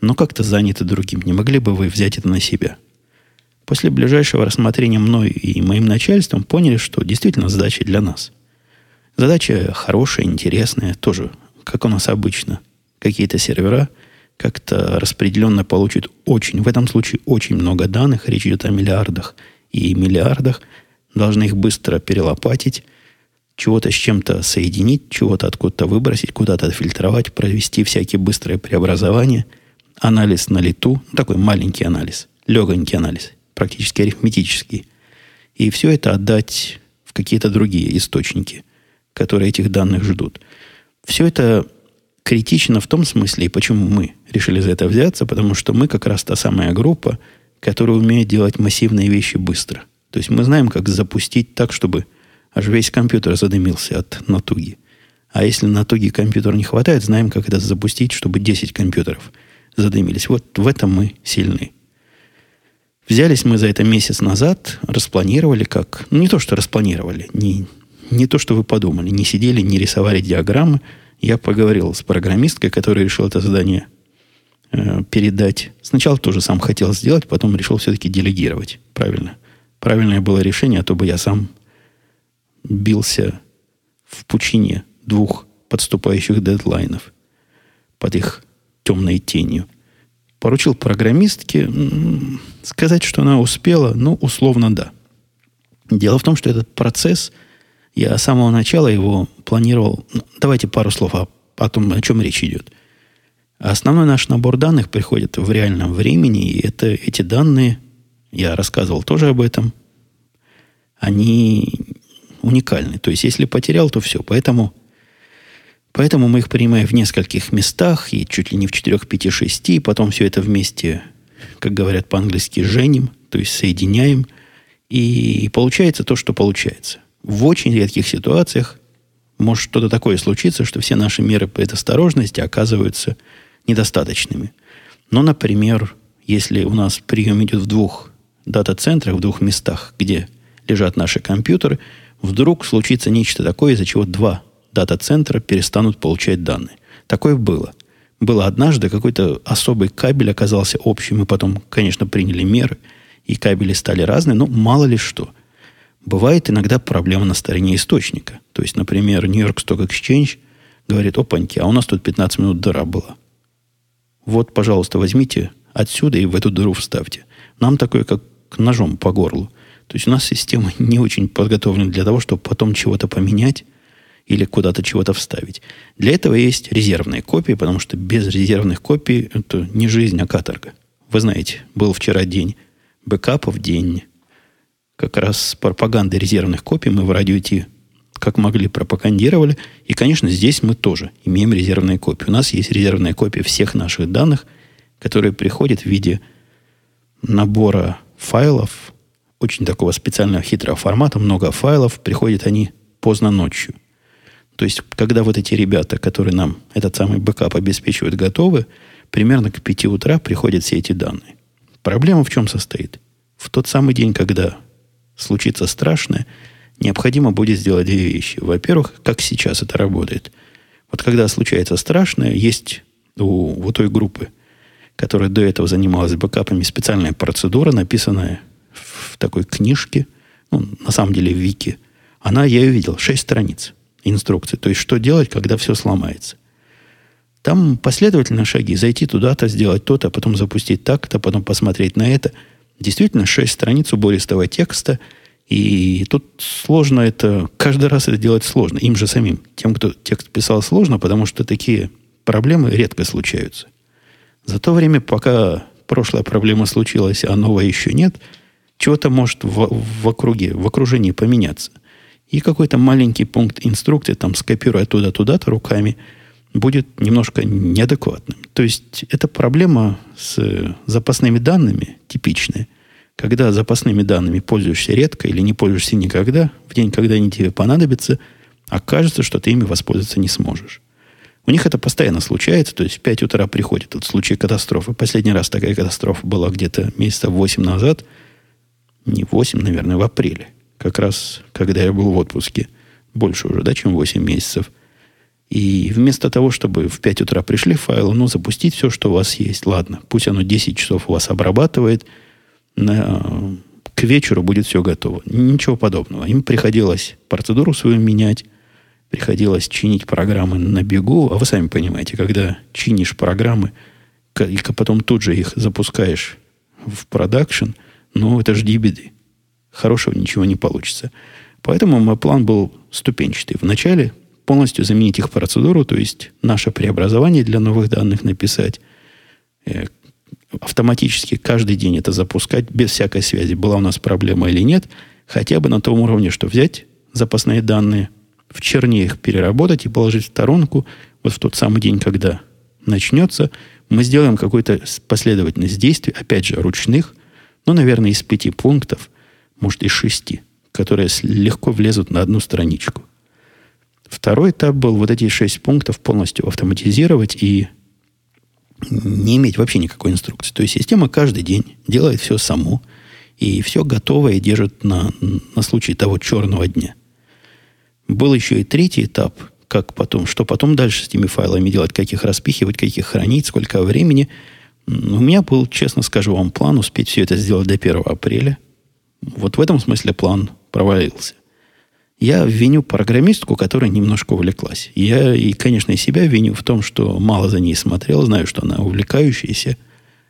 но 0.00 0.14
как-то 0.14 0.42
заняты 0.42 0.84
другим. 0.84 1.22
Не 1.22 1.32
могли 1.32 1.58
бы 1.58 1.74
вы 1.74 1.88
взять 1.88 2.18
это 2.18 2.28
на 2.28 2.40
себя? 2.40 2.76
После 3.66 3.90
ближайшего 3.90 4.44
рассмотрения 4.44 4.98
мной 4.98 5.30
и 5.30 5.62
моим 5.62 5.86
начальством 5.86 6.44
поняли, 6.44 6.76
что 6.76 7.04
действительно 7.04 7.48
задача 7.48 7.84
для 7.84 8.00
нас. 8.00 8.32
Задача 9.16 9.72
хорошая, 9.72 10.26
интересная, 10.26 10.94
тоже, 10.94 11.30
как 11.64 11.84
у 11.84 11.88
нас 11.88 12.08
обычно– 12.08 12.60
какие-то 13.04 13.36
сервера 13.38 13.90
как-то 14.36 14.98
распределенно 14.98 15.62
получат 15.62 16.08
очень, 16.24 16.62
в 16.62 16.66
этом 16.66 16.88
случае 16.88 17.20
очень 17.26 17.54
много 17.54 17.86
данных, 17.86 18.28
речь 18.28 18.46
идет 18.46 18.64
о 18.64 18.70
миллиардах 18.70 19.36
и 19.70 19.94
миллиардах, 19.94 20.62
должны 21.14 21.44
их 21.44 21.56
быстро 21.56 22.00
перелопатить, 22.00 22.82
чего-то 23.56 23.90
с 23.90 23.94
чем-то 23.94 24.42
соединить, 24.42 25.10
чего-то 25.10 25.46
откуда-то 25.46 25.86
выбросить, 25.86 26.32
куда-то 26.32 26.66
отфильтровать, 26.66 27.32
провести 27.32 27.84
всякие 27.84 28.18
быстрые 28.18 28.58
преобразования, 28.58 29.46
анализ 30.00 30.48
на 30.48 30.58
лету, 30.58 31.00
такой 31.14 31.36
маленький 31.36 31.84
анализ, 31.84 32.28
легонький 32.46 32.96
анализ, 32.96 33.32
практически 33.54 34.02
арифметический. 34.02 34.86
И 35.54 35.70
все 35.70 35.90
это 35.90 36.12
отдать 36.12 36.80
в 37.04 37.12
какие-то 37.12 37.50
другие 37.50 37.96
источники, 37.96 38.64
которые 39.12 39.48
этих 39.48 39.70
данных 39.70 40.04
ждут. 40.04 40.40
Все 41.04 41.26
это 41.26 41.66
критично 42.22 42.80
в 42.80 42.86
том 42.86 43.04
смысле, 43.04 43.46
и 43.46 43.48
почему 43.48 43.88
мы 43.88 44.14
решили 44.32 44.60
за 44.60 44.70
это 44.70 44.88
взяться, 44.88 45.26
потому 45.26 45.54
что 45.54 45.72
мы 45.72 45.86
как 45.86 46.06
раз 46.06 46.24
та 46.24 46.34
самая 46.36 46.72
группа, 46.72 47.18
которая 47.60 47.96
умеет 47.96 48.28
делать 48.28 48.58
массивные 48.58 49.08
вещи 49.08 49.36
быстро. 49.36 49.84
То 50.10 50.18
есть 50.18 50.30
мы 50.30 50.44
знаем, 50.44 50.68
как 50.68 50.88
запустить 50.88 51.54
так, 51.54 51.72
чтобы 51.72 52.06
аж 52.52 52.68
весь 52.68 52.90
компьютер 52.90 53.36
задымился 53.36 53.98
от 53.98 54.26
натуги. 54.28 54.78
А 55.30 55.44
если 55.44 55.66
натуги 55.66 56.08
компьютера 56.08 56.54
не 56.54 56.62
хватает, 56.62 57.02
знаем, 57.02 57.28
как 57.28 57.48
это 57.48 57.58
запустить, 57.58 58.12
чтобы 58.12 58.38
10 58.38 58.72
компьютеров 58.72 59.32
задымились. 59.76 60.28
Вот 60.28 60.56
в 60.56 60.66
этом 60.66 60.92
мы 60.92 61.14
сильны. 61.24 61.72
Взялись 63.08 63.44
мы 63.44 63.58
за 63.58 63.68
это 63.68 63.84
месяц 63.84 64.20
назад, 64.20 64.78
распланировали 64.86 65.64
как... 65.64 66.06
Ну, 66.10 66.18
не 66.18 66.28
то, 66.28 66.38
что 66.38 66.56
распланировали, 66.56 67.28
не, 67.34 67.66
не 68.10 68.26
то, 68.26 68.38
что 68.38 68.54
вы 68.54 68.64
подумали. 68.64 69.10
Не 69.10 69.24
сидели, 69.24 69.60
не 69.60 69.78
рисовали 69.78 70.20
диаграммы– 70.20 70.80
я 71.24 71.38
поговорил 71.38 71.94
с 71.94 72.02
программисткой, 72.02 72.70
которая 72.70 73.04
решила 73.04 73.28
это 73.28 73.40
задание 73.40 73.86
э, 74.72 75.02
передать. 75.04 75.72
Сначала 75.80 76.18
тоже 76.18 76.40
сам 76.40 76.60
хотел 76.60 76.92
сделать, 76.92 77.26
потом 77.26 77.56
решил 77.56 77.78
все-таки 77.78 78.08
делегировать. 78.08 78.78
Правильно. 78.92 79.36
Правильное 79.80 80.20
было 80.20 80.40
решение, 80.40 80.80
а 80.80 80.84
то 80.84 80.94
бы 80.94 81.06
я 81.06 81.16
сам 81.16 81.48
бился 82.62 83.40
в 84.04 84.26
пучине 84.26 84.84
двух 85.02 85.46
подступающих 85.68 86.42
дедлайнов 86.42 87.12
под 87.98 88.16
их 88.16 88.44
темной 88.82 89.18
тенью. 89.18 89.66
Поручил 90.44 90.74
программистке 90.74 91.72
сказать, 92.62 93.02
что 93.02 93.22
она 93.22 93.40
успела, 93.40 93.94
ну, 93.94 94.14
условно, 94.20 94.74
да. 94.74 94.90
Дело 95.90 96.18
в 96.18 96.22
том, 96.22 96.36
что 96.36 96.50
этот 96.50 96.74
процесс– 96.74 97.32
я 97.94 98.18
с 98.18 98.22
самого 98.22 98.50
начала 98.50 98.88
его 98.88 99.28
планировал... 99.44 100.04
Ну, 100.12 100.22
давайте 100.40 100.66
пару 100.66 100.90
слов 100.90 101.14
о, 101.14 101.28
о 101.56 101.68
том, 101.68 101.92
о 101.92 102.00
чем 102.00 102.20
речь 102.20 102.42
идет. 102.42 102.72
Основной 103.58 104.04
наш 104.04 104.28
набор 104.28 104.56
данных 104.56 104.90
приходит 104.90 105.36
в 105.36 105.50
реальном 105.50 105.92
времени, 105.92 106.50
и 106.50 106.66
это, 106.66 106.88
эти 106.88 107.22
данные, 107.22 107.78
я 108.32 108.56
рассказывал 108.56 109.04
тоже 109.04 109.28
об 109.28 109.40
этом, 109.40 109.72
они 110.98 111.72
уникальны. 112.42 112.98
То 112.98 113.10
есть, 113.10 113.22
если 113.22 113.44
потерял, 113.44 113.90
то 113.90 114.00
все. 114.00 114.22
Поэтому, 114.22 114.74
поэтому 115.94 116.28
мы 116.28 116.40
их 116.40 116.50
принимаем 116.50 116.86
в 116.86 116.92
нескольких 116.92 117.52
местах, 117.52 118.12
и 118.12 118.26
чуть 118.26 118.52
ли 118.52 118.58
не 118.58 118.66
в 118.66 118.72
4, 118.72 118.98
5, 118.98 119.32
6, 119.32 119.70
и 119.70 119.78
потом 119.78 120.10
все 120.10 120.26
это 120.26 120.42
вместе, 120.42 121.02
как 121.60 121.72
говорят 121.72 122.08
по-английски, 122.10 122.60
женим, 122.60 123.10
то 123.30 123.38
есть 123.38 123.52
соединяем, 123.52 124.26
и 124.90 125.48
получается 125.52 126.04
то, 126.04 126.16
что 126.16 126.34
получается 126.34 126.98
в 127.22 127.46
очень 127.46 127.74
редких 127.74 128.06
ситуациях 128.06 128.78
может 129.38 129.64
что-то 129.64 129.88
такое 129.88 130.16
случиться, 130.16 130.64
что 130.64 130.80
все 130.80 130.96
наши 130.96 131.22
меры 131.22 131.48
предосторожности 131.48 132.40
оказываются 132.40 133.16
недостаточными. 133.66 134.52
Но, 135.10 135.22
например, 135.22 135.94
если 136.26 136.64
у 136.64 136.74
нас 136.74 137.00
прием 137.04 137.42
идет 137.42 137.62
в 137.62 137.66
двух 137.66 138.10
дата-центрах, 138.46 139.16
в 139.16 139.20
двух 139.20 139.40
местах, 139.40 139.94
где 139.98 140.28
лежат 140.68 140.96
наши 140.96 141.20
компьютеры, 141.20 141.78
вдруг 142.20 142.64
случится 142.64 143.10
нечто 143.10 143.42
такое, 143.42 143.72
из-за 143.74 143.84
чего 143.84 144.04
два 144.04 144.42
дата-центра 144.74 145.40
перестанут 145.40 145.98
получать 145.98 146.44
данные. 146.44 146.76
Такое 147.06 147.36
было. 147.36 147.72
Было 148.20 148.46
однажды, 148.46 148.90
какой-то 148.90 149.40
особый 149.44 149.88
кабель 149.88 150.30
оказался 150.30 150.78
общим, 150.84 151.22
и 151.22 151.26
потом, 151.26 151.62
конечно, 151.68 152.06
приняли 152.06 152.42
меры, 152.42 152.78
и 153.24 153.36
кабели 153.36 153.72
стали 153.72 154.02
разные, 154.02 154.34
но 154.34 154.46
мало 154.46 154.84
ли 154.84 154.96
что– 154.96 155.30
Бывает 156.04 156.50
иногда 156.50 156.78
проблема 156.78 157.24
на 157.24 157.34
стороне 157.34 157.76
источника. 157.76 158.40
То 158.52 158.62
есть, 158.62 158.76
например, 158.76 159.26
Нью-Йорк 159.26 159.60
Stock 159.60 159.86
Exchange 159.86 160.38
говорит, 160.86 161.16
опаньки, 161.16 161.58
а 161.58 161.66
у 161.66 161.72
нас 161.72 161.86
тут 161.86 162.02
15 162.02 162.40
минут 162.40 162.60
дыра 162.60 162.84
была. 162.84 163.16
Вот, 164.26 164.52
пожалуйста, 164.52 164.98
возьмите 164.98 165.50
отсюда 165.72 166.18
и 166.18 166.26
в 166.26 166.36
эту 166.36 166.50
дыру 166.50 166.74
вставьте. 166.74 167.24
Нам 167.58 167.78
такое, 167.78 168.04
как 168.04 168.22
ножом 168.58 168.98
по 168.98 169.12
горлу. 169.12 169.50
То 169.86 169.96
есть 169.96 170.06
у 170.06 170.10
нас 170.10 170.24
система 170.24 170.72
не 170.78 170.98
очень 170.98 171.28
подготовлена 171.28 171.90
для 171.90 172.04
того, 172.04 172.20
чтобы 172.20 172.42
потом 172.42 172.74
чего-то 172.74 173.08
поменять 173.08 173.64
или 174.26 174.44
куда-то 174.44 174.82
чего-то 174.82 175.12
вставить. 175.12 175.60
Для 175.98 176.14
этого 176.14 176.34
есть 176.34 176.72
резервные 176.72 177.22
копии, 177.22 177.52
потому 177.52 177.78
что 177.78 177.96
без 177.96 178.26
резервных 178.28 178.80
копий 178.80 179.30
это 179.32 179.68
не 179.72 179.88
жизнь, 179.88 180.20
а 180.20 180.26
каторга. 180.26 180.72
Вы 181.10 181.20
знаете, 181.20 181.62
был 181.74 181.92
вчера 181.92 182.24
день 182.24 182.56
бэкапов, 183.04 183.58
день 183.58 184.04
как 184.96 185.16
раз 185.16 185.48
с 185.48 185.54
пропагандой 185.54 186.18
резервных 186.18 186.62
копий 186.62 186.90
мы 186.90 187.04
в 187.04 187.10
радио 187.10 187.38
Ти 187.38 187.66
как 188.18 188.38
могли 188.38 188.68
пропагандировали. 188.68 189.58
И, 189.84 189.92
конечно, 189.92 190.30
здесь 190.30 190.62
мы 190.62 190.74
тоже 190.74 191.10
имеем 191.24 191.52
резервные 191.52 191.98
копии. 191.98 192.26
У 192.26 192.30
нас 192.30 192.54
есть 192.54 192.70
резервные 192.70 193.12
копии 193.12 193.40
всех 193.40 193.74
наших 193.74 194.10
данных, 194.10 194.46
которые 194.98 195.32
приходят 195.32 195.80
в 195.80 195.86
виде 195.86 196.20
набора 197.22 197.98
файлов, 198.16 198.94
очень 199.40 199.66
такого 199.66 199.92
специального 199.92 200.42
хитрого 200.42 200.76
формата, 200.76 201.18
много 201.18 201.50
файлов, 201.50 202.00
приходят 202.00 202.46
они 202.46 202.70
поздно 203.00 203.30
ночью. 203.30 203.74
То 204.56 204.64
есть, 204.64 204.82
когда 204.90 205.22
вот 205.22 205.36
эти 205.36 205.54
ребята, 205.54 205.98
которые 205.98 206.34
нам 206.34 206.58
этот 206.74 206.94
самый 206.94 207.18
бэкап 207.18 207.56
обеспечивают, 207.56 208.14
готовы, 208.14 208.66
примерно 209.10 209.50
к 209.50 209.60
5 209.60 209.86
утра 209.86 210.18
приходят 210.18 210.62
все 210.62 210.76
эти 210.78 210.92
данные. 210.92 211.36
Проблема 211.82 212.24
в 212.24 212.30
чем 212.30 212.46
состоит? 212.46 213.00
В 213.36 213.50
тот 213.50 213.66
самый 213.66 213.94
день, 213.94 214.14
когда 214.14 214.56
случится 215.16 215.66
страшное, 215.66 216.26
необходимо 216.78 217.32
будет 217.32 217.58
сделать 217.58 217.86
две 217.86 218.12
вещи. 218.12 218.38
Во-первых, 218.40 218.94
как 219.02 219.20
сейчас 219.20 219.62
это 219.62 219.76
работает. 219.76 220.32
Вот 220.90 221.02
когда 221.02 221.26
случается 221.28 221.76
страшное, 221.76 222.32
есть 222.32 222.84
у, 223.18 223.66
у 223.66 223.72
той 223.72 223.88
группы, 223.90 224.28
которая 224.96 225.28
до 225.28 225.42
этого 225.42 225.66
занималась 225.66 226.14
бэкапами, 226.14 226.62
специальная 226.62 227.12
процедура, 227.12 227.72
написанная 227.72 228.40
в 228.72 229.18
такой 229.18 229.44
книжке, 229.44 230.06
ну, 230.52 230.64
на 230.80 230.92
самом 230.92 231.12
деле 231.12 231.34
в 231.34 231.38
Вики. 231.38 231.78
Она, 232.20 232.44
я 232.44 232.60
ее 232.60 232.70
видел, 232.70 232.96
6 232.96 233.20
страниц 233.20 233.74
инструкции. 234.04 234.56
То 234.56 234.68
есть, 234.68 234.80
что 234.80 234.98
делать, 234.98 235.28
когда 235.28 235.56
все 235.56 235.74
сломается. 235.74 236.36
Там 237.42 237.76
последовательные 237.76 238.44
шаги. 238.44 238.74
Зайти 238.76 239.06
туда-то, 239.06 239.48
сделать 239.48 239.84
то-то, 239.84 240.10
потом 240.10 240.36
запустить 240.36 240.84
так-то, 240.84 241.18
потом 241.18 241.44
посмотреть 241.44 241.96
на 241.96 242.08
это. 242.14 242.32
Действительно, 242.80 243.26
6 243.26 243.52
страниц 243.52 243.92
убористого 243.92 244.46
текста. 244.46 244.98
И 245.48 246.06
тут 246.08 246.24
сложно 246.38 247.00
это... 247.00 247.48
Каждый 247.56 247.88
раз 247.88 248.08
это 248.08 248.16
делать 248.16 248.44
сложно. 248.44 248.78
Им 248.78 248.96
же 248.96 249.06
самим. 249.06 249.40
Тем, 249.56 249.74
кто 249.74 249.90
текст 249.90 250.30
писал, 250.30 250.62
сложно, 250.62 250.98
потому 250.98 251.26
что 251.26 251.44
такие 251.44 251.90
проблемы 252.24 252.70
редко 252.70 253.04
случаются. 253.04 253.66
За 254.46 254.58
то 254.58 254.72
время, 254.72 255.00
пока 255.00 255.64
прошлая 255.86 256.22
проблема 256.22 256.66
случилась, 256.66 257.24
а 257.24 257.36
новая 257.36 257.66
еще 257.66 257.92
нет, 257.92 258.16
чего-то 258.78 259.10
может 259.10 259.44
в, 259.44 259.68
в 259.70 260.08
округе, 260.08 260.54
в 260.54 260.66
окружении 260.66 261.12
поменяться. 261.12 261.70
И 262.28 262.40
какой-то 262.40 262.78
маленький 262.78 263.24
пункт 263.24 263.60
инструкции, 263.62 264.14
там, 264.14 264.34
скопируя 264.34 264.86
туда-туда-то 264.86 265.50
руками, 265.50 265.96
будет 266.52 267.00
немножко 267.00 267.44
неадекватным. 267.44 268.38
То 268.52 268.62
есть, 268.62 269.04
это 269.10 269.28
проблема 269.28 269.98
с 270.16 270.76
запасными 270.86 271.38
данными 271.38 271.98
типичная. 272.08 272.68
Когда 273.16 273.52
запасными 273.52 274.02
данными 274.02 274.40
пользуешься 274.40 274.92
редко 274.92 275.28
или 275.28 275.40
не 275.40 275.52
пользуешься 275.52 275.96
никогда, 275.96 276.50
в 276.68 276.74
день, 276.74 276.90
когда 276.90 277.14
они 277.14 277.30
тебе 277.30 277.50
понадобятся, 277.50 278.18
окажется, 278.68 279.22
что 279.22 279.38
ты 279.38 279.50
ими 279.50 279.64
воспользоваться 279.64 280.18
не 280.18 280.28
сможешь. 280.28 280.80
У 281.46 281.50
них 281.50 281.66
это 281.66 281.76
постоянно 281.76 282.20
случается, 282.20 282.74
то 282.74 282.82
есть 282.82 282.96
в 282.96 283.00
5 283.00 283.24
утра 283.24 283.46
приходит 283.46 283.88
этот 283.88 284.04
случай 284.04 284.34
катастрофы. 284.34 284.94
Последний 284.94 285.32
раз 285.32 285.50
такая 285.50 285.74
катастрофа 285.74 286.26
была 286.26 286.48
где-то 286.48 286.92
месяца 286.96 287.28
8 287.28 287.62
назад. 287.62 288.04
Не 289.04 289.26
8, 289.30 289.60
наверное, 289.60 289.96
в 289.96 290.02
апреле. 290.02 290.48
Как 290.84 290.98
раз, 290.98 291.40
когда 291.54 291.82
я 291.82 291.94
был 291.94 292.12
в 292.12 292.18
отпуске. 292.18 292.68
Больше 293.14 293.48
уже, 293.48 293.62
да, 293.62 293.72
чем 293.72 293.94
8 293.94 294.22
месяцев. 294.22 294.70
И 295.48 295.90
вместо 295.94 296.28
того, 296.28 296.50
чтобы 296.50 296.88
в 296.88 297.00
5 297.00 297.22
утра 297.22 297.42
пришли 297.42 297.72
файлы, 297.74 298.14
ну, 298.14 298.26
запустить 298.26 298.74
все, 298.74 298.90
что 298.90 299.08
у 299.08 299.14
вас 299.14 299.36
есть. 299.36 299.64
Ладно, 299.64 300.00
пусть 300.10 300.28
оно 300.28 300.42
10 300.42 300.76
часов 300.76 301.08
у 301.08 301.14
вас 301.14 301.30
обрабатывает. 301.30 302.04
На, 302.76 303.56
к 303.94 304.02
вечеру 304.02 304.42
будет 304.42 304.66
все 304.66 304.82
готово. 304.82 305.22
Ничего 305.24 305.78
подобного. 305.78 306.26
Им 306.26 306.42
приходилось 306.42 307.16
процедуру 307.30 307.72
свою 307.72 307.98
менять, 307.98 308.44
приходилось 309.08 309.70
чинить 309.70 310.04
программы 310.04 310.58
на 310.58 310.82
бегу. 310.82 311.30
А 311.32 311.38
вы 311.38 311.46
сами 311.46 311.68
понимаете, 311.68 312.18
когда 312.18 312.58
чинишь 312.74 313.16
программы, 313.16 313.72
и 314.38 314.58
потом 314.76 315.00
тут 315.00 315.22
же 315.22 315.34
их 315.34 315.54
запускаешь 315.56 316.36
в 316.84 317.06
продакшн, 317.06 317.70
ну, 318.12 318.38
это 318.38 318.54
жди 318.54 318.76
беды. 318.76 319.13
Хорошего 319.74 320.14
ничего 320.14 320.44
не 320.44 320.56
получится. 320.56 321.10
Поэтому 321.62 321.98
мой 321.98 322.16
план 322.16 322.46
был 322.46 322.72
ступенчатый. 322.90 323.56
Вначале 323.60 324.12
полностью 324.46 324.84
заменить 324.84 325.18
их 325.18 325.30
процедуру, 325.30 325.84
то 325.84 325.96
есть 325.96 326.30
наше 326.42 326.70
преобразование 326.70 327.42
для 327.42 327.58
новых 327.58 327.88
данных 327.88 328.22
написать, 328.22 328.80
э, 329.66 329.86
автоматически 330.60 331.36
каждый 331.36 331.76
день 331.76 331.98
это 331.98 332.12
запускать 332.12 332.70
без 332.70 332.90
всякой 332.90 333.22
связи, 333.22 333.54
была 333.54 333.76
у 333.76 333.80
нас 333.80 333.98
проблема 333.98 334.48
или 334.48 334.60
нет, 334.60 334.86
хотя 335.26 335.58
бы 335.58 335.68
на 335.68 335.80
том 335.80 336.00
уровне, 336.00 336.30
что 336.30 336.46
взять 336.46 336.86
запасные 337.12 337.62
данные, 337.62 338.10
в 338.50 338.60
черне 338.60 339.04
их 339.04 339.18
переработать 339.18 339.86
и 339.86 339.88
положить 339.88 340.24
в 340.24 340.28
сторонку 340.28 340.86
вот 341.24 341.32
в 341.32 341.38
тот 341.38 341.56
самый 341.56 341.80
день, 341.80 341.98
когда 341.98 342.42
начнется, 342.86 343.50
мы 343.88 344.04
сделаем 344.04 344.36
какую-то 344.36 344.80
последовательность 345.08 345.78
действий, 345.78 346.14
опять 346.16 346.44
же, 346.44 346.56
ручных, 346.56 347.14
ну, 347.66 347.72
наверное, 347.72 348.10
из 348.10 348.22
пяти 348.22 348.50
пунктов, 348.50 349.10
может, 349.60 349.82
из 349.82 349.90
шести, 349.90 350.42
которые 350.72 351.08
легко 351.22 351.72
влезут 351.72 352.10
на 352.10 352.20
одну 352.20 352.40
страничку. 352.40 353.02
Второй 354.06 354.50
этап 354.50 354.74
был 354.74 354.96
вот 354.96 355.10
эти 355.10 355.28
шесть 355.28 355.60
пунктов 355.62 356.00
полностью 356.00 356.46
автоматизировать 356.46 357.36
и 357.42 357.68
не 358.90 359.36
иметь 359.36 359.56
вообще 359.56 359.78
никакой 359.78 360.12
инструкции. 360.12 360.52
То 360.52 360.62
есть 360.62 360.74
система 360.74 361.08
каждый 361.08 361.42
день 361.42 361.76
делает 361.88 362.20
все 362.20 362.38
само, 362.38 362.82
и 363.38 363.62
все 363.62 363.84
готовое 363.84 364.40
держит 364.40 364.84
на, 364.84 365.10
на 365.56 365.62
случай 365.62 365.94
того 365.94 366.18
черного 366.18 366.68
дня– 366.68 366.94
был 368.08 368.34
еще 368.34 368.60
и 368.60 368.64
третий 368.64 369.04
этап, 369.04 369.38
как 369.68 369.94
потом, 369.94 370.26
что 370.26 370.44
потом 370.44 370.76
дальше 370.76 371.04
с 371.04 371.08
этими 371.08 371.26
файлами 371.26 371.70
делать, 371.70 371.92
как 371.92 372.12
их 372.12 372.22
распихивать, 372.24 372.76
как 372.76 372.88
их 372.88 373.06
хранить, 373.06 373.46
сколько 373.46 373.82
времени. 373.82 374.28
У 374.86 375.18
меня 375.18 375.42
был, 375.42 375.66
честно 375.66 376.02
скажу 376.02 376.34
вам, 376.34 376.50
план 376.50 376.78
успеть 376.78 377.08
все 377.08 377.22
это 377.22 377.36
сделать 377.36 377.66
до 377.66 377.74
1 377.74 378.02
апреля. 378.04 378.58
Вот 379.36 379.56
в 379.56 379.60
этом 379.60 379.78
смысле 379.78 380.12
план 380.12 380.50
провалился. 380.70 381.34
Я 382.18 382.44
виню 382.44 382.82
программистку, 382.82 383.56
которая 383.56 383.90
немножко 383.90 384.34
увлеклась. 384.34 384.90
Я, 384.94 385.34
и, 385.34 385.52
конечно, 385.52 385.92
и 385.92 385.96
себя 385.96 386.26
виню 386.26 386.54
в 386.54 386.62
том, 386.62 386.80
что 386.80 387.18
мало 387.18 387.48
за 387.48 387.60
ней 387.60 387.74
смотрел, 387.74 388.22
знаю, 388.22 388.46
что 388.46 388.62
она 388.62 388.76
увлекающаяся. 388.76 389.76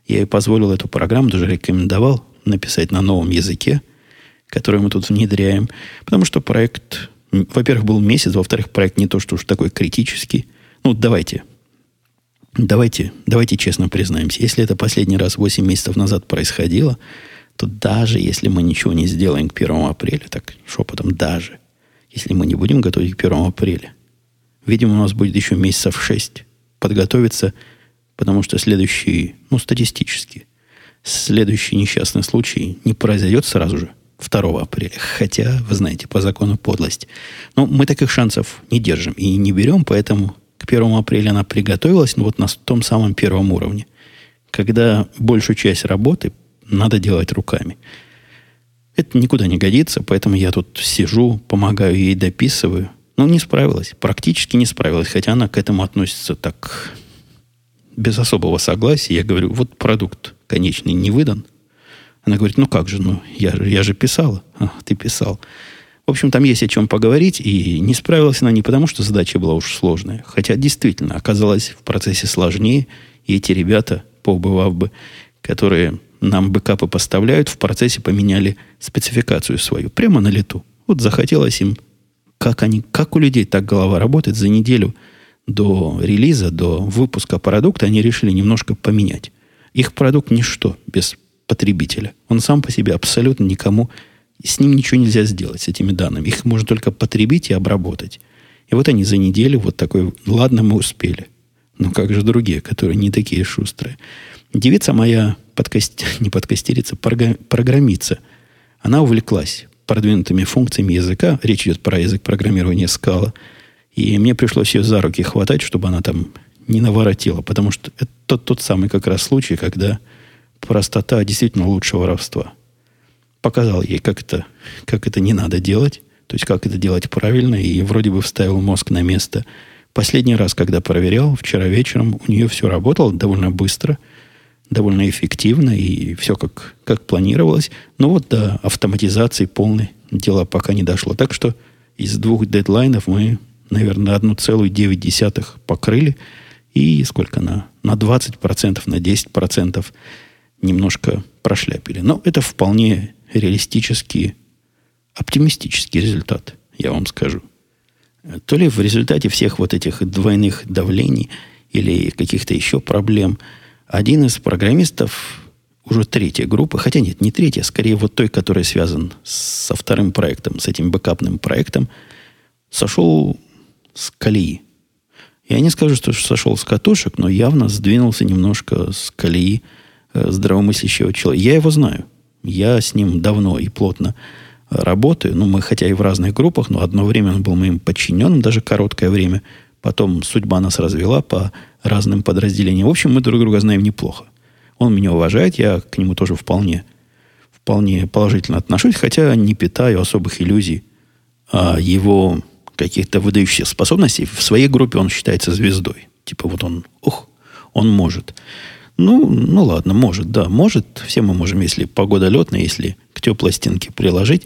Я 0.06 0.18
ей 0.18 0.26
позволил 0.26 0.72
эту 0.72 0.88
программу, 0.88 1.30
даже 1.30 1.46
рекомендовал 1.46 2.24
написать 2.44 2.90
на 2.90 3.00
новом 3.00 3.30
языке, 3.30 3.82
который 4.48 4.80
мы 4.80 4.90
тут 4.90 5.08
внедряем, 5.08 5.68
потому 6.04 6.24
что 6.24 6.40
проект 6.40 7.10
во-первых, 7.54 7.84
был 7.84 8.00
месяц, 8.00 8.34
во-вторых, 8.34 8.70
проект 8.70 8.98
не 8.98 9.06
то, 9.06 9.18
что 9.18 9.34
уж 9.34 9.44
такой 9.44 9.70
критический. 9.70 10.46
Ну, 10.84 10.94
давайте. 10.94 11.42
Давайте, 12.56 13.12
давайте 13.26 13.56
честно 13.56 13.88
признаемся. 13.88 14.40
Если 14.40 14.62
это 14.62 14.76
последний 14.76 15.16
раз 15.16 15.36
8 15.36 15.64
месяцев 15.66 15.96
назад 15.96 16.26
происходило, 16.28 16.98
то 17.56 17.66
даже 17.66 18.18
если 18.18 18.48
мы 18.48 18.62
ничего 18.62 18.92
не 18.92 19.06
сделаем 19.06 19.48
к 19.48 19.60
1 19.60 19.86
апреля, 19.86 20.26
так 20.28 20.54
шепотом 20.66 21.14
даже, 21.14 21.58
если 22.10 22.34
мы 22.34 22.46
не 22.46 22.54
будем 22.54 22.80
готовить 22.80 23.16
к 23.16 23.24
1 23.24 23.46
апреля, 23.46 23.94
видимо, 24.66 24.94
у 24.94 25.02
нас 25.02 25.12
будет 25.12 25.34
еще 25.36 25.56
месяцев 25.56 26.02
6 26.02 26.44
подготовиться, 26.78 27.54
потому 28.16 28.42
что 28.42 28.58
следующий, 28.58 29.36
ну, 29.50 29.58
статистически, 29.58 30.46
следующий 31.02 31.76
несчастный 31.76 32.22
случай 32.22 32.78
не 32.84 32.94
произойдет 32.94 33.44
сразу 33.44 33.78
же– 33.78 33.90
2 34.30 34.60
апреля. 34.60 34.92
Хотя, 35.18 35.58
вы 35.68 35.74
знаете, 35.74 36.06
по 36.06 36.20
закону 36.20 36.56
подлость. 36.56 37.08
Но 37.56 37.66
мы 37.66 37.86
таких 37.86 38.10
шансов 38.10 38.62
не 38.70 38.78
держим 38.80 39.12
и 39.14 39.36
не 39.36 39.52
берем, 39.52 39.84
поэтому 39.84 40.36
к 40.58 40.64
1 40.70 40.94
апреля 40.94 41.30
она 41.30 41.44
приготовилась, 41.44 42.16
ну 42.16 42.24
вот 42.24 42.38
на 42.38 42.46
том 42.46 42.82
самом 42.82 43.14
первом 43.14 43.52
уровне. 43.52 43.86
Когда 44.50 45.08
большую 45.18 45.56
часть 45.56 45.84
работы 45.84 46.32
надо 46.66 46.98
делать 46.98 47.32
руками. 47.32 47.76
Это 48.96 49.18
никуда 49.18 49.46
не 49.46 49.58
годится, 49.58 50.02
поэтому 50.02 50.36
я 50.36 50.52
тут 50.52 50.78
сижу, 50.80 51.40
помогаю 51.48 51.96
ей, 51.96 52.14
дописываю. 52.14 52.90
Но 53.16 53.26
не 53.26 53.38
справилась, 53.38 53.94
практически 53.98 54.56
не 54.56 54.66
справилась, 54.66 55.08
хотя 55.08 55.32
она 55.32 55.48
к 55.48 55.58
этому 55.58 55.82
относится 55.82 56.34
так 56.34 56.96
без 57.96 58.18
особого 58.18 58.58
согласия. 58.58 59.14
Я 59.14 59.24
говорю, 59.24 59.52
вот 59.52 59.78
продукт 59.78 60.34
конечный 60.46 60.92
не 60.92 61.10
выдан, 61.10 61.46
она 62.24 62.36
говорит, 62.36 62.56
ну 62.56 62.66
как 62.66 62.88
же, 62.88 63.00
ну 63.00 63.22
я, 63.36 63.52
я 63.64 63.82
же 63.82 63.94
писала. 63.94 64.42
А, 64.58 64.70
ты 64.84 64.94
писал. 64.94 65.40
В 66.06 66.10
общем, 66.10 66.30
там 66.30 66.44
есть 66.44 66.62
о 66.62 66.68
чем 66.68 66.86
поговорить, 66.86 67.40
и 67.40 67.80
не 67.80 67.94
справилась 67.94 68.42
она 68.42 68.50
не 68.50 68.62
потому, 68.62 68.86
что 68.86 69.02
задача 69.02 69.38
была 69.38 69.54
уж 69.54 69.74
сложная, 69.74 70.22
хотя 70.26 70.54
действительно 70.54 71.14
оказалась 71.16 71.70
в 71.70 71.82
процессе 71.82 72.26
сложнее, 72.26 72.86
и 73.24 73.36
эти 73.36 73.52
ребята, 73.52 74.04
поубывав 74.22 74.74
бы, 74.74 74.90
которые 75.40 75.98
нам 76.24 76.50
бэкапы 76.50 76.86
поставляют, 76.86 77.48
в 77.48 77.58
процессе 77.58 78.00
поменяли 78.00 78.56
спецификацию 78.78 79.58
свою, 79.58 79.90
прямо 79.90 80.20
на 80.20 80.28
лету. 80.28 80.64
Вот 80.86 81.00
захотелось 81.00 81.60
им, 81.60 81.76
как 82.38 82.62
они, 82.62 82.82
как 82.90 83.16
у 83.16 83.18
людей 83.18 83.44
так 83.44 83.64
голова 83.64 83.98
работает, 83.98 84.36
за 84.36 84.48
неделю 84.48 84.94
до 85.46 85.98
релиза, 86.02 86.50
до 86.50 86.78
выпуска 86.78 87.38
продукта 87.38 87.86
они 87.86 88.02
решили 88.02 88.30
немножко 88.30 88.74
поменять. 88.74 89.32
Их 89.72 89.92
продукт 89.92 90.30
ничто 90.30 90.76
без 90.86 91.16
потребителя. 91.46 92.14
Он 92.28 92.40
сам 92.40 92.62
по 92.62 92.72
себе 92.72 92.94
абсолютно 92.94 93.44
никому, 93.44 93.90
с 94.42 94.60
ним 94.60 94.74
ничего 94.74 95.00
нельзя 95.00 95.24
сделать, 95.24 95.62
с 95.62 95.68
этими 95.68 95.92
данными. 95.92 96.28
Их 96.28 96.44
можно 96.44 96.66
только 96.66 96.90
потребить 96.90 97.50
и 97.50 97.54
обработать. 97.54 98.20
И 98.68 98.74
вот 98.74 98.88
они 98.88 99.04
за 99.04 99.16
неделю 99.16 99.60
вот 99.60 99.76
такой, 99.76 100.12
ладно, 100.26 100.62
мы 100.62 100.76
успели. 100.76 101.26
Но 101.78 101.90
как 101.90 102.12
же 102.12 102.22
другие, 102.22 102.60
которые 102.60 102.96
не 102.96 103.10
такие 103.10 103.44
шустрые. 103.44 103.98
Девица 104.52 104.92
моя, 104.92 105.36
подкаст... 105.54 106.04
не 106.20 106.30
подкастерица, 106.30 106.96
программица, 106.96 108.18
она 108.80 109.02
увлеклась 109.02 109.66
продвинутыми 109.86 110.44
функциями 110.44 110.94
языка. 110.94 111.38
Речь 111.42 111.66
идет 111.66 111.80
про 111.80 111.98
язык 111.98 112.22
программирования 112.22 112.88
скала. 112.88 113.34
И 113.94 114.18
мне 114.18 114.34
пришлось 114.34 114.74
ее 114.74 114.82
за 114.82 115.00
руки 115.00 115.22
хватать, 115.22 115.62
чтобы 115.62 115.88
она 115.88 116.00
там 116.00 116.32
не 116.66 116.80
наворотила. 116.80 117.42
Потому 117.42 117.70
что 117.70 117.90
это 117.98 118.10
тот, 118.26 118.44
тот 118.44 118.60
самый 118.60 118.88
как 118.88 119.06
раз 119.06 119.22
случай, 119.22 119.56
когда 119.56 119.98
простота 120.60 121.22
действительно 121.24 121.66
лучше 121.66 121.96
воровства. 121.96 122.54
Показал 123.42 123.82
ей, 123.82 123.98
как 123.98 124.20
это, 124.22 124.46
как 124.86 125.06
это 125.06 125.20
не 125.20 125.34
надо 125.34 125.60
делать, 125.60 126.00
то 126.26 126.34
есть 126.34 126.46
как 126.46 126.66
это 126.66 126.78
делать 126.78 127.10
правильно, 127.10 127.56
и 127.56 127.82
вроде 127.82 128.10
бы 128.10 128.22
вставил 128.22 128.60
мозг 128.62 128.90
на 128.90 129.02
место, 129.02 129.44
Последний 129.94 130.34
раз, 130.34 130.54
когда 130.54 130.80
проверял, 130.80 131.36
вчера 131.36 131.68
вечером, 131.68 132.18
у 132.26 132.30
нее 132.30 132.48
все 132.48 132.68
работало 132.68 133.12
довольно 133.12 133.52
быстро, 133.52 133.96
довольно 134.70 135.08
эффективно, 135.08 135.70
и 135.70 136.14
все 136.14 136.36
как, 136.36 136.74
как 136.84 137.02
планировалось. 137.06 137.70
Но 137.98 138.10
вот 138.10 138.28
до 138.28 138.56
автоматизации 138.62 139.46
полной 139.46 139.90
дело 140.10 140.44
пока 140.44 140.72
не 140.72 140.82
дошло. 140.82 141.14
Так 141.14 141.32
что 141.32 141.54
из 141.96 142.16
двух 142.16 142.46
дедлайнов 142.46 143.06
мы, 143.06 143.38
наверное, 143.70 144.18
1,9 144.18 145.46
покрыли. 145.66 146.16
И 146.72 147.04
сколько 147.04 147.40
на, 147.40 147.68
на 147.82 147.92
20%, 147.92 148.82
на 148.86 148.96
10% 148.96 149.84
немножко 150.60 151.22
прошляпили. 151.42 152.00
Но 152.00 152.20
это 152.24 152.40
вполне 152.40 153.14
реалистический, 153.32 154.34
оптимистический 155.14 156.00
результат, 156.00 156.54
я 156.78 156.90
вам 156.90 157.06
скажу. 157.06 157.42
То 158.46 158.56
ли 158.56 158.68
в 158.68 158.80
результате 158.80 159.28
всех 159.28 159.58
вот 159.58 159.74
этих 159.74 160.02
двойных 160.02 160.64
давлений 160.66 161.30
или 161.70 162.10
каких-то 162.10 162.54
еще 162.54 162.80
проблем, 162.80 163.38
один 163.96 164.24
из 164.24 164.38
программистов, 164.38 165.40
уже 165.84 166.04
третья 166.04 166.46
группа, 166.46 166.78
хотя 166.78 167.00
нет, 167.00 167.20
не 167.20 167.30
третья, 167.30 167.62
скорее 167.62 167.94
вот 167.94 168.14
той, 168.14 168.28
которая 168.28 168.64
связан 168.64 169.12
со 169.22 169.76
вторым 169.76 170.12
проектом, 170.12 170.58
с 170.58 170.66
этим 170.66 170.90
бэкапным 170.90 171.38
проектом, 171.38 171.88
сошел 172.70 173.38
с 173.92 174.10
колеи. 174.18 174.62
Я 175.48 175.60
не 175.60 175.70
скажу, 175.70 175.94
что 175.94 176.12
сошел 176.12 176.56
с 176.56 176.64
катушек, 176.64 177.18
но 177.18 177.28
явно 177.28 177.68
сдвинулся 177.68 178.24
немножко 178.24 178.92
с 178.92 179.12
колеи 179.14 179.62
э, 180.14 180.30
здравомыслящего 180.30 181.12
человека. 181.12 181.44
Я 181.44 181.54
его 181.54 181.70
знаю. 181.70 182.06
Я 182.42 182.80
с 182.80 182.94
ним 182.94 183.20
давно 183.20 183.58
и 183.58 183.68
плотно 183.68 184.14
работаю. 184.70 185.36
Ну, 185.36 185.46
мы 185.46 185.60
хотя 185.60 185.86
и 185.86 185.92
в 185.92 186.00
разных 186.00 186.32
группах, 186.32 186.70
но 186.70 186.80
одно 186.80 187.04
время 187.04 187.32
он 187.32 187.42
был 187.42 187.54
моим 187.56 187.78
подчиненным, 187.78 188.42
даже 188.42 188.60
короткое 188.60 189.10
время. 189.10 189.42
Потом 189.84 190.22
судьба 190.22 190.60
нас 190.60 190.78
развела 190.78 191.20
по 191.20 191.52
разным 191.82 192.22
подразделениям. 192.22 192.86
В 192.86 192.90
общем, 192.90 193.12
мы 193.12 193.20
друг 193.20 193.38
друга 193.38 193.60
знаем 193.60 193.82
неплохо. 193.82 194.24
Он 194.78 194.94
меня 194.94 195.12
уважает, 195.12 195.56
я 195.56 195.82
к 195.82 195.98
нему 195.98 196.14
тоже 196.14 196.36
вполне, 196.36 196.86
вполне 197.52 198.06
положительно 198.06 198.56
отношусь, 198.56 198.94
хотя 198.94 199.34
не 199.34 199.52
питаю 199.52 200.00
особых 200.00 200.40
иллюзий 200.40 200.84
о 201.50 201.78
его 201.78 202.40
каких-то 202.76 203.20
выдающихся 203.20 203.66
способностей. 203.66 204.24
В 204.24 204.42
своей 204.42 204.68
группе 204.68 204.96
он 204.96 205.10
считается 205.10 205.52
звездой. 205.52 206.08
Типа 206.24 206.48
вот 206.48 206.64
он, 206.64 206.86
ух, 207.02 207.28
он 207.74 207.90
может. 207.90 208.34
Ну, 208.96 209.28
ну 209.28 209.64
ладно, 209.64 209.92
может, 209.92 210.30
да, 210.30 210.48
может. 210.48 211.02
Все 211.06 211.20
мы 211.20 211.34
можем, 211.34 211.60
если 211.60 211.84
погода 211.84 212.28
летная, 212.28 212.62
если 212.62 212.96
к 213.12 213.20
теплой 213.20 213.52
стенке 213.52 213.92
приложить. 213.92 214.44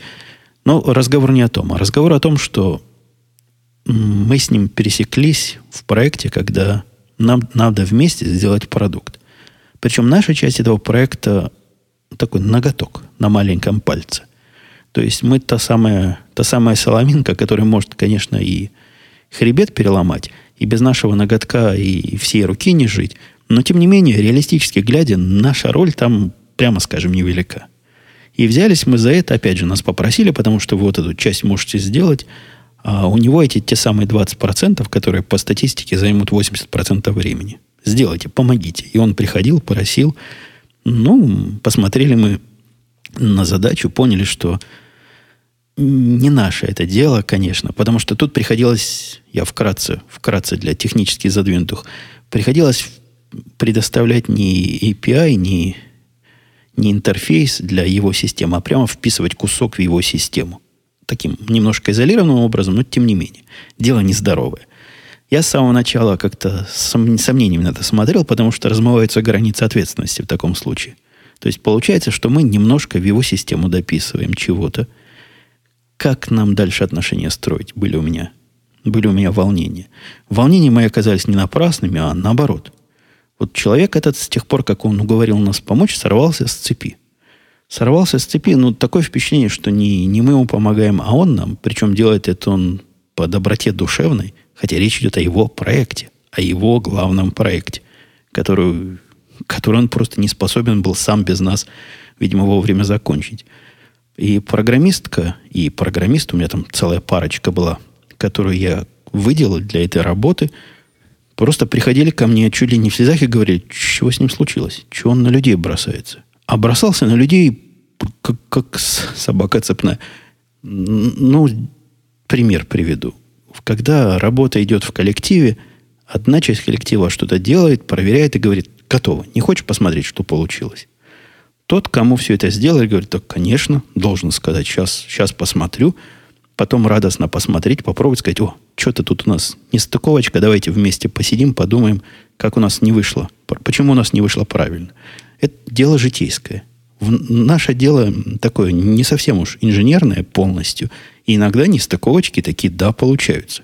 Но 0.65 0.83
разговор 0.83 1.31
не 1.31 1.43
о 1.43 1.49
том, 1.49 1.73
а 1.73 1.79
разговор 1.79 2.13
о 2.13 2.19
том, 2.19 2.39
что 2.39 2.83
мы 3.89 4.39
с 4.39 4.51
ним 4.51 4.69
пересеклись 4.69 5.59
в 5.71 5.85
проекте, 5.85 6.29
когда 6.29 6.85
нам 7.17 7.49
надо 7.55 7.85
вместе 7.85 8.27
сделать 8.27 8.69
продукт. 8.69 9.19
Причем 9.81 10.09
наша 10.09 10.35
часть 10.35 10.61
этого 10.61 10.77
проекта 10.77 11.51
такой 12.17 12.41
ноготок 12.41 13.03
на 13.19 13.29
маленьком 13.29 13.81
пальце. 13.81 14.25
То 14.93 15.01
есть 15.01 15.23
мы 15.23 15.41
та 15.41 15.59
самая, 15.59 16.21
та 16.35 16.45
самая 16.45 16.77
соломинка, 16.77 17.35
которая 17.35 17.67
может, 17.67 17.95
конечно, 17.95 18.37
и 18.37 18.71
хребет 19.31 19.75
переломать, 19.75 20.31
и 20.57 20.67
без 20.67 20.81
нашего 20.81 21.15
ноготка 21.15 21.75
и 21.75 22.17
всей 22.17 22.45
руки 22.45 22.73
не 22.73 22.87
жить. 22.87 23.17
Но, 23.49 23.63
тем 23.63 23.79
не 23.79 23.87
менее, 23.87 24.21
реалистически 24.21 24.81
глядя, 24.81 25.17
наша 25.17 25.73
роль 25.73 25.93
там, 25.93 26.33
прямо 26.57 26.81
скажем, 26.81 27.13
невелика. 27.13 27.67
И 28.35 28.47
взялись 28.47 28.87
мы 28.87 28.99
за 28.99 29.11
это, 29.11 29.35
опять 29.35 29.59
же, 29.59 29.67
нас 29.67 29.83
попросили, 29.83 30.31
потому 30.31 30.61
что 30.61 30.77
вы 30.77 30.85
вот 30.85 30.99
эту 30.99 31.15
часть 31.15 31.45
можете 31.45 31.79
сделать, 31.79 32.27
а 32.83 33.09
у 33.09 33.19
него 33.19 33.43
эти 33.43 33.61
те 33.61 33.77
самые 33.77 34.07
20%, 34.07 34.89
которые 34.89 35.23
по 35.23 35.39
статистике 35.39 35.99
займут 35.99 36.31
80% 36.31 37.11
времени. 37.13 37.59
Сделайте, 37.85 38.29
помогите. 38.29 38.87
И 38.93 38.99
он 38.99 39.15
приходил, 39.15 39.61
просил. 39.61 40.17
Ну, 40.85 41.59
посмотрели 41.63 42.15
мы 42.15 42.41
на 43.17 43.45
задачу, 43.45 43.91
поняли, 43.91 44.25
что 44.25 44.59
не 45.77 46.29
наше 46.29 46.67
это 46.67 46.87
дело, 46.87 47.23
конечно, 47.23 47.73
потому 47.73 47.99
что 48.01 48.17
тут 48.17 48.33
приходилось, 48.33 49.21
я 49.33 49.45
вкратце, 49.45 50.03
вкратце 50.09 50.57
для 50.57 50.75
технически 50.75 51.29
задвинутых, 51.29 51.85
приходилось 52.31 52.89
предоставлять 53.59 54.29
не 54.29 54.79
API, 54.79 55.35
не, 55.35 55.77
не 56.77 56.91
интерфейс 56.91 57.61
для 57.61 57.85
его 57.85 58.13
системы, 58.13 58.57
а 58.57 58.61
прямо 58.61 58.87
вписывать 58.87 59.35
кусок 59.35 59.77
в 59.77 59.81
его 59.81 60.01
систему. 60.03 60.61
Таким 61.09 61.37
немножко 61.49 61.91
изолированным 61.91 62.37
образом, 62.37 62.77
но 62.77 62.85
тем 62.85 63.07
не 63.07 63.15
менее. 63.15 63.43
Дело 63.79 63.99
нездоровое. 64.01 64.69
Я 65.31 65.43
с 65.43 65.49
самого 65.49 65.73
начала 65.73 66.17
как-то 66.17 66.69
с 66.71 66.95
сомнением 67.19 67.63
на 67.63 67.69
это 67.69 67.83
смотрел, 67.83 68.25
потому 68.25 68.53
что 68.53 68.69
размываются 68.69 69.23
границы 69.23 69.65
ответственности 69.65 70.23
в 70.23 70.27
таком 70.27 70.55
случае– 70.55 70.97
то 71.39 71.47
есть 71.47 71.61
получается, 71.63 72.11
что 72.11 72.31
мы 72.31 72.43
немножко 72.43 72.99
в 72.99 73.05
его 73.05 73.23
систему 73.23 73.69
дописываем 73.69 74.35
чего-то. 74.35 74.89
Как 75.97 76.31
нам 76.31 76.55
дальше 76.55 76.85
отношения 76.85 77.31
строить, 77.31 77.73
были 77.75 77.97
у 77.97 78.03
меня. 78.03 78.33
Были 78.85 79.07
у 79.07 79.13
меня 79.13 79.31
волнения. 79.31 79.89
Волнения 80.29 80.71
мои 80.71 80.87
оказались 80.87 81.29
не 81.29 81.37
напрасными, 81.37 82.01
а 82.01 82.15
наоборот. 82.15 82.73
Вот 83.39 83.53
человек 83.53 83.95
этот 83.95 84.17
с 84.17 84.29
тех 84.29 84.47
пор, 84.47 84.65
как 84.65 84.85
он 84.85 85.01
уговорил 85.01 85.39
нас 85.39 85.61
помочь, 85.61 85.97
сорвался 85.97 86.49
с 86.49 86.55
цепи. 86.55 86.97
Сорвался 87.69 88.19
с 88.19 88.25
цепи, 88.25 88.55
ну, 88.55 88.73
такое 88.73 89.03
впечатление, 89.03 89.49
что 89.49 89.71
не, 89.71 90.07
не 90.07 90.23
мы 90.23 90.33
ему 90.33 90.47
помогаем, 90.47 91.03
а 91.03 91.15
он 91.15 91.35
нам. 91.35 91.57
Причем 91.57 91.95
делает 91.95 92.27
это 92.27 92.51
он 92.51 92.81
по 93.15 93.27
доброте 93.27 93.73
душевной, 93.73 94.35
хотя 94.55 94.77
речь 94.77 95.01
идет 95.01 95.17
о 95.17 95.21
его 95.21 95.49
проекте, 95.49 96.11
о 96.31 96.41
его 96.41 96.81
главном 96.81 97.31
проекте, 97.31 97.83
который 98.33 98.99
который 99.47 99.77
он 99.77 99.89
просто 99.89 100.21
не 100.21 100.29
способен 100.29 100.83
был 100.83 100.95
сам 100.95 101.25
без 101.25 101.41
нас, 101.41 101.67
видимо, 102.19 102.45
вовремя 102.45 102.83
закончить. 102.83 103.45
И 104.17 104.41
программистка, 104.41 105.37
и 105.51 105.71
программист, 105.71 106.33
у 106.33 106.37
меня 106.37 106.49
там 106.49 106.67
целая 106.73 107.01
парочка 107.01 107.53
была, 107.53 107.79
которую 108.17 108.57
я 108.57 108.85
выделал 109.13 109.61
для 109.61 109.85
этой 109.85 110.03
работы, 110.03 110.51
просто 111.37 111.67
приходили 111.67 112.11
ко 112.11 112.27
мне 112.27 112.51
чуть 112.51 112.73
ли 112.73 112.79
не 112.79 112.91
в 112.91 112.97
слезах 112.97 113.23
и 113.23 113.27
говорили, 113.27 113.65
что 113.71 114.11
с 114.11 114.19
ним 114.19 114.29
случилось, 114.29 114.87
чего 114.91 115.13
он 115.13 115.23
на 115.23 115.29
людей 115.29 115.55
бросается. 115.55 116.25
А 116.49 116.57
бросался 116.57 117.07
на 117.07 117.15
людей, 117.15 117.73
как, 118.21 118.37
как 118.49 118.79
собака 118.81 119.61
цепная. 119.61 120.01
Ну, 120.63 121.49
пример 122.27 122.67
приведу. 122.67 123.15
Когда 123.63 124.19
работа 124.19 124.61
идет 124.63 124.83
в 124.83 124.91
коллективе, 124.91 125.57
одна 126.07 126.41
часть 126.41 126.63
коллектива 126.63 127.11
что-то 127.11 127.39
делает, 127.39 127.87
проверяет 127.87 128.35
и 128.35 128.41
говорит, 128.41 128.71
Готово. 128.89 129.27
Не 129.35 129.41
хочешь 129.41 129.65
посмотреть, 129.65 130.07
что 130.07 130.23
получилось? 130.23 130.89
Тот, 131.67 131.89
кому 131.89 132.17
все 132.17 132.35
это 132.35 132.49
сделали, 132.49 132.87
говорит, 132.87 133.11
так, 133.11 133.27
конечно, 133.27 133.83
должен 133.95 134.31
сказать, 134.31 134.67
сейчас, 134.67 135.05
сейчас 135.07 135.33
посмотрю. 135.33 135.95
Потом 136.57 136.87
радостно 136.87 137.29
посмотреть, 137.29 137.85
попробовать 137.85 138.21
сказать, 138.21 138.41
о, 138.41 138.55
что-то 138.75 139.03
тут 139.03 139.27
у 139.27 139.31
нас 139.31 139.57
не 139.71 139.79
стыковочка, 139.79 140.41
давайте 140.41 140.71
вместе 140.71 141.09
посидим, 141.09 141.55
подумаем, 141.55 142.03
как 142.37 142.57
у 142.57 142.61
нас 142.61 142.81
не 142.81 142.91
вышло. 142.91 143.29
Почему 143.47 143.93
у 143.93 143.95
нас 143.95 144.13
не 144.13 144.23
вышло 144.23 144.45
правильно. 144.45 144.89
Это 145.41 145.55
дело 145.67 145.99
житейское. 145.99 146.65
Наше 147.01 147.75
дело 147.75 148.13
такое 148.41 148.73
не 148.73 149.05
совсем 149.05 149.39
уж 149.39 149.59
инженерное 149.61 150.25
полностью. 150.25 150.91
И 151.27 151.37
иногда 151.37 151.67
нестыковочки 151.67 152.43
такие, 152.43 152.73
да, 152.73 152.93
получаются. 152.93 153.63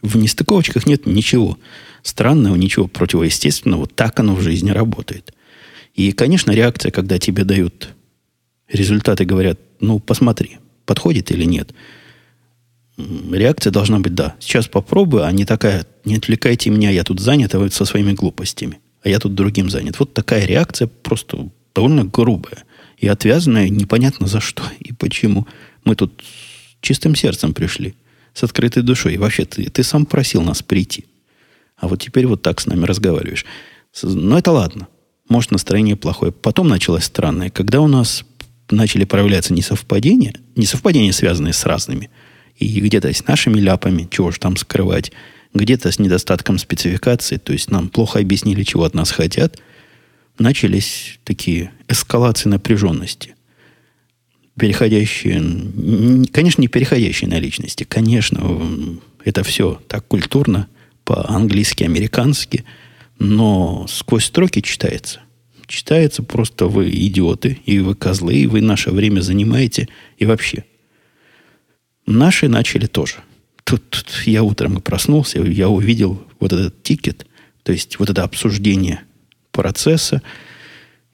В 0.00 0.16
нестыковочках 0.16 0.86
нет 0.86 1.06
ничего 1.06 1.58
странного, 2.02 2.56
ничего 2.56 2.88
противоестественного. 2.88 3.86
Так 3.86 4.18
оно 4.20 4.34
в 4.34 4.40
жизни 4.40 4.70
работает. 4.70 5.32
И, 5.94 6.12
конечно, 6.12 6.52
реакция, 6.52 6.90
когда 6.90 7.18
тебе 7.18 7.44
дают 7.44 7.90
результаты, 8.68 9.24
говорят, 9.24 9.60
ну, 9.80 9.98
посмотри, 10.00 10.58
подходит 10.86 11.30
или 11.30 11.44
нет. 11.44 11.72
Реакция 12.96 13.70
должна 13.70 13.98
быть 13.98 14.14
«да». 14.14 14.36
Сейчас 14.38 14.68
попробую, 14.68 15.24
а 15.24 15.32
не 15.32 15.44
такая 15.44 15.86
«не 16.04 16.16
отвлекайте 16.16 16.70
меня, 16.70 16.90
я 16.90 17.04
тут 17.04 17.20
занят, 17.20 17.54
а 17.54 17.58
вы 17.58 17.70
со 17.70 17.84
своими 17.84 18.12
глупостями, 18.12 18.80
а 19.02 19.08
я 19.08 19.18
тут 19.18 19.34
другим 19.34 19.70
занят». 19.70 19.98
Вот 19.98 20.14
такая 20.14 20.44
реакция 20.44 20.88
просто 20.88 21.48
довольно 21.74 22.04
грубая 22.04 22.64
и 22.98 23.08
отвязанная 23.08 23.68
непонятно 23.68 24.26
за 24.26 24.40
что 24.40 24.62
и 24.78 24.92
почему. 24.92 25.46
Мы 25.84 25.96
тут 25.96 26.22
чистым 26.80 27.14
сердцем 27.14 27.54
пришли, 27.54 27.94
с 28.34 28.42
открытой 28.44 28.82
душой. 28.82 29.14
И 29.14 29.18
вообще, 29.18 29.44
ты, 29.44 29.64
ты 29.70 29.82
сам 29.82 30.06
просил 30.06 30.42
нас 30.42 30.62
прийти. 30.62 31.06
А 31.76 31.88
вот 31.88 32.00
теперь 32.00 32.26
вот 32.26 32.42
так 32.42 32.60
с 32.60 32.66
нами 32.66 32.84
разговариваешь. 32.84 33.44
Но 34.02 34.38
это 34.38 34.52
ладно. 34.52 34.88
Может, 35.28 35.50
настроение 35.50 35.96
плохое. 35.96 36.32
Потом 36.32 36.68
началось 36.68 37.04
странное. 37.04 37.50
Когда 37.50 37.80
у 37.80 37.88
нас 37.88 38.24
начали 38.70 39.04
проявляться 39.04 39.52
несовпадения, 39.52 40.34
несовпадения, 40.56 41.12
связанные 41.12 41.52
с 41.52 41.64
разными, 41.64 42.10
и 42.56 42.80
где-то 42.80 43.12
с 43.12 43.26
нашими 43.26 43.58
ляпами, 43.58 44.08
чего 44.10 44.30
же 44.30 44.38
там 44.38 44.56
скрывать, 44.56 45.10
где-то 45.54 45.90
с 45.90 45.98
недостатком 45.98 46.58
спецификации, 46.58 47.36
то 47.36 47.52
есть 47.52 47.70
нам 47.70 47.88
плохо 47.88 48.18
объяснили, 48.18 48.62
чего 48.62 48.84
от 48.84 48.94
нас 48.94 49.10
хотят, 49.10 49.58
начались 50.38 51.18
такие 51.24 51.72
эскалации 51.88 52.48
напряженности. 52.48 53.34
Переходящие, 54.58 56.26
конечно, 56.32 56.60
не 56.60 56.68
переходящие 56.68 57.30
на 57.30 57.38
личности. 57.38 57.84
Конечно, 57.84 58.98
Это 59.24 59.44
все 59.44 59.80
так 59.88 60.06
культурно, 60.06 60.68
по-английски, 61.04 61.84
американски, 61.84 62.64
но 63.18 63.86
сквозь 63.88 64.24
строки 64.24 64.60
читается. 64.60 65.20
Читается 65.66 66.22
просто 66.22 66.66
вы 66.66 66.90
идиоты, 66.90 67.58
и 67.64 67.78
вы 67.78 67.94
козлы, 67.94 68.34
и 68.34 68.46
вы 68.46 68.60
наше 68.60 68.90
время 68.90 69.20
занимаете, 69.20 69.88
и 70.18 70.26
вообще. 70.26 70.64
Наши 72.04 72.48
начали 72.48 72.86
тоже. 72.86 73.16
Тут, 73.64 73.88
тут 73.90 74.22
я 74.26 74.42
утром 74.42 74.80
проснулся, 74.80 75.40
я 75.40 75.68
увидел 75.68 76.22
вот 76.40 76.52
этот 76.52 76.82
тикет, 76.82 77.26
то 77.62 77.72
есть 77.72 77.98
вот 77.98 78.10
это 78.10 78.24
обсуждение 78.24 79.02
процесса, 79.52 80.22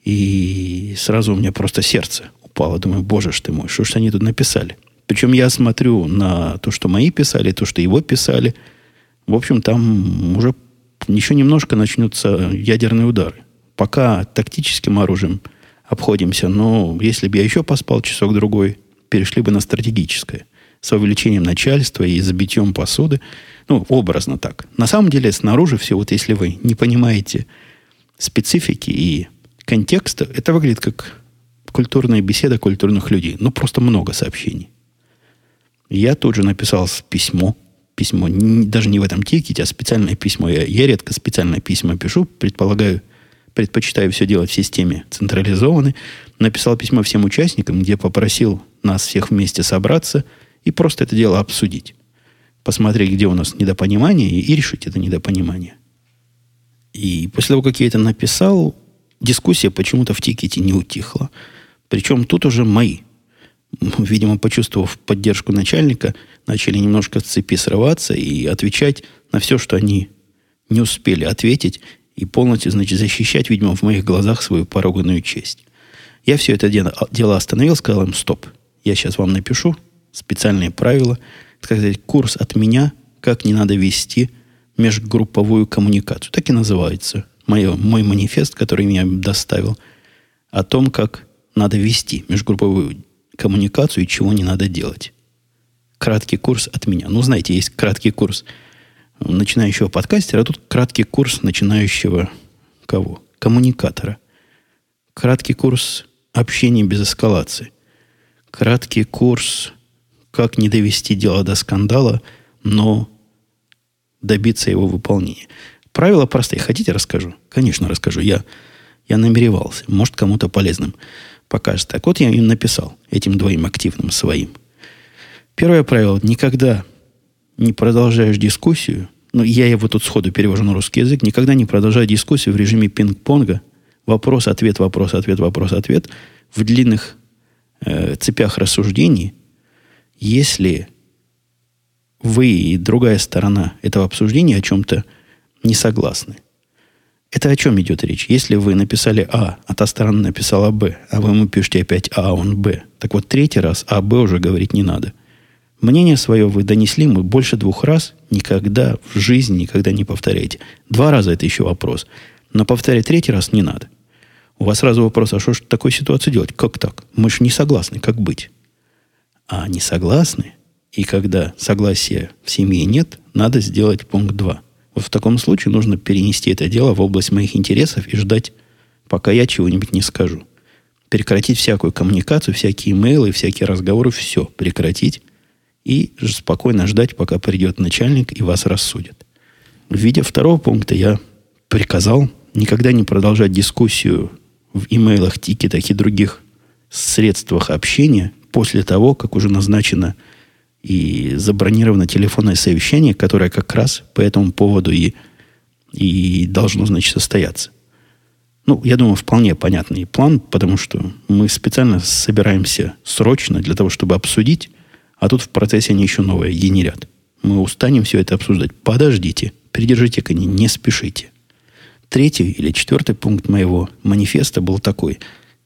и 0.03 0.95
сразу 0.97 1.33
у 1.33 1.35
меня 1.35 1.51
просто 1.51 1.81
сердце 1.81 2.25
упало. 2.41 2.79
Думаю, 2.79 3.03
боже 3.03 3.31
ж 3.31 3.41
ты 3.41 3.51
мой, 3.51 3.67
что 3.67 3.83
ж 3.83 3.95
они 3.95 4.11
тут 4.11 4.23
написали? 4.23 4.77
Причем 5.05 5.33
я 5.33 5.49
смотрю 5.49 6.05
на 6.05 6.57
то, 6.57 6.71
что 6.71 6.87
мои 6.87 7.09
писали, 7.09 7.51
то, 7.51 7.65
что 7.65 7.81
его 7.81 8.01
писали. 8.01 8.55
В 9.27 9.35
общем, 9.35 9.61
там 9.61 10.37
уже 10.37 10.53
еще 11.07 11.35
немножко 11.35 11.75
начнутся 11.75 12.51
ядерные 12.53 13.07
удары. 13.07 13.43
Пока 13.75 14.25
тактическим 14.25 14.99
оружием 14.99 15.41
обходимся, 15.85 16.47
но 16.47 16.97
если 17.01 17.27
бы 17.27 17.37
я 17.37 17.43
еще 17.43 17.63
поспал 17.63 18.01
часок-другой, 18.01 18.77
перешли 19.09 19.41
бы 19.41 19.51
на 19.51 19.59
стратегическое. 19.59 20.45
С 20.81 20.91
увеличением 20.93 21.43
начальства 21.43 22.03
и 22.03 22.19
забитьем 22.21 22.73
посуды. 22.73 23.19
Ну, 23.67 23.85
образно 23.89 24.37
так. 24.37 24.65
На 24.77 24.87
самом 24.87 25.09
деле, 25.09 25.31
снаружи 25.31 25.77
все, 25.77 25.95
вот 25.95 26.11
если 26.11 26.33
вы 26.33 26.57
не 26.63 26.75
понимаете 26.75 27.45
специфики 28.17 28.89
и 28.89 29.27
контекста, 29.65 30.27
это 30.33 30.53
выглядит 30.53 30.79
как 30.79 31.21
культурная 31.71 32.21
беседа 32.21 32.57
культурных 32.57 33.11
людей. 33.11 33.37
Ну, 33.39 33.51
просто 33.51 33.81
много 33.81 34.13
сообщений. 34.13 34.69
Я 35.89 36.15
тут 36.15 36.35
же 36.35 36.43
написал 36.43 36.89
письмо. 37.09 37.55
Письмо, 37.95 38.27
даже 38.29 38.89
не 38.89 38.99
в 38.99 39.03
этом 39.03 39.23
тикете, 39.23 39.63
а 39.63 39.65
специальное 39.65 40.15
письмо. 40.15 40.49
Я, 40.49 40.63
я 40.63 40.87
редко 40.87 41.13
специальное 41.13 41.59
письмо 41.59 41.97
пишу. 41.97 42.25
Предполагаю, 42.25 43.01
предпочитаю 43.53 44.11
все 44.11 44.25
делать 44.25 44.49
в 44.49 44.53
системе 44.53 45.03
централизованной. 45.09 45.95
Написал 46.37 46.77
письмо 46.77 47.03
всем 47.03 47.25
участникам, 47.25 47.81
где 47.81 47.97
попросил 47.97 48.63
нас 48.83 49.05
всех 49.05 49.31
вместе 49.31 49.63
собраться 49.63 50.23
и 50.63 50.71
просто 50.71 51.03
это 51.03 51.15
дело 51.15 51.39
обсудить. 51.39 51.95
Посмотреть, 52.63 53.11
где 53.11 53.27
у 53.27 53.33
нас 53.33 53.55
недопонимание, 53.55 54.29
и 54.29 54.55
решить 54.55 54.85
это 54.85 54.99
недопонимание. 54.99 55.75
И 56.93 57.29
после 57.33 57.53
того, 57.53 57.61
как 57.61 57.79
я 57.79 57.87
это 57.87 57.97
написал, 57.97 58.75
дискуссия 59.21 59.69
почему-то 59.69 60.13
в 60.13 60.21
тикете 60.21 60.59
не 60.59 60.73
утихла. 60.73 61.29
Причем 61.87 62.25
тут 62.25 62.45
уже 62.45 62.65
мои. 62.65 62.99
Видимо, 63.97 64.37
почувствовав 64.37 64.97
поддержку 64.99 65.51
начальника, 65.53 66.15
начали 66.47 66.77
немножко 66.77 67.19
с 67.19 67.23
цепи 67.23 67.55
срываться 67.55 68.13
и 68.13 68.45
отвечать 68.45 69.03
на 69.31 69.39
все, 69.39 69.57
что 69.57 69.75
они 69.75 70.09
не 70.69 70.81
успели 70.81 71.23
ответить, 71.23 71.79
и 72.15 72.25
полностью, 72.25 72.71
значит, 72.71 72.99
защищать, 72.99 73.49
видимо, 73.49 73.75
в 73.75 73.81
моих 73.81 74.03
глазах 74.03 74.41
свою 74.41 74.65
пороганную 74.65 75.21
честь. 75.21 75.63
Я 76.25 76.35
все 76.35 76.53
это 76.53 76.69
дело 76.69 77.37
остановил, 77.37 77.75
сказал 77.77 78.03
им, 78.03 78.13
стоп, 78.13 78.45
я 78.83 78.93
сейчас 78.93 79.17
вам 79.17 79.31
напишу 79.31 79.75
специальные 80.11 80.71
правила, 80.71 81.17
сказать, 81.61 82.01
курс 82.05 82.35
от 82.35 82.55
меня, 82.55 82.93
как 83.21 83.45
не 83.45 83.53
надо 83.53 83.75
вести 83.75 84.29
межгрупповую 84.77 85.67
коммуникацию. 85.67 86.31
Так 86.31 86.49
и 86.49 86.53
называется 86.53 87.25
мое, 87.45 87.75
мой 87.75 88.03
манифест, 88.03 88.55
который 88.55 88.85
меня 88.85 89.03
доставил, 89.05 89.77
о 90.51 90.63
том, 90.63 90.87
как 90.87 91.27
надо 91.55 91.77
вести 91.77 92.25
межгрупповую 92.27 93.03
коммуникацию 93.37 94.03
и 94.03 94.07
чего 94.07 94.33
не 94.33 94.43
надо 94.43 94.67
делать. 94.67 95.13
Краткий 95.97 96.37
курс 96.37 96.69
от 96.71 96.87
меня. 96.87 97.09
Ну, 97.09 97.21
знаете, 97.21 97.53
есть 97.53 97.71
краткий 97.71 98.11
курс 98.11 98.45
начинающего 99.19 99.89
подкастера, 99.89 100.41
а 100.41 100.43
тут 100.45 100.61
краткий 100.67 101.03
курс 101.03 101.43
начинающего 101.43 102.29
кого? 102.85 103.21
Коммуникатора. 103.37 104.17
Краткий 105.13 105.53
курс 105.53 106.05
общения 106.33 106.83
без 106.83 107.01
эскалации. 107.01 107.71
Краткий 108.51 109.03
курс 109.03 109.73
как 110.39 110.57
не 110.57 110.69
довести 110.69 111.15
дело 111.15 111.43
до 111.43 111.53
скандала, 111.53 112.21
но 112.63 113.09
добиться 114.21 114.71
его 114.71 114.87
выполнения. 114.87 115.49
Правила 115.91 116.27
простые. 116.27 116.61
Хотите, 116.61 116.93
расскажу? 116.93 117.35
Конечно, 117.49 117.89
расскажу. 117.89 118.21
Я, 118.21 118.45
я 119.09 119.17
намеревался. 119.17 119.83
Может, 119.89 120.15
кому-то 120.15 120.47
полезным 120.47 120.95
покажется. 121.49 121.89
Так 121.89 122.05
вот, 122.05 122.21
я 122.21 122.29
им 122.29 122.47
написал, 122.47 122.97
этим 123.11 123.37
двоим 123.37 123.65
активным 123.65 124.11
своим. 124.11 124.51
Первое 125.55 125.83
правило. 125.83 126.17
Никогда 126.23 126.85
не 127.57 127.73
продолжаешь 127.73 128.37
дискуссию, 128.37 129.09
ну, 129.33 129.43
я 129.43 129.67
его 129.67 129.89
тут 129.89 130.05
сходу 130.05 130.31
перевожу 130.31 130.63
на 130.63 130.73
русский 130.73 131.01
язык, 131.01 131.21
никогда 131.21 131.53
не 131.53 131.65
продолжай 131.65 132.07
дискуссию 132.07 132.55
в 132.55 132.57
режиме 132.57 132.87
пинг-понга, 132.87 133.59
вопрос-ответ, 134.05 134.79
вопрос-ответ, 134.79 135.37
вопрос-ответ, 135.37 136.07
в 136.55 136.63
длинных 136.63 137.17
э, 137.81 138.15
цепях 138.15 138.57
рассуждений, 138.57 139.33
если 140.19 140.87
вы 142.21 142.47
и 142.47 142.77
другая 142.77 143.17
сторона 143.17 143.73
этого 143.81 144.05
обсуждения 144.05 144.57
о 144.57 144.61
чем-то 144.61 145.05
не 145.63 145.73
согласны. 145.73 146.37
Это 147.31 147.49
о 147.49 147.55
чем 147.55 147.79
идет 147.79 148.03
речь? 148.03 148.25
Если 148.27 148.55
вы 148.55 148.75
написали 148.75 149.27
А, 149.31 149.57
а 149.65 149.75
та 149.75 149.85
сторона 149.85 150.19
написала 150.19 150.71
Б, 150.71 150.97
а 151.11 151.21
вы 151.21 151.29
ему 151.29 151.47
пишете 151.47 151.81
опять 151.81 152.09
А, 152.15 152.29
а 152.29 152.33
он 152.33 152.57
Б, 152.57 152.83
так 152.97 153.13
вот 153.13 153.27
третий 153.27 153.59
раз 153.59 153.85
А, 153.87 154.01
Б 154.01 154.17
уже 154.17 154.39
говорить 154.39 154.73
не 154.73 154.83
надо. 154.83 155.13
Мнение 155.79 156.17
свое 156.17 156.47
вы 156.47 156.63
донесли 156.63 157.07
мы 157.07 157.23
больше 157.23 157.55
двух 157.55 157.83
раз, 157.83 158.15
никогда 158.31 158.97
в 159.13 159.19
жизни 159.19 159.59
никогда 159.59 159.91
не 159.91 160.03
повторяйте. 160.03 160.59
Два 160.89 161.11
раза 161.11 161.31
это 161.31 161.45
еще 161.45 161.63
вопрос. 161.63 162.07
Но 162.51 162.65
повторять 162.65 163.05
третий 163.05 163.31
раз 163.31 163.53
не 163.53 163.61
надо. 163.61 163.87
У 164.57 164.65
вас 164.65 164.79
сразу 164.79 165.03
вопрос, 165.03 165.33
а 165.33 165.39
что 165.39 165.53
же 165.53 165.61
такой 165.61 165.91
ситуации 165.91 166.31
делать? 166.31 166.51
Как 166.53 166.79
так? 166.79 167.05
Мы 167.15 167.29
же 167.29 167.37
не 167.41 167.49
согласны, 167.49 167.99
как 167.99 168.19
быть? 168.19 168.49
А 169.49 169.67
не 169.67 169.79
согласны, 169.79 170.53
и 170.91 171.03
когда 171.03 171.53
согласия 171.57 172.29
в 172.43 172.51
семье 172.51 172.85
нет, 172.85 173.19
надо 173.33 173.59
сделать 173.61 174.05
пункт 174.05 174.35
2. 174.35 174.61
Вот 174.93 175.03
в 175.03 175.09
таком 175.09 175.39
случае 175.39 175.71
нужно 175.73 175.97
перенести 175.97 176.51
это 176.51 176.69
дело 176.69 176.93
в 176.93 177.01
область 177.01 177.31
моих 177.31 177.55
интересов 177.55 178.07
и 178.07 178.15
ждать, 178.15 178.53
пока 179.07 179.31
я 179.31 179.47
чего-нибудь 179.47 179.91
не 179.91 180.01
скажу. 180.01 180.43
Прекратить 181.09 181.57
всякую 181.57 181.91
коммуникацию, 181.91 182.53
всякие 182.53 182.93
имейлы, 182.93 183.31
всякие 183.31 183.65
разговоры, 183.65 184.11
все 184.11 184.45
прекратить 184.45 185.23
и 185.83 186.13
спокойно 186.27 186.85
ждать, 186.85 187.15
пока 187.15 187.39
придет 187.39 187.79
начальник 187.79 188.37
и 188.37 188.43
вас 188.43 188.67
рассудит. 188.67 189.25
В 189.89 189.97
виде 189.97 190.21
второго 190.21 190.59
пункта 190.59 190.93
я 190.93 191.19
приказал 191.69 192.29
никогда 192.53 192.91
не 192.91 193.03
продолжать 193.03 193.51
дискуссию 193.51 194.31
в 194.73 194.85
имейлах, 194.91 195.39
тикетах 195.39 195.89
и 195.89 195.95
других 195.95 196.43
средствах 196.89 197.69
общения 197.69 198.33
после 198.51 198.83
того, 198.83 199.15
как 199.15 199.35
уже 199.35 199.49
назначено 199.49 200.15
и 200.81 201.33
забронировано 201.35 202.07
телефонное 202.07 202.55
совещание, 202.55 203.13
которое 203.13 203.49
как 203.49 203.73
раз 203.75 204.03
по 204.13 204.21
этому 204.21 204.51
поводу 204.51 204.91
и, 204.91 205.13
и 205.91 206.47
должно, 206.47 206.85
значит, 206.85 207.13
состояться. 207.13 207.71
Ну, 208.65 208.81
я 208.83 208.97
думаю, 208.97 209.15
вполне 209.15 209.55
понятный 209.55 210.05
план, 210.05 210.39
потому 210.39 210.77
что 210.77 211.11
мы 211.27 211.49
специально 211.49 211.99
собираемся 211.99 212.93
срочно 213.03 213.59
для 213.61 213.75
того, 213.75 213.89
чтобы 213.89 214.15
обсудить, 214.15 214.69
а 215.17 215.27
тут 215.27 215.41
в 215.41 215.49
процессе 215.49 215.93
они 215.93 216.03
еще 216.03 216.21
новое 216.21 216.51
генерят. 216.51 217.07
Мы 217.41 217.59
устанем 217.61 218.03
все 218.03 218.19
это 218.19 218.35
обсуждать. 218.35 218.73
Подождите, 218.83 219.53
придержите-ка, 219.71 220.33
не, 220.33 220.45
не 220.45 220.67
спешите. 220.67 221.29
Третий 222.09 222.51
или 222.51 222.71
четвертый 222.71 223.15
пункт 223.15 223.49
моего 223.49 223.89
манифеста 224.03 224.61
был 224.61 224.79
такой. 224.79 225.19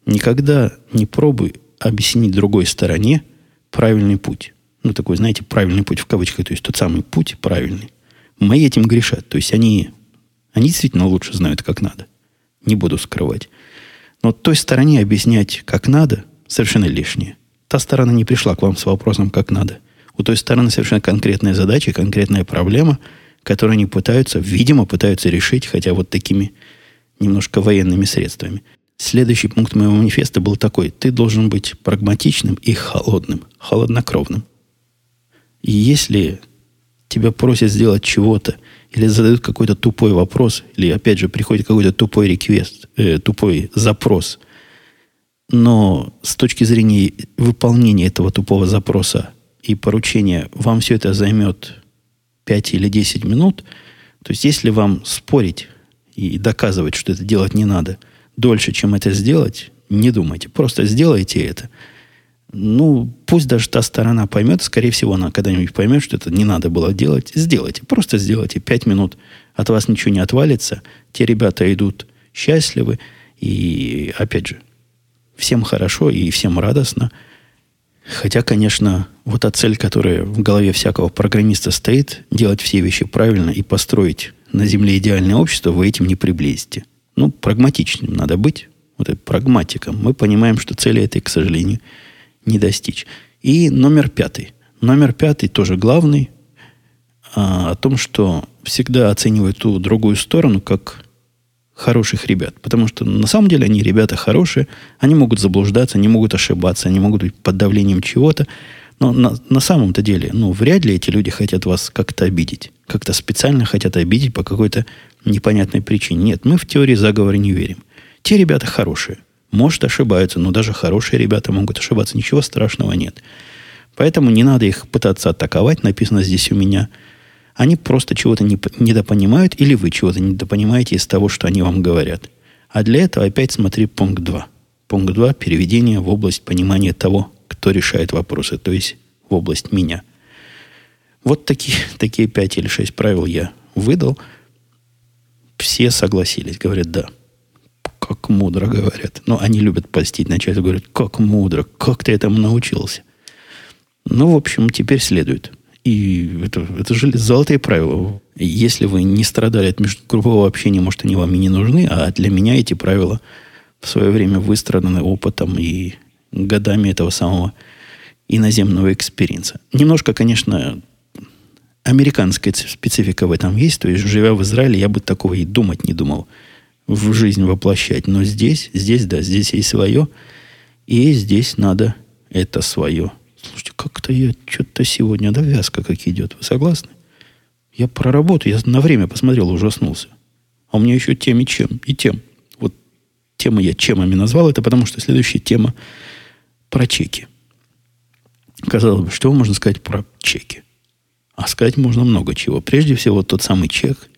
Никогда 0.05 0.73
не 0.91 1.05
пробуй 1.05 1.55
объяснить 1.79 2.31
другой 2.31 2.65
стороне 2.65 3.23
правильный 3.71 4.17
путь 4.17 4.53
ну, 4.83 4.93
такой, 4.93 5.15
знаете, 5.17 5.43
правильный 5.43 5.83
путь 5.83 5.99
в 5.99 6.05
кавычках, 6.05 6.45
то 6.45 6.51
есть 6.51 6.63
тот 6.63 6.75
самый 6.75 7.01
путь 7.01 7.37
правильный. 7.39 7.91
Мои 8.37 8.65
этим 8.65 8.83
грешат. 8.83 9.27
То 9.29 9.37
есть 9.37 9.53
они, 9.53 9.91
они 10.51 10.67
действительно 10.67 11.05
лучше 11.05 11.33
знают, 11.33 11.63
как 11.63 11.81
надо. 11.81 12.07
Не 12.65 12.75
буду 12.75 12.97
скрывать. 12.97 13.49
Но 14.21 14.31
той 14.33 14.55
стороне 14.55 15.01
объяснять, 15.01 15.63
как 15.65 15.87
надо, 15.87 16.25
совершенно 16.47 16.85
лишнее. 16.85 17.37
Та 17.67 17.79
сторона 17.79 18.11
не 18.11 18.25
пришла 18.25 18.55
к 18.55 18.61
вам 18.61 18.75
с 18.75 18.85
вопросом, 18.85 19.29
как 19.29 19.51
надо. 19.51 19.79
У 20.17 20.23
той 20.23 20.37
стороны 20.37 20.69
совершенно 20.69 21.01
конкретная 21.01 21.53
задача, 21.53 21.93
конкретная 21.93 22.43
проблема, 22.43 22.99
которую 23.41 23.73
они 23.73 23.85
пытаются, 23.85 24.39
видимо, 24.39 24.85
пытаются 24.85 25.29
решить, 25.29 25.65
хотя 25.65 25.93
вот 25.93 26.09
такими 26.09 26.53
немножко 27.19 27.61
военными 27.61 28.05
средствами. 28.05 28.63
Следующий 28.97 29.47
пункт 29.47 29.75
моего 29.75 29.93
манифеста 29.93 30.39
был 30.39 30.55
такой. 30.55 30.89
Ты 30.89 31.11
должен 31.11 31.49
быть 31.49 31.73
прагматичным 31.83 32.55
и 32.55 32.73
холодным, 32.73 33.41
холоднокровным. 33.57 34.43
И 35.61 35.71
если 35.71 36.41
тебя 37.07 37.31
просят 37.31 37.71
сделать 37.71 38.03
чего-то, 38.03 38.55
или 38.91 39.07
задают 39.07 39.41
какой-то 39.41 39.75
тупой 39.75 40.13
вопрос, 40.13 40.63
или 40.75 40.89
опять 40.89 41.19
же 41.19 41.29
приходит 41.29 41.65
какой-то 41.65 41.91
тупой 41.91 42.27
реквест, 42.27 42.87
э, 42.95 43.19
тупой 43.19 43.71
запрос, 43.73 44.39
но 45.49 46.13
с 46.21 46.35
точки 46.35 46.63
зрения 46.63 47.13
выполнения 47.37 48.07
этого 48.07 48.31
тупого 48.31 48.65
запроса 48.65 49.31
и 49.61 49.75
поручения 49.75 50.49
вам 50.53 50.79
все 50.79 50.95
это 50.95 51.13
займет 51.13 51.75
5 52.45 52.73
или 52.73 52.89
10 52.89 53.23
минут, 53.23 53.63
то 54.23 54.31
есть 54.31 54.43
если 54.43 54.69
вам 54.69 55.03
спорить 55.05 55.67
и 56.15 56.37
доказывать, 56.37 56.95
что 56.95 57.11
это 57.11 57.23
делать 57.23 57.53
не 57.53 57.65
надо, 57.65 57.97
дольше, 58.37 58.71
чем 58.71 58.95
это 58.95 59.11
сделать, 59.11 59.71
не 59.89 60.11
думайте. 60.11 60.49
Просто 60.49 60.85
сделайте 60.85 61.41
это. 61.45 61.69
Ну, 62.51 63.11
пусть 63.25 63.47
даже 63.47 63.67
та 63.67 63.81
сторона 63.81 64.27
поймет, 64.27 64.61
скорее 64.61 64.91
всего, 64.91 65.15
она 65.15 65.31
когда-нибудь 65.31 65.73
поймет, 65.73 66.03
что 66.03 66.17
это 66.17 66.29
не 66.31 66.45
надо 66.45 66.69
было 66.69 66.93
делать. 66.93 67.31
Сделайте. 67.33 67.83
Просто 67.83 68.19
сделайте. 68.19 68.59
Пять 68.59 68.85
минут 68.85 69.17
от 69.55 69.69
вас 69.69 69.87
ничего 69.87 70.13
не 70.13 70.19
отвалится. 70.19 70.83
Те 71.11 71.25
ребята 71.25 71.71
идут 71.73 72.05
счастливы. 72.31 72.99
И, 73.39 74.13
опять 74.17 74.47
же, 74.47 74.59
всем 75.35 75.63
хорошо 75.63 76.11
и 76.11 76.29
всем 76.29 76.59
радостно. 76.59 77.11
Хотя, 78.05 78.43
конечно, 78.43 79.07
вот 79.25 79.41
та 79.41 79.51
цель, 79.51 79.77
которая 79.77 80.23
в 80.23 80.41
голове 80.41 80.73
всякого 80.73 81.09
программиста 81.09 81.71
стоит, 81.71 82.23
делать 82.29 82.61
все 82.61 82.81
вещи 82.81 83.05
правильно 83.05 83.49
и 83.49 83.61
построить 83.61 84.33
на 84.51 84.65
Земле 84.65 84.97
идеальное 84.97 85.35
общество, 85.35 85.71
вы 85.71 85.87
этим 85.87 86.05
не 86.05 86.15
приблизите. 86.15 86.85
Ну, 87.15 87.31
прагматичным 87.31 88.13
надо 88.13 88.37
быть. 88.37 88.69
Вот 88.97 89.09
это 89.09 89.17
прагматиком. 89.17 89.97
Мы 90.01 90.13
понимаем, 90.13 90.57
что 90.57 90.75
цели 90.75 91.01
этой, 91.01 91.21
к 91.21 91.29
сожалению, 91.29 91.79
не 92.45 92.59
достичь. 92.59 93.05
И 93.41 93.69
номер 93.69 94.09
пятый. 94.09 94.53
Номер 94.81 95.13
пятый 95.13 95.49
тоже 95.49 95.75
главный. 95.75 96.29
А, 97.35 97.71
о 97.71 97.75
том, 97.75 97.97
что 97.97 98.45
всегда 98.63 99.09
оценивают 99.09 99.57
ту 99.57 99.79
другую 99.79 100.15
сторону 100.15 100.61
как 100.61 101.03
хороших 101.73 102.25
ребят. 102.27 102.55
Потому 102.61 102.87
что 102.87 103.05
на 103.05 103.27
самом 103.27 103.47
деле 103.47 103.65
они 103.65 103.81
ребята 103.81 104.15
хорошие, 104.15 104.67
они 104.99 105.15
могут 105.15 105.39
заблуждаться, 105.39 105.97
они 105.97 106.07
могут 106.07 106.33
ошибаться, 106.33 106.87
они 106.87 106.99
могут 106.99 107.21
быть 107.21 107.35
под 107.35 107.57
давлением 107.57 108.01
чего-то. 108.01 108.47
Но 108.99 109.11
на, 109.11 109.35
на 109.49 109.59
самом-то 109.59 110.01
деле, 110.01 110.29
ну, 110.33 110.51
вряд 110.51 110.85
ли 110.85 110.95
эти 110.95 111.09
люди 111.09 111.31
хотят 111.31 111.65
вас 111.65 111.89
как-то 111.89 112.25
обидеть. 112.25 112.71
Как-то 112.87 113.11
специально 113.13 113.65
хотят 113.65 113.97
обидеть 113.97 114.33
по 114.33 114.43
какой-то 114.43 114.85
непонятной 115.25 115.81
причине. 115.81 116.23
Нет, 116.23 116.45
мы 116.45 116.57
в 116.57 116.65
теории 116.65 116.95
заговора 116.95 117.35
не 117.35 117.51
верим. 117.51 117.77
Те 118.21 118.37
ребята 118.37 118.65
хорошие. 118.65 119.19
Может, 119.51 119.83
ошибаются, 119.83 120.39
но 120.39 120.51
даже 120.51 120.73
хорошие 120.73 121.19
ребята 121.19 121.51
могут 121.51 121.77
ошибаться. 121.79 122.17
Ничего 122.17 122.41
страшного 122.41 122.93
нет. 122.93 123.21
Поэтому 123.95 124.31
не 124.31 124.43
надо 124.43 124.65
их 124.65 124.87
пытаться 124.87 125.29
атаковать. 125.29 125.83
Написано 125.83 126.23
здесь 126.23 126.51
у 126.51 126.55
меня– 126.55 126.89
они 127.55 127.75
просто 127.75 128.15
чего-то 128.15 128.43
не, 128.43 128.59
недопонимают, 128.79 129.59
или 129.59 129.75
вы 129.75 129.91
чего-то 129.91 130.19
недопонимаете 130.19 130.95
из 130.95 131.05
того, 131.05 131.29
что 131.29 131.47
они 131.47 131.61
вам 131.61 131.81
говорят. 131.81 132.29
А 132.69 132.83
для 132.83 133.03
этого 133.03 133.25
опять 133.25 133.51
смотри 133.51 133.85
пункт 133.85 134.23
2. 134.23 134.47
Пункт 134.87 135.13
2– 135.13 135.33
переведение 135.35 135.99
в 135.99 136.09
область 136.09 136.43
понимания 136.43 136.93
того, 136.93 137.31
кто 137.47 137.71
решает 137.71 138.11
вопросы, 138.11 138.57
то 138.57 138.71
есть 138.71 138.97
в 139.29 139.35
область 139.35 139.71
меня. 139.71 140.01
Вот 141.23 141.45
такие, 141.45 141.77
такие 141.97 142.27
5 142.27 142.57
или 142.57 142.67
6 142.67 142.95
правил 142.95 143.25
я 143.25 143.51
выдал. 143.75 144.17
Все 145.63 145.91
согласились, 145.91 146.57
говорят, 146.57 146.91
да. 146.91 147.07
Как 147.99 148.27
мудро 148.29 148.67
говорят. 148.67 149.21
Но 149.25 149.39
они 149.39 149.59
любят 149.59 149.89
постить 149.89 150.27
начальство, 150.27 150.61
говорят, 150.61 150.83
как 150.91 151.19
мудро, 151.19 151.63
как 151.63 152.03
ты 152.03 152.11
этому 152.11 152.37
научился. 152.37 153.01
Ну, 154.05 154.33
в 154.33 154.35
общем, 154.35 154.69
теперь 154.69 154.99
следует– 154.99 155.51
и 155.83 156.41
это, 156.45 156.65
это 156.79 156.93
же 156.93 157.11
золотые 157.13 157.59
правила. 157.59 158.21
Если 158.35 158.85
вы 158.85 159.03
не 159.03 159.23
страдали 159.23 159.67
от 159.67 159.79
межгруппового 159.79 160.47
общения, 160.47 160.79
может, 160.79 161.03
они 161.03 161.15
вам 161.15 161.33
и 161.33 161.37
не 161.37 161.49
нужны, 161.49 161.87
а 161.89 162.09
для 162.11 162.29
меня 162.29 162.55
эти 162.55 162.73
правила 162.73 163.19
в 163.81 163.89
свое 163.89 164.09
время 164.09 164.39
выстраданы 164.39 165.01
опытом 165.01 165.57
и 165.59 165.95
годами 166.31 166.89
этого 166.89 167.09
самого 167.09 167.53
иноземного 168.29 168.93
experience 168.93 169.48
а. 169.48 169.59
Немножко, 169.73 170.13
конечно, 170.13 170.81
американская 171.83 172.53
специфика 172.53 173.27
в 173.27 173.31
этом 173.31 173.55
есть. 173.57 173.81
То 173.81 173.89
есть, 173.89 174.05
живя 174.05 174.33
в 174.33 174.41
Израиле, 174.41 174.79
я 174.79 174.89
бы 174.89 174.99
такого 174.99 175.33
и 175.33 175.45
думать 175.45 175.83
не 175.83 175.93
думал 175.93 176.27
в 176.87 177.13
жизнь 177.13 177.43
воплощать. 177.43 178.07
Но 178.07 178.23
здесь, 178.23 178.69
здесь, 178.73 179.05
да, 179.05 179.21
здесь 179.21 179.53
есть 179.53 179.69
свое. 179.69 180.07
И 180.87 181.13
здесь 181.13 181.57
надо 181.57 181.95
это 182.29 182.61
свое 182.61 183.11
Слушайте, 183.43 183.73
как-то 183.75 184.13
я 184.13 184.31
что-то 184.45 184.83
сегодня, 184.85 185.31
да, 185.31 185.41
вязка 185.41 185.83
как 185.83 186.07
идет. 186.07 186.35
Вы 186.35 186.43
согласны? 186.43 186.89
Я 187.73 187.87
про 187.87 188.11
работу, 188.11 188.47
я 188.47 188.59
на 188.65 188.79
время 188.79 189.07
посмотрел, 189.07 189.49
ужаснулся. 189.49 190.07
А 190.69 190.77
у 190.77 190.79
меня 190.79 190.95
еще 190.95 191.15
тем 191.15 191.39
и 191.39 191.45
чем, 191.45 191.81
и 191.85 191.93
тем. 191.93 192.21
Вот 192.59 192.73
темы 193.37 193.61
я 193.61 193.73
темами 193.73 194.15
назвал, 194.15 194.49
это 194.49 194.61
потому 194.61 194.85
что 194.85 195.01
следующая 195.01 195.39
тема 195.39 195.73
про 196.69 196.87
чеки. 196.87 197.27
Казалось 198.61 199.05
бы, 199.05 199.11
что 199.11 199.33
можно 199.33 199.53
сказать 199.53 199.81
про 199.81 200.05
чеки? 200.19 200.63
А 201.35 201.47
сказать 201.47 201.77
можно 201.77 202.03
много 202.03 202.35
чего. 202.35 202.61
Прежде 202.61 202.95
всего, 202.95 203.23
тот 203.23 203.41
самый 203.41 203.69
чек, 203.69 204.09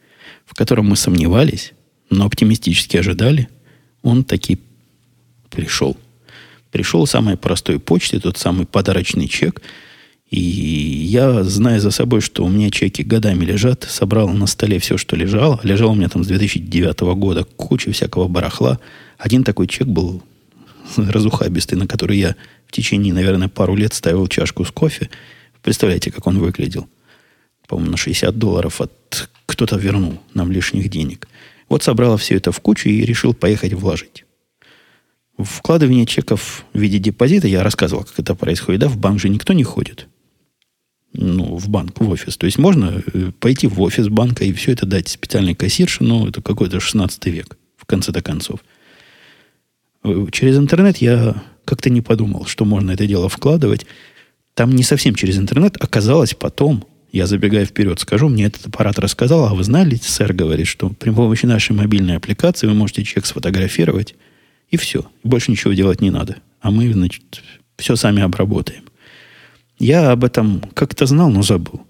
в 0.45 0.53
котором 0.53 0.87
мы 0.87 0.95
сомневались, 0.95 1.73
но 2.09 2.25
оптимистически 2.25 2.97
ожидали, 2.97 3.49
он 4.01 4.23
таки 4.23 4.59
пришел 5.49 5.97
пришел 6.75 7.07
самой 7.07 7.37
простой 7.37 7.79
почты, 7.79 8.19
тот 8.19 8.37
самый 8.37 8.65
подарочный 8.65 9.29
чек. 9.29 9.61
И 10.29 10.41
я, 10.41 11.41
зная 11.45 11.79
за 11.79 11.89
собой, 11.89 12.19
что 12.19 12.43
у 12.43 12.49
меня 12.49 12.69
чеки 12.69 13.01
годами 13.01 13.45
лежат, 13.45 13.87
собрал 13.89 14.27
на 14.27 14.45
столе 14.45 14.79
все, 14.79 14.97
что 14.97 15.15
лежало. 15.15 15.57
Лежало 15.63 15.91
у 15.91 15.95
меня 15.95 16.09
там 16.09 16.25
с 16.25 16.27
2009 16.27 16.99
года 17.15 17.45
куча 17.45 17.93
всякого 17.93 18.27
барахла. 18.27 18.81
Один 19.17 19.45
такой 19.45 19.67
чек 19.67 19.87
был 19.87 20.21
разухабистый, 20.97 21.77
на 21.77 21.87
который 21.87 22.17
я 22.17 22.35
в 22.67 22.73
течение, 22.73 23.13
наверное, 23.13 23.47
пару 23.47 23.73
лет 23.77 23.93
ставил 23.93 24.27
чашку 24.27 24.65
с 24.65 24.71
кофе. 24.71 25.09
Представляете, 25.61 26.11
как 26.11 26.27
он 26.27 26.39
выглядел? 26.39 26.89
По-моему, 27.67 27.91
на 27.91 27.97
60 27.97 28.37
долларов 28.37 28.81
от 28.81 29.29
кто-то 29.45 29.77
вернул 29.77 30.19
нам 30.33 30.51
лишних 30.51 30.89
денег. 30.89 31.27
Вот 31.69 31.83
собрал 31.83 32.17
все 32.17 32.35
это 32.35 32.51
в 32.51 32.59
кучу 32.59 32.89
и 32.89 33.05
решил 33.05 33.33
поехать 33.33 33.73
вложить. 33.73 34.25
Вкладывание 35.37 36.05
чеков 36.05 36.65
в 36.73 36.79
виде 36.79 36.99
депозита, 36.99 37.47
я 37.47 37.63
рассказывал, 37.63 38.03
как 38.03 38.19
это 38.19 38.35
происходит, 38.35 38.81
да, 38.81 38.87
в 38.87 38.97
банк 38.97 39.19
же 39.19 39.29
никто 39.29 39.53
не 39.53 39.63
ходит. 39.63 40.07
Ну, 41.13 41.57
в 41.57 41.69
банк, 41.69 41.99
в 41.99 42.09
офис. 42.09 42.37
То 42.37 42.45
есть 42.45 42.57
можно 42.57 43.01
э, 43.13 43.31
пойти 43.39 43.67
в 43.67 43.81
офис 43.81 44.09
банка 44.09 44.43
и 44.43 44.53
все 44.53 44.73
это 44.73 44.85
дать 44.85 45.07
специальной 45.07 45.55
кассирше, 45.55 46.03
но 46.03 46.27
это 46.27 46.41
какой-то 46.41 46.79
16 46.79 47.25
век, 47.27 47.57
в 47.77 47.85
конце-то 47.85 48.21
концов. 48.21 48.59
Э, 50.03 50.27
через 50.31 50.57
интернет 50.57 50.97
я 50.97 51.41
как-то 51.63 51.89
не 51.89 52.01
подумал, 52.01 52.45
что 52.45 52.65
можно 52.65 52.91
это 52.91 53.07
дело 53.07 53.29
вкладывать. 53.29 53.85
Там 54.53 54.73
не 54.73 54.83
совсем 54.83 55.15
через 55.15 55.37
интернет. 55.37 55.77
Оказалось 55.81 56.33
потом, 56.33 56.85
я 57.15 57.27
забегая 57.27 57.65
вперед 57.65 57.97
скажу, 58.01 58.27
мне 58.27 58.43
этот 58.43 58.67
аппарат 58.67 58.99
рассказал, 58.99 59.45
а 59.45 59.53
вы 59.53 59.63
знали, 59.63 59.95
сэр 59.95 60.33
говорит, 60.33 60.67
что 60.67 60.89
при 60.89 61.11
помощи 61.11 61.45
нашей 61.45 61.71
мобильной 61.71 62.17
аппликации 62.17 62.67
вы 62.67 62.73
можете 62.73 63.05
чек 63.05 63.25
сфотографировать, 63.25 64.15
и 64.69 64.75
все. 64.75 65.09
Больше 65.23 65.49
ничего 65.49 65.71
делать 65.71 66.01
не 66.01 66.09
надо. 66.09 66.35
А 66.59 66.71
мы, 66.71 66.91
значит, 66.91 67.23
все 67.77 67.95
сами 67.95 68.21
обработаем. 68.21 68.83
Я 69.79 70.11
об 70.11 70.25
этом 70.25 70.61
как-то 70.73 71.05
знал, 71.05 71.29
но 71.29 71.41
забыл. 71.41 71.87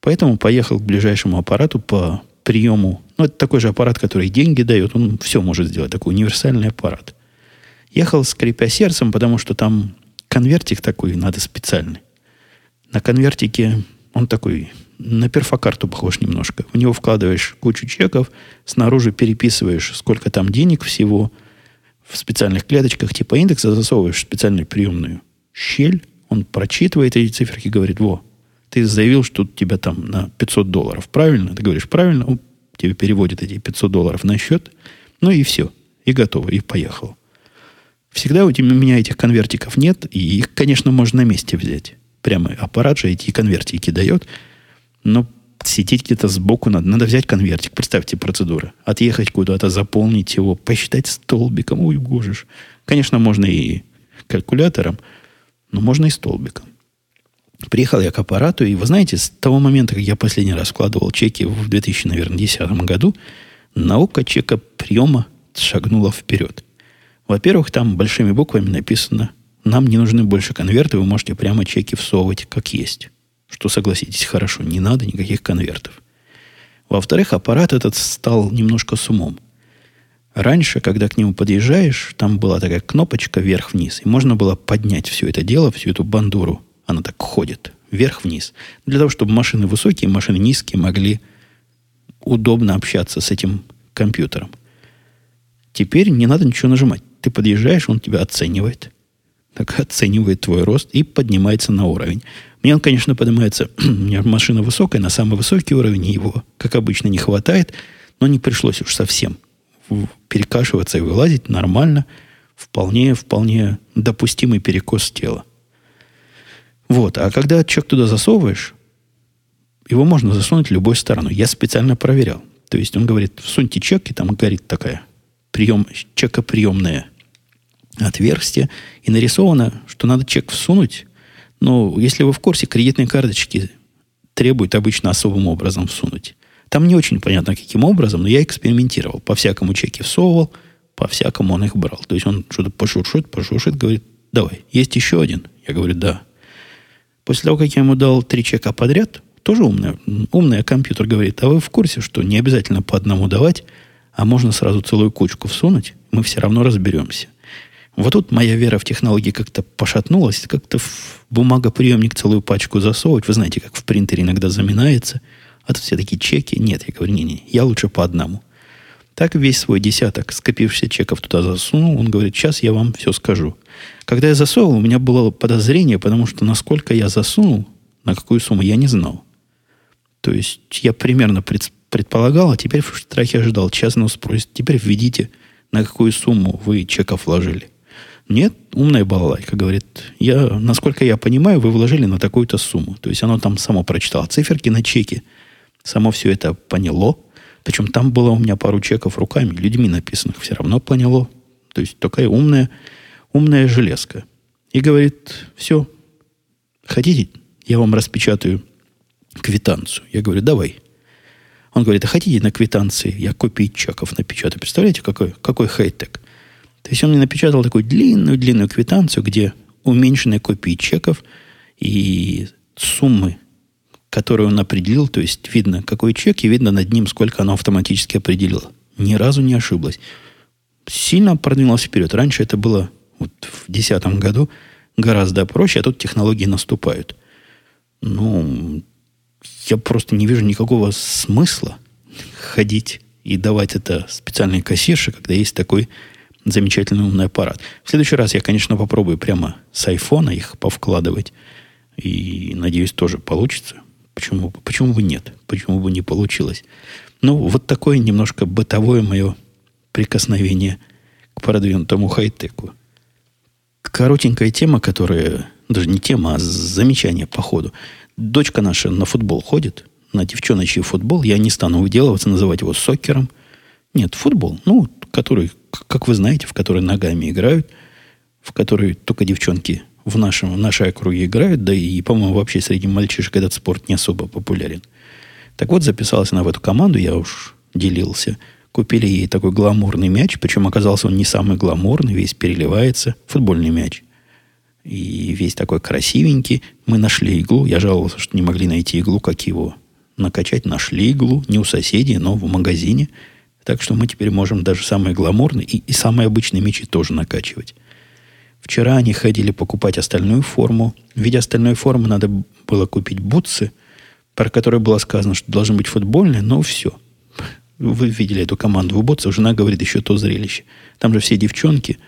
Поэтому 0.00 0.38
поехал 0.38 0.80
к 0.80 0.84
ближайшему 0.84 1.38
аппарату 1.38 1.78
по 1.78 2.20
приему. 2.42 3.02
Ну, 3.18 3.26
это 3.26 3.36
такой 3.36 3.60
же 3.60 3.68
аппарат, 3.68 4.00
который 4.00 4.28
деньги 4.28 4.62
дает. 4.62 4.96
Он 4.96 5.18
все 5.18 5.40
может 5.40 5.68
сделать. 5.68 5.92
Такой 5.92 6.14
универсальный 6.14 6.70
аппарат. 6.70 7.14
Ехал, 7.92 8.24
скрипя 8.24 8.66
сердцем, 8.68 9.12
потому 9.12 9.38
что 9.38 9.54
там 9.54 9.94
конвертик 10.26 10.80
такой 10.80 11.14
надо 11.14 11.38
специальный. 11.38 12.00
На 12.90 13.00
конвертике 13.00 13.84
он 14.16 14.26
такой 14.26 14.72
на 14.98 15.28
перфокарту 15.28 15.88
похож 15.88 16.20
немножко. 16.20 16.64
В 16.72 16.76
него 16.76 16.92
вкладываешь 16.92 17.56
кучу 17.60 17.86
чеков, 17.86 18.30
снаружи 18.64 19.12
переписываешь, 19.12 19.92
сколько 19.94 20.30
там 20.30 20.50
денег 20.50 20.82
всего– 20.82 21.32
в 22.08 22.16
специальных 22.16 22.64
клеточках 22.64 23.12
типа 23.12 23.36
индекса 23.36 23.74
засовываешь 23.74 24.16
в 24.16 24.20
специальную 24.20 24.66
приемную 24.66 25.22
щель, 25.52 26.02
он 26.28 26.44
прочитывает 26.44 27.16
эти 27.16 27.32
циферки 27.32 27.68
и 27.68 27.70
говорит, 27.70 28.00
во, 28.00 28.22
ты 28.70 28.84
заявил, 28.84 29.22
что 29.22 29.42
у 29.42 29.46
тебя 29.46 29.76
там 29.76 30.06
на 30.06 30.30
500 30.38 30.70
долларов. 30.70 31.08
Правильно? 31.08 31.54
Ты 31.54 31.62
говоришь, 31.62 31.88
правильно. 31.88 32.26
Он 32.26 32.40
тебе 32.76 32.94
переводит 32.94 33.42
эти 33.42 33.58
500 33.58 33.90
долларов 33.90 34.24
на 34.24 34.36
счет. 34.38 34.72
Ну 35.20 35.30
и 35.30 35.42
все. 35.42 35.72
И 36.04 36.12
готово. 36.12 36.50
И 36.50 36.60
поехал. 36.60 37.16
Всегда 38.10 38.44
у 38.44 38.48
меня 38.48 38.98
этих 38.98 39.16
конвертиков 39.16 39.76
нет. 39.76 40.06
И 40.10 40.38
их, 40.38 40.52
конечно, 40.52 40.90
можно 40.90 41.22
на 41.22 41.26
месте 41.26 41.56
взять. 41.56 41.94
Прямо 42.26 42.56
аппарат 42.58 42.98
же 42.98 43.08
эти 43.08 43.30
конвертики 43.30 43.92
дает. 43.92 44.26
Но 45.04 45.28
сидеть 45.62 46.04
где-то 46.04 46.26
сбоку 46.26 46.70
надо. 46.70 46.88
Надо 46.88 47.04
взять 47.04 47.24
конвертик. 47.24 47.70
Представьте 47.70 48.16
процедуру. 48.16 48.72
Отъехать 48.84 49.30
куда-то, 49.30 49.70
заполнить 49.70 50.34
его, 50.34 50.56
посчитать 50.56 51.06
столбиком. 51.06 51.82
Ой, 51.82 51.98
боже 51.98 52.34
ж. 52.34 52.46
Конечно, 52.84 53.20
можно 53.20 53.46
и 53.46 53.82
калькулятором, 54.26 54.98
но 55.70 55.80
можно 55.80 56.06
и 56.06 56.10
столбиком. 56.10 56.64
Приехал 57.70 58.00
я 58.00 58.10
к 58.10 58.18
аппарату, 58.18 58.64
и 58.64 58.74
вы 58.74 58.86
знаете, 58.86 59.18
с 59.18 59.30
того 59.30 59.60
момента, 59.60 59.94
как 59.94 60.02
я 60.02 60.16
последний 60.16 60.54
раз 60.54 60.70
вкладывал 60.70 61.12
чеки 61.12 61.44
в 61.44 61.68
2010 61.68 62.72
году, 62.82 63.14
наука 63.76 64.24
чека 64.24 64.56
приема 64.56 65.28
шагнула 65.54 66.10
вперед. 66.10 66.64
Во-первых, 67.28 67.70
там 67.70 67.96
большими 67.96 68.32
буквами 68.32 68.68
написано, 68.68 69.30
нам 69.66 69.86
не 69.86 69.98
нужны 69.98 70.24
больше 70.24 70.54
конверты, 70.54 70.98
вы 70.98 71.04
можете 71.04 71.34
прямо 71.34 71.64
чеки 71.64 71.96
всовывать 71.96 72.46
как 72.48 72.72
есть. 72.72 73.10
Что, 73.48 73.68
согласитесь, 73.68 74.24
хорошо, 74.24 74.62
не 74.62 74.80
надо 74.80 75.06
никаких 75.06 75.42
конвертов. 75.42 76.02
Во-вторых, 76.88 77.32
аппарат 77.32 77.72
этот 77.72 77.94
стал 77.96 78.50
немножко 78.50 78.96
с 78.96 79.10
умом. 79.10 79.38
Раньше, 80.34 80.80
когда 80.80 81.08
к 81.08 81.16
нему 81.16 81.34
подъезжаешь, 81.34 82.14
там 82.16 82.38
была 82.38 82.60
такая 82.60 82.80
кнопочка 82.80 83.40
вверх-вниз, 83.40 84.02
и 84.04 84.08
можно 84.08 84.36
было 84.36 84.54
поднять 84.54 85.08
все 85.08 85.28
это 85.28 85.42
дело, 85.42 85.72
всю 85.72 85.90
эту 85.90 86.04
бандуру. 86.04 86.62
Она 86.84 87.02
так 87.02 87.16
ходит, 87.18 87.72
вверх-вниз. 87.90 88.52
Для 88.84 88.98
того, 88.98 89.10
чтобы 89.10 89.32
машины 89.32 89.66
высокие, 89.66 90.10
машины 90.10 90.36
низкие 90.36 90.80
могли 90.80 91.20
удобно 92.20 92.74
общаться 92.74 93.20
с 93.20 93.30
этим 93.30 93.64
компьютером. 93.94 94.50
Теперь 95.72 96.10
не 96.10 96.26
надо 96.26 96.44
ничего 96.44 96.68
нажимать. 96.68 97.02
Ты 97.20 97.30
подъезжаешь, 97.30 97.88
он 97.88 97.98
тебя 97.98 98.20
оценивает. 98.20 98.92
Так 99.56 99.80
оценивает 99.80 100.42
твой 100.42 100.64
рост 100.64 100.90
и 100.92 101.02
поднимается 101.02 101.72
на 101.72 101.86
уровень. 101.86 102.22
Мне 102.62 102.74
он, 102.74 102.80
конечно, 102.80 103.16
поднимается, 103.16 103.70
у 103.78 103.90
меня 103.90 104.22
машина 104.22 104.62
высокая, 104.62 105.00
на 105.00 105.08
самый 105.08 105.36
высокий 105.36 105.74
уровень 105.74 106.04
его, 106.04 106.44
как 106.58 106.74
обычно, 106.74 107.08
не 107.08 107.16
хватает, 107.16 107.72
но 108.20 108.26
не 108.26 108.38
пришлось 108.38 108.82
уж 108.82 108.94
совсем 108.94 109.38
перекашиваться 110.28 110.98
и 110.98 111.00
вылазить 111.00 111.48
нормально, 111.48 112.04
вполне, 112.54 113.14
вполне 113.14 113.78
допустимый 113.94 114.58
перекос 114.58 115.10
тела. 115.10 115.44
Вот. 116.88 117.16
А 117.16 117.30
когда 117.30 117.64
чек 117.64 117.86
туда 117.86 118.06
засовываешь, 118.06 118.74
его 119.88 120.04
можно 120.04 120.34
засунуть 120.34 120.68
в 120.68 120.72
любой 120.72 120.96
сторону. 120.96 121.30
Я 121.30 121.46
специально 121.46 121.96
проверял. 121.96 122.42
То 122.68 122.76
есть 122.76 122.94
он 122.96 123.06
говорит, 123.06 123.40
всуньте 123.42 123.80
чек, 123.80 124.10
и 124.10 124.14
там 124.14 124.28
горит 124.34 124.66
такая 124.66 125.02
прием, 125.50 125.86
чекоприемное 126.14 127.06
отверстие. 127.98 128.68
И 129.02 129.10
нарисовано, 129.10 129.72
что 129.86 130.06
надо 130.06 130.24
чек 130.24 130.50
всунуть 130.50 131.06
но 131.60 131.94
если 131.98 132.22
вы 132.22 132.32
в 132.32 132.38
курсе, 132.38 132.66
кредитные 132.66 133.06
карточки 133.06 133.70
требуют 134.34 134.74
обычно 134.74 135.10
особым 135.10 135.48
образом 135.48 135.86
всунуть. 135.86 136.36
Там 136.68 136.86
не 136.86 136.94
очень 136.94 137.20
понятно, 137.20 137.54
каким 137.54 137.84
образом, 137.84 138.22
но 138.22 138.28
я 138.28 138.42
экспериментировал. 138.42 139.20
По 139.20 139.34
всякому 139.34 139.72
чеки 139.72 140.02
всовывал, 140.02 140.52
по 140.94 141.08
всякому 141.08 141.54
он 141.54 141.64
их 141.64 141.76
брал. 141.76 142.00
То 142.06 142.14
есть 142.14 142.26
он 142.26 142.44
что-то 142.50 142.70
пошуршит, 142.70 143.30
пошуршит, 143.30 143.76
говорит, 143.76 144.02
давай, 144.32 144.64
есть 144.70 144.94
еще 144.96 145.22
один? 145.22 145.46
Я 145.66 145.74
говорю, 145.74 145.94
да. 145.94 146.22
После 147.24 147.44
того, 147.44 147.56
как 147.56 147.74
я 147.74 147.82
ему 147.82 147.94
дал 147.94 148.22
три 148.22 148.44
чека 148.44 148.72
подряд, 148.72 149.22
тоже 149.42 149.64
умный, 149.64 149.98
умный 150.32 150.62
компьютер 150.64 151.06
говорит, 151.06 151.42
а 151.42 151.48
вы 151.48 151.60
в 151.60 151.70
курсе, 151.70 152.00
что 152.00 152.22
не 152.22 152.38
обязательно 152.38 152.82
по 152.82 152.96
одному 152.96 153.28
давать, 153.28 153.64
а 154.12 154.24
можно 154.24 154.50
сразу 154.52 154.80
целую 154.80 155.12
кучку 155.12 155.48
всунуть, 155.48 155.94
мы 156.10 156.22
все 156.22 156.40
равно 156.40 156.62
разберемся. 156.62 157.28
Вот 157.96 158.12
тут 158.12 158.30
моя 158.30 158.56
вера 158.56 158.78
в 158.78 158.84
технологии 158.84 159.30
как-то 159.30 159.62
пошатнулась, 159.62 160.44
как-то 160.46 160.78
в 160.78 161.24
бумагоприемник 161.30 162.14
целую 162.14 162.42
пачку 162.42 162.78
засовывать. 162.78 163.26
Вы 163.26 163.34
знаете, 163.34 163.60
как 163.60 163.74
в 163.74 163.84
принтере 163.84 164.22
иногда 164.22 164.50
заминается. 164.50 165.22
А 165.64 165.72
тут 165.72 165.82
все 165.82 165.96
такие 165.96 166.18
чеки. 166.18 166.60
Нет, 166.60 166.84
я 166.86 166.94
говорю, 166.94 167.14
не-не, 167.14 167.42
я 167.48 167.64
лучше 167.64 167.88
по 167.88 168.04
одному. 168.04 168.42
Так 169.14 169.34
весь 169.34 169.58
свой 169.58 169.80
десяток 169.80 170.30
скопившихся 170.30 170.90
чеков 170.90 171.22
туда 171.22 171.40
засунул. 171.40 171.98
Он 171.98 172.10
говорит, 172.10 172.36
сейчас 172.36 172.62
я 172.62 172.74
вам 172.74 172.92
все 172.92 173.12
скажу. 173.12 173.56
Когда 174.04 174.28
я 174.28 174.34
засовывал, 174.34 174.76
у 174.76 174.80
меня 174.80 174.98
было 174.98 175.30
подозрение, 175.30 175.98
потому 175.98 176.26
что 176.26 176.44
насколько 176.44 176.92
я 176.92 177.08
засунул, 177.08 177.66
на 178.04 178.14
какую 178.14 178.40
сумму, 178.40 178.60
я 178.60 178.76
не 178.76 178.88
знал. 178.88 179.24
То 180.20 180.32
есть 180.32 180.60
я 180.82 180.92
примерно 180.92 181.42
предполагал, 181.42 182.50
а 182.50 182.56
теперь 182.58 182.82
в 182.82 182.94
страхе 182.98 183.38
ожидал. 183.38 183.70
Сейчас 183.70 183.96
нас 183.96 184.12
спросит, 184.12 184.50
теперь 184.52 184.76
введите, 184.76 185.30
на 185.72 185.82
какую 185.82 186.12
сумму 186.12 186.60
вы 186.62 186.84
чеков 186.84 187.26
вложили. 187.26 187.70
Нет, 188.28 188.54
умная 188.74 189.04
балалайка 189.04 189.56
говорит, 189.56 189.86
я, 190.18 190.58
насколько 190.58 191.04
я 191.04 191.16
понимаю, 191.16 191.60
вы 191.60 191.70
вложили 191.70 192.06
на 192.06 192.18
такую-то 192.18 192.58
сумму. 192.58 192.96
То 193.00 193.08
есть 193.08 193.22
оно 193.22 193.38
там 193.38 193.56
само 193.56 193.84
прочитало 193.84 194.26
циферки 194.26 194.68
на 194.68 194.82
чеке, 194.82 195.22
само 195.84 196.10
все 196.10 196.32
это 196.32 196.52
поняло. 196.54 197.18
Причем 197.62 197.86
там 197.86 198.12
было 198.12 198.30
у 198.30 198.38
меня 198.38 198.56
пару 198.56 198.80
чеков 198.80 199.18
руками, 199.18 199.54
людьми 199.54 199.88
написанных, 199.88 200.40
все 200.40 200.54
равно 200.54 200.80
поняло. 200.80 201.28
То 201.72 201.80
есть 201.80 201.98
такая 201.98 202.28
умная, 202.28 202.68
умная 203.32 203.68
железка. 203.68 204.24
И 204.72 204.80
говорит, 204.80 205.46
все, 205.54 205.88
хотите, 206.84 207.28
я 207.66 207.78
вам 207.78 207.94
распечатаю 207.94 208.62
квитанцию. 209.40 210.06
Я 210.12 210.22
говорю, 210.22 210.40
давай. 210.40 210.76
Он 211.74 211.84
говорит, 211.84 212.04
а 212.04 212.08
хотите 212.08 212.42
на 212.42 212.50
квитанции 212.50 213.14
я 213.16 213.34
копии 213.34 213.70
чеков 213.72 214.16
напечатаю? 214.18 214.60
Представляете, 214.60 215.02
какой, 215.02 215.32
какой 215.42 215.68
хай-тек? 215.68 216.20
То 216.86 216.90
есть 216.90 217.02
он 217.02 217.10
мне 217.10 217.18
напечатал 217.18 217.64
такую 217.64 217.82
длинную-длинную 217.82 218.68
квитанцию, 218.68 219.24
где 219.24 219.52
уменьшенные 219.82 220.38
копии 220.38 220.76
чеков 220.76 221.24
и 221.80 222.46
суммы, 222.76 223.38
которые 224.08 224.46
он 224.46 224.60
определил, 224.60 225.08
то 225.08 225.20
есть 225.20 225.52
видно, 225.52 225.82
какой 225.82 226.14
чек, 226.14 226.44
и 226.44 226.48
видно 226.48 226.70
над 226.70 226.92
ним, 226.92 227.08
сколько 227.08 227.42
оно 227.42 227.54
автоматически 227.54 228.18
определило. 228.18 228.70
Ни 228.98 229.14
разу 229.14 229.42
не 229.42 229.54
ошиблась. 229.54 229.98
Сильно 230.86 231.36
продвинулась 231.36 231.82
вперед. 231.82 232.14
Раньше 232.14 232.44
это 232.44 232.56
было 232.56 232.88
вот 233.18 233.32
в 233.40 233.66
2010 233.66 234.20
году 234.20 234.48
гораздо 234.96 235.44
проще, 235.44 235.80
а 235.80 235.82
тут 235.82 235.98
технологии 235.98 236.46
наступают. 236.46 237.16
Ну, 238.00 238.80
я 239.66 239.76
просто 239.76 240.14
не 240.14 240.28
вижу 240.28 240.44
никакого 240.44 240.92
смысла 240.92 241.78
ходить 242.40 243.00
и 243.24 243.36
давать 243.36 243.74
это 243.74 244.06
специальной 244.08 244.62
кассирше, 244.62 245.10
когда 245.10 245.34
есть 245.34 245.56
такой 245.56 245.88
замечательный 246.46 247.04
умный 247.04 247.26
аппарат. 247.26 247.60
В 247.84 247.90
следующий 247.90 248.16
раз 248.16 248.34
я, 248.34 248.40
конечно, 248.40 248.76
попробую 248.76 249.18
прямо 249.18 249.56
с 249.72 249.86
айфона 249.88 250.30
их 250.30 250.58
повкладывать. 250.58 251.32
И, 251.96 252.52
надеюсь, 252.54 252.92
тоже 252.92 253.18
получится. 253.18 253.76
Почему, 254.14 254.50
почему 254.50 254.94
бы 254.94 255.02
нет? 255.02 255.32
Почему 255.46 255.80
бы 255.80 255.90
не 255.90 256.02
получилось? 256.02 256.64
Ну, 257.20 257.36
вот 257.36 257.66
такое 257.66 257.98
немножко 257.98 258.46
бытовое 258.46 259.02
мое 259.02 259.36
прикосновение 259.92 260.78
к 261.34 261.42
продвинутому 261.42 262.08
хай-теку. 262.08 262.72
Коротенькая 263.82 264.50
тема, 264.50 264.80
которая... 264.80 265.50
Даже 265.68 265.88
не 265.88 265.98
тема, 265.98 266.36
а 266.36 266.38
замечание 266.38 267.26
по 267.26 267.42
ходу. 267.42 267.72
Дочка 268.16 268.62
наша 268.62 268.88
на 268.88 269.04
футбол 269.04 269.42
ходит, 269.42 269.84
на 270.12 270.24
девчоночий 270.24 270.80
футбол. 270.82 271.24
Я 271.24 271.38
не 271.38 271.50
стану 271.50 271.80
выделываться, 271.80 272.28
называть 272.28 272.60
его 272.60 272.72
сокером. 272.72 273.28
Нет, 273.92 274.14
футбол. 274.14 274.60
Ну, 274.64 274.86
который 275.16 275.50
как 275.88 276.08
вы 276.08 276.14
знаете, 276.14 276.46
в 276.46 276.52
которой 276.52 276.82
ногами 276.82 277.30
играют, 277.30 277.70
в 278.42 278.52
которой 278.52 278.92
только 278.92 279.24
девчонки 279.24 279.82
в, 280.04 280.18
нашем, 280.18 280.52
в 280.52 280.58
нашей 280.58 280.90
округе 280.90 281.24
играют, 281.24 281.64
да 281.64 281.72
и, 281.72 282.02
по-моему, 282.02 282.34
вообще 282.34 282.60
среди 282.60 282.86
мальчишек 282.86 283.34
этот 283.36 283.54
спорт 283.54 283.88
не 283.88 283.94
особо 283.94 284.26
популярен. 284.26 284.82
Так 285.56 285.70
вот, 285.70 285.82
записалась 285.82 286.32
она 286.32 286.42
в 286.42 286.48
эту 286.48 286.60
команду, 286.60 286.98
я 286.98 287.16
уж 287.16 287.54
делился. 287.74 288.36
Купили 288.72 289.06
ей 289.06 289.26
такой 289.26 289.52
гламурный 289.52 290.08
мяч, 290.08 290.38
причем 290.38 290.66
оказался 290.66 291.06
он 291.06 291.16
не 291.16 291.24
самый 291.24 291.56
гламурный, 291.56 292.12
весь 292.12 292.34
переливается, 292.34 293.14
футбольный 293.26 293.70
мяч. 293.70 294.02
И 294.84 295.32
весь 295.32 295.54
такой 295.54 295.80
красивенький. 295.80 296.62
Мы 296.84 296.98
нашли 296.98 297.40
иглу. 297.40 297.64
Я 297.64 297.80
жаловался, 297.80 298.18
что 298.18 298.36
не 298.36 298.42
могли 298.42 298.68
найти 298.68 298.98
иглу, 298.98 299.18
как 299.18 299.40
его 299.46 299.74
накачать. 300.18 300.66
Нашли 300.66 301.10
иглу, 301.10 301.42
не 301.48 301.58
у 301.58 301.64
соседей, 301.64 302.18
но 302.18 302.34
в 302.34 302.44
магазине– 302.44 303.08
так 303.66 303.82
что 303.82 303.94
мы 303.94 304.06
теперь 304.06 304.30
можем 304.30 304.62
даже 304.62 304.84
самые 304.84 305.12
гламурные 305.12 305.66
и, 305.66 305.78
и 305.78 305.92
самые 305.92 306.28
обычные 306.28 306.60
мечи 306.60 306.86
тоже 306.86 307.12
накачивать. 307.12 307.74
Вчера 308.60 308.96
они 308.96 309.12
ходили 309.12 309.50
покупать 309.50 309.98
остальную 309.98 310.42
форму. 310.42 310.94
В 311.16 311.20
виде 311.20 311.38
остальной 311.38 311.74
формы 311.74 312.06
надо 312.06 312.30
было 312.68 312.86
купить 312.86 313.18
бутсы, 313.18 313.72
про 314.36 314.50
которые 314.50 314.78
было 314.78 314.98
сказано, 314.98 315.34
что 315.34 315.50
должны 315.50 315.74
быть 315.74 315.88
футбольные, 315.88 316.42
но 316.42 316.62
все. 316.62 316.96
Вы 317.78 318.08
видели 318.08 318.42
эту 318.42 318.56
команду 318.56 318.94
в 318.96 319.02
бутсах, 319.02 319.34
жена 319.34 319.52
говорит, 319.52 319.80
еще 319.80 320.00
то 320.00 320.16
зрелище. 320.16 320.62
Там 321.00 321.12
же 321.12 321.18
все 321.18 321.36
девчонки. 321.36 321.98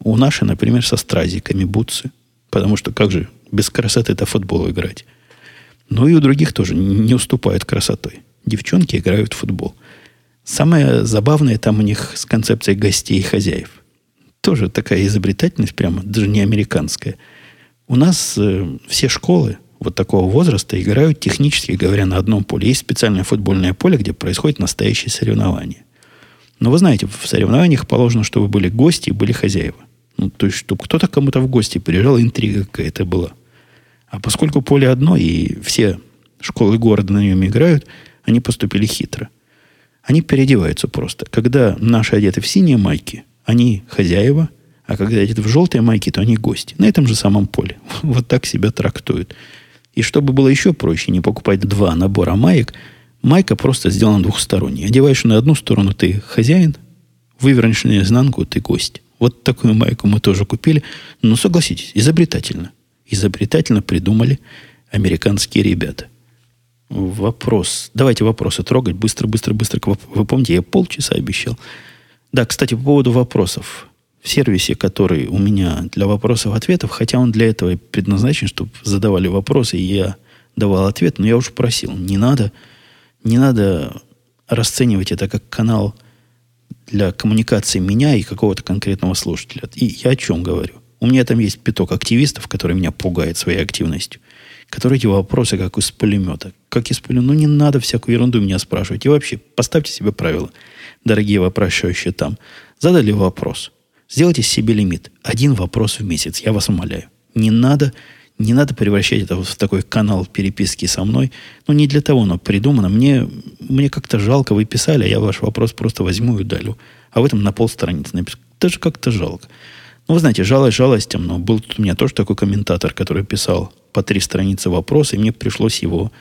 У 0.00 0.16
нашей, 0.16 0.44
например, 0.44 0.84
со 0.84 0.96
стразиками 0.96 1.64
бутсы. 1.64 2.10
Потому 2.48 2.78
что 2.78 2.90
как 2.90 3.10
же 3.10 3.28
без 3.52 3.68
красоты 3.68 4.12
это 4.12 4.24
футбол 4.24 4.70
играть? 4.70 5.04
Ну 5.90 6.08
и 6.08 6.14
у 6.14 6.20
других 6.20 6.54
тоже 6.54 6.74
не 6.74 7.12
уступают 7.12 7.66
красотой. 7.66 8.20
Девчонки 8.46 8.96
играют 8.96 9.34
в 9.34 9.36
футбол. 9.36 9.74
Самое 10.46 11.04
забавное 11.04 11.58
там 11.58 11.80
у 11.80 11.82
них 11.82 12.12
с 12.14 12.24
концепцией 12.24 12.76
гостей 12.76 13.18
и 13.18 13.22
хозяев. 13.22 13.82
Тоже 14.40 14.70
такая 14.70 15.04
изобретательность, 15.04 15.74
прямо 15.74 16.04
даже 16.04 16.28
не 16.28 16.40
американская. 16.40 17.16
У 17.88 17.96
нас 17.96 18.38
э, 18.38 18.78
все 18.86 19.08
школы 19.08 19.58
вот 19.80 19.96
такого 19.96 20.30
возраста 20.30 20.80
играют 20.80 21.18
технически 21.18 21.72
говоря 21.72 22.06
на 22.06 22.16
одном 22.16 22.44
поле. 22.44 22.68
Есть 22.68 22.82
специальное 22.82 23.24
футбольное 23.24 23.74
поле, 23.74 23.98
где 23.98 24.12
происходит 24.12 24.60
настоящее 24.60 25.10
соревнование. 25.10 25.84
Но 26.60 26.70
вы 26.70 26.78
знаете, 26.78 27.08
в 27.08 27.26
соревнованиях 27.26 27.88
положено, 27.88 28.22
чтобы 28.22 28.46
были 28.46 28.68
гости 28.68 29.08
и 29.08 29.12
были 29.12 29.32
хозяева. 29.32 29.78
Ну, 30.16 30.30
то 30.30 30.46
есть, 30.46 30.58
чтобы 30.58 30.84
кто-то 30.84 31.08
кому-то 31.08 31.40
в 31.40 31.48
гости 31.48 31.78
приезжал, 31.78 32.20
интрига 32.20 32.64
какая-то 32.64 33.04
была. 33.04 33.32
А 34.06 34.20
поскольку 34.20 34.62
поле 34.62 34.88
одно, 34.88 35.16
и 35.16 35.60
все 35.62 35.98
школы 36.40 36.78
города 36.78 37.12
на 37.12 37.18
нем 37.18 37.44
играют, 37.44 37.84
они 38.22 38.40
поступили 38.40 38.86
хитро. 38.86 39.28
Они 40.06 40.20
переодеваются 40.22 40.86
просто. 40.86 41.26
Когда 41.28 41.76
наши 41.80 42.14
одеты 42.14 42.40
в 42.40 42.46
синие 42.46 42.76
майки, 42.76 43.24
они 43.44 43.82
хозяева, 43.88 44.48
а 44.86 44.96
когда 44.96 45.18
одеты 45.18 45.42
в 45.42 45.48
желтые 45.48 45.82
майки, 45.82 46.10
то 46.10 46.20
они 46.20 46.36
гости. 46.36 46.76
На 46.78 46.86
этом 46.86 47.08
же 47.08 47.16
самом 47.16 47.46
поле. 47.46 47.76
Вот 48.02 48.28
так 48.28 48.46
себя 48.46 48.70
трактуют. 48.70 49.34
И 49.94 50.02
чтобы 50.02 50.32
было 50.32 50.46
еще 50.46 50.72
проще 50.72 51.10
не 51.10 51.20
покупать 51.20 51.60
два 51.60 51.94
набора 51.96 52.36
маек, 52.36 52.72
майка 53.20 53.56
просто 53.56 53.90
сделана 53.90 54.22
двухсторонней. 54.22 54.86
Одеваешь 54.86 55.24
на 55.24 55.38
одну 55.38 55.56
сторону 55.56 55.92
ты 55.92 56.22
хозяин, 56.24 56.76
вывернешь 57.40 57.82
наизнанку 57.82 58.46
ты 58.46 58.60
гость. 58.60 59.02
Вот 59.18 59.42
такую 59.42 59.74
майку 59.74 60.06
мы 60.06 60.20
тоже 60.20 60.44
купили. 60.44 60.84
Но 61.20 61.34
согласитесь, 61.34 61.90
изобретательно. 61.94 62.70
Изобретательно 63.06 63.82
придумали 63.82 64.38
американские 64.92 65.64
ребята. 65.64 66.06
Вопрос. 66.88 67.90
Давайте 67.94 68.24
вопросы 68.24 68.62
трогать. 68.62 68.94
Быстро, 68.94 69.26
быстро, 69.26 69.54
быстро. 69.54 69.80
Вы 70.14 70.24
помните, 70.24 70.54
я 70.54 70.62
полчаса 70.62 71.14
обещал. 71.14 71.58
Да, 72.32 72.44
кстати, 72.44 72.74
по 72.74 72.82
поводу 72.82 73.12
вопросов. 73.12 73.88
В 74.20 74.28
сервисе, 74.28 74.74
который 74.74 75.26
у 75.26 75.38
меня 75.38 75.84
для 75.92 76.06
вопросов-ответов, 76.06 76.90
хотя 76.90 77.18
он 77.18 77.30
для 77.30 77.48
этого 77.48 77.76
предназначен, 77.76 78.48
чтобы 78.48 78.70
задавали 78.82 79.28
вопросы, 79.28 79.76
и 79.76 79.82
я 79.82 80.16
давал 80.56 80.86
ответ, 80.86 81.18
но 81.18 81.26
я 81.26 81.36
уже 81.36 81.52
просил, 81.52 81.92
не 81.92 82.18
надо, 82.18 82.50
не 83.22 83.38
надо 83.38 84.02
расценивать 84.48 85.12
это 85.12 85.28
как 85.28 85.48
канал 85.48 85.94
для 86.86 87.12
коммуникации 87.12 87.78
меня 87.78 88.16
и 88.16 88.22
какого-то 88.22 88.62
конкретного 88.62 89.14
слушателя. 89.14 89.68
И 89.74 89.86
я 89.86 90.10
о 90.10 90.16
чем 90.16 90.42
говорю? 90.42 90.74
У 90.98 91.06
меня 91.06 91.24
там 91.24 91.38
есть 91.38 91.60
пяток 91.60 91.92
активистов, 91.92 92.48
которые 92.48 92.76
меня 92.76 92.90
пугают 92.90 93.36
своей 93.36 93.62
активностью 93.62 94.20
которые 94.70 94.98
эти 94.98 95.06
вопросы 95.06 95.56
как 95.56 95.78
из 95.78 95.90
пулемета. 95.90 96.52
Как 96.68 96.90
из 96.90 97.00
пулемета. 97.00 97.26
Ну, 97.26 97.34
не 97.34 97.46
надо 97.46 97.80
всякую 97.80 98.14
ерунду 98.14 98.40
меня 98.40 98.58
спрашивать. 98.58 99.04
И 99.06 99.08
вообще, 99.08 99.38
поставьте 99.38 99.92
себе 99.92 100.12
правила, 100.12 100.50
дорогие 101.04 101.40
вопрошающие 101.40 102.12
там. 102.12 102.38
Задали 102.78 103.12
вопрос. 103.12 103.72
Сделайте 104.08 104.42
себе 104.42 104.74
лимит. 104.74 105.10
Один 105.22 105.54
вопрос 105.54 105.98
в 105.98 106.04
месяц. 106.04 106.40
Я 106.40 106.52
вас 106.52 106.68
умоляю. 106.68 107.04
Не 107.34 107.50
надо, 107.50 107.92
не 108.38 108.54
надо 108.54 108.74
превращать 108.74 109.22
это 109.22 109.42
в 109.42 109.56
такой 109.56 109.82
канал 109.82 110.26
переписки 110.26 110.86
со 110.86 111.04
мной. 111.04 111.32
Ну, 111.66 111.74
не 111.74 111.86
для 111.86 112.02
того 112.02 112.22
оно 112.22 112.38
придумано. 112.38 112.88
Мне, 112.88 113.28
мне 113.60 113.90
как-то 113.90 114.18
жалко. 114.18 114.54
Вы 114.54 114.64
писали, 114.64 115.04
а 115.04 115.08
я 115.08 115.20
ваш 115.20 115.40
вопрос 115.40 115.72
просто 115.72 116.02
возьму 116.04 116.38
и 116.38 116.42
удалю. 116.42 116.76
А 117.10 117.20
в 117.20 117.24
этом 117.24 117.42
на 117.42 117.52
полстраницы 117.52 118.16
напишу. 118.16 118.38
Даже 118.60 118.78
как-то 118.78 119.10
жалко. 119.10 119.48
Ну, 120.08 120.14
вы 120.14 120.20
знаете, 120.20 120.44
жалость 120.44 120.76
жалостям, 120.76 121.26
но 121.26 121.38
был 121.38 121.60
тут 121.60 121.78
у 121.78 121.82
меня 121.82 121.94
тоже 121.94 122.14
такой 122.14 122.36
комментатор, 122.36 122.92
который 122.92 123.24
писал 123.24 123.72
по 123.92 124.02
три 124.02 124.20
страницы 124.20 124.70
вопроса, 124.70 125.16
и 125.16 125.18
мне 125.18 125.32
пришлось 125.32 125.80
его 125.80 126.12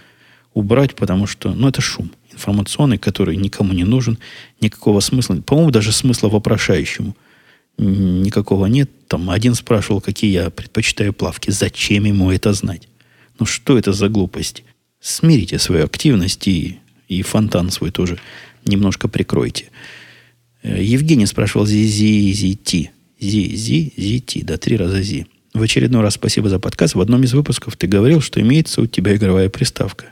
убрать, 0.53 0.95
потому 0.95 1.27
что, 1.27 1.53
ну, 1.53 1.67
это 1.67 1.81
шум 1.81 2.11
информационный, 2.31 2.97
который 2.97 3.35
никому 3.35 3.73
не 3.73 3.83
нужен, 3.83 4.17
никакого 4.59 4.99
смысла. 4.99 5.35
По-моему, 5.35 5.71
даже 5.71 5.91
смысла 5.91 6.29
вопрошающему 6.29 7.15
никакого 7.77 8.65
нет. 8.67 8.89
Там 9.07 9.29
один 9.29 9.53
спрашивал, 9.53 10.01
какие 10.01 10.31
я 10.31 10.49
предпочитаю 10.49 11.13
плавки. 11.13 11.51
Зачем 11.51 12.05
ему 12.05 12.31
это 12.31 12.53
знать? 12.53 12.87
Ну, 13.39 13.45
что 13.45 13.77
это 13.77 13.93
за 13.93 14.09
глупость? 14.09 14.63
Смирите 14.99 15.59
свою 15.59 15.85
активность 15.85 16.47
и, 16.47 16.79
и 17.07 17.21
фонтан 17.21 17.69
свой 17.71 17.91
тоже 17.91 18.17
немножко 18.65 19.07
прикройте. 19.07 19.65
Э, 20.63 20.81
Евгений 20.81 21.25
спрашивал 21.25 21.65
зи-зи-зи-ти. 23.19 23.93
Зи-зи-зи-ти, 23.95 24.43
да, 24.43 24.57
три 24.57 24.77
раза 24.77 25.01
зи. 25.01 25.27
В 25.53 25.61
очередной 25.61 26.01
раз 26.01 26.15
спасибо 26.15 26.49
за 26.49 26.59
подкаст. 26.59 26.95
В 26.95 27.01
одном 27.01 27.23
из 27.23 27.33
выпусков 27.33 27.77
ты 27.77 27.87
говорил, 27.87 28.21
что 28.21 28.41
имеется 28.41 28.81
у 28.81 28.87
тебя 28.87 29.15
игровая 29.15 29.49
приставка. 29.49 30.07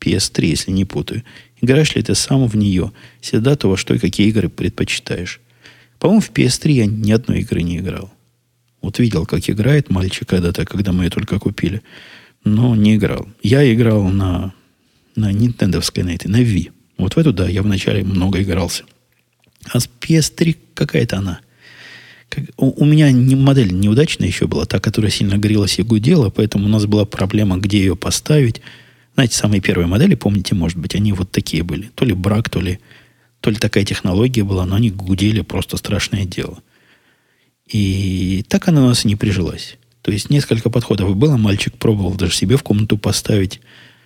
PS3, 0.00 0.44
если 0.46 0.70
не 0.72 0.84
путаю. 0.84 1.22
Играешь 1.60 1.94
ли 1.94 2.02
ты 2.02 2.14
сам 2.14 2.46
в 2.46 2.56
нее? 2.56 2.92
Всегда 3.20 3.56
то, 3.56 3.68
во 3.68 3.76
что 3.76 3.94
и 3.94 3.98
какие 3.98 4.28
игры 4.28 4.48
предпочитаешь. 4.48 5.40
По-моему, 5.98 6.20
в 6.20 6.30
PS3 6.30 6.70
я 6.72 6.86
ни 6.86 7.12
одной 7.12 7.40
игры 7.40 7.62
не 7.62 7.78
играл. 7.78 8.10
Вот 8.82 8.98
видел, 8.98 9.26
как 9.26 9.48
играет 9.48 9.90
мальчик 9.90 10.28
когда-то, 10.28 10.64
когда 10.64 10.92
мы 10.92 11.04
ее 11.04 11.10
только 11.10 11.38
купили. 11.38 11.82
Но 12.44 12.76
не 12.76 12.96
играл. 12.96 13.28
Я 13.42 13.72
играл 13.72 14.08
на, 14.08 14.52
на 15.16 15.32
Nintendo 15.32 15.82
на 16.02 16.10
этой, 16.10 16.28
на 16.28 16.40
Wii. 16.40 16.72
Вот 16.96 17.14
в 17.14 17.18
эту, 17.18 17.32
да, 17.32 17.48
я 17.48 17.62
вначале 17.62 18.04
много 18.04 18.42
игрался. 18.42 18.84
А 19.72 19.80
с 19.80 19.88
PS3 20.00 20.56
какая-то 20.74 21.18
она 21.18 21.40
как, 22.28 22.44
у, 22.56 22.82
у 22.82 22.84
меня 22.84 23.10
не, 23.10 23.36
модель 23.36 23.72
неудачная 23.72 24.28
еще 24.28 24.46
была, 24.46 24.64
та, 24.66 24.80
которая 24.80 25.10
сильно 25.10 25.36
грелась 25.36 25.78
и 25.78 25.82
гудела, 25.82 26.30
поэтому 26.30 26.66
у 26.66 26.68
нас 26.68 26.86
была 26.86 27.04
проблема, 27.04 27.56
где 27.56 27.78
ее 27.78 27.96
поставить. 27.96 28.60
Знаете, 29.14 29.36
самые 29.36 29.60
первые 29.60 29.86
модели, 29.86 30.14
помните, 30.14 30.54
может 30.54 30.78
быть, 30.78 30.94
они 30.94 31.12
вот 31.12 31.30
такие 31.30 31.62
были. 31.62 31.90
То 31.94 32.04
ли 32.04 32.12
брак, 32.12 32.50
то 32.50 32.60
ли, 32.60 32.78
то 33.40 33.50
ли 33.50 33.56
такая 33.56 33.84
технология 33.84 34.44
была, 34.44 34.66
но 34.66 34.76
они 34.76 34.90
гудели 34.90 35.40
просто 35.40 35.76
страшное 35.76 36.24
дело. 36.24 36.62
И 37.66 38.44
так 38.48 38.68
она 38.68 38.84
у 38.84 38.88
нас 38.88 39.04
и 39.04 39.08
не 39.08 39.16
прижилась. 39.16 39.76
То 40.02 40.12
есть 40.12 40.30
несколько 40.30 40.70
подходов 40.70 41.14
было, 41.16 41.36
мальчик 41.36 41.76
пробовал 41.76 42.14
даже 42.14 42.34
себе 42.34 42.56
в 42.56 42.62
комнату 42.62 42.96
поставить, 42.96 43.60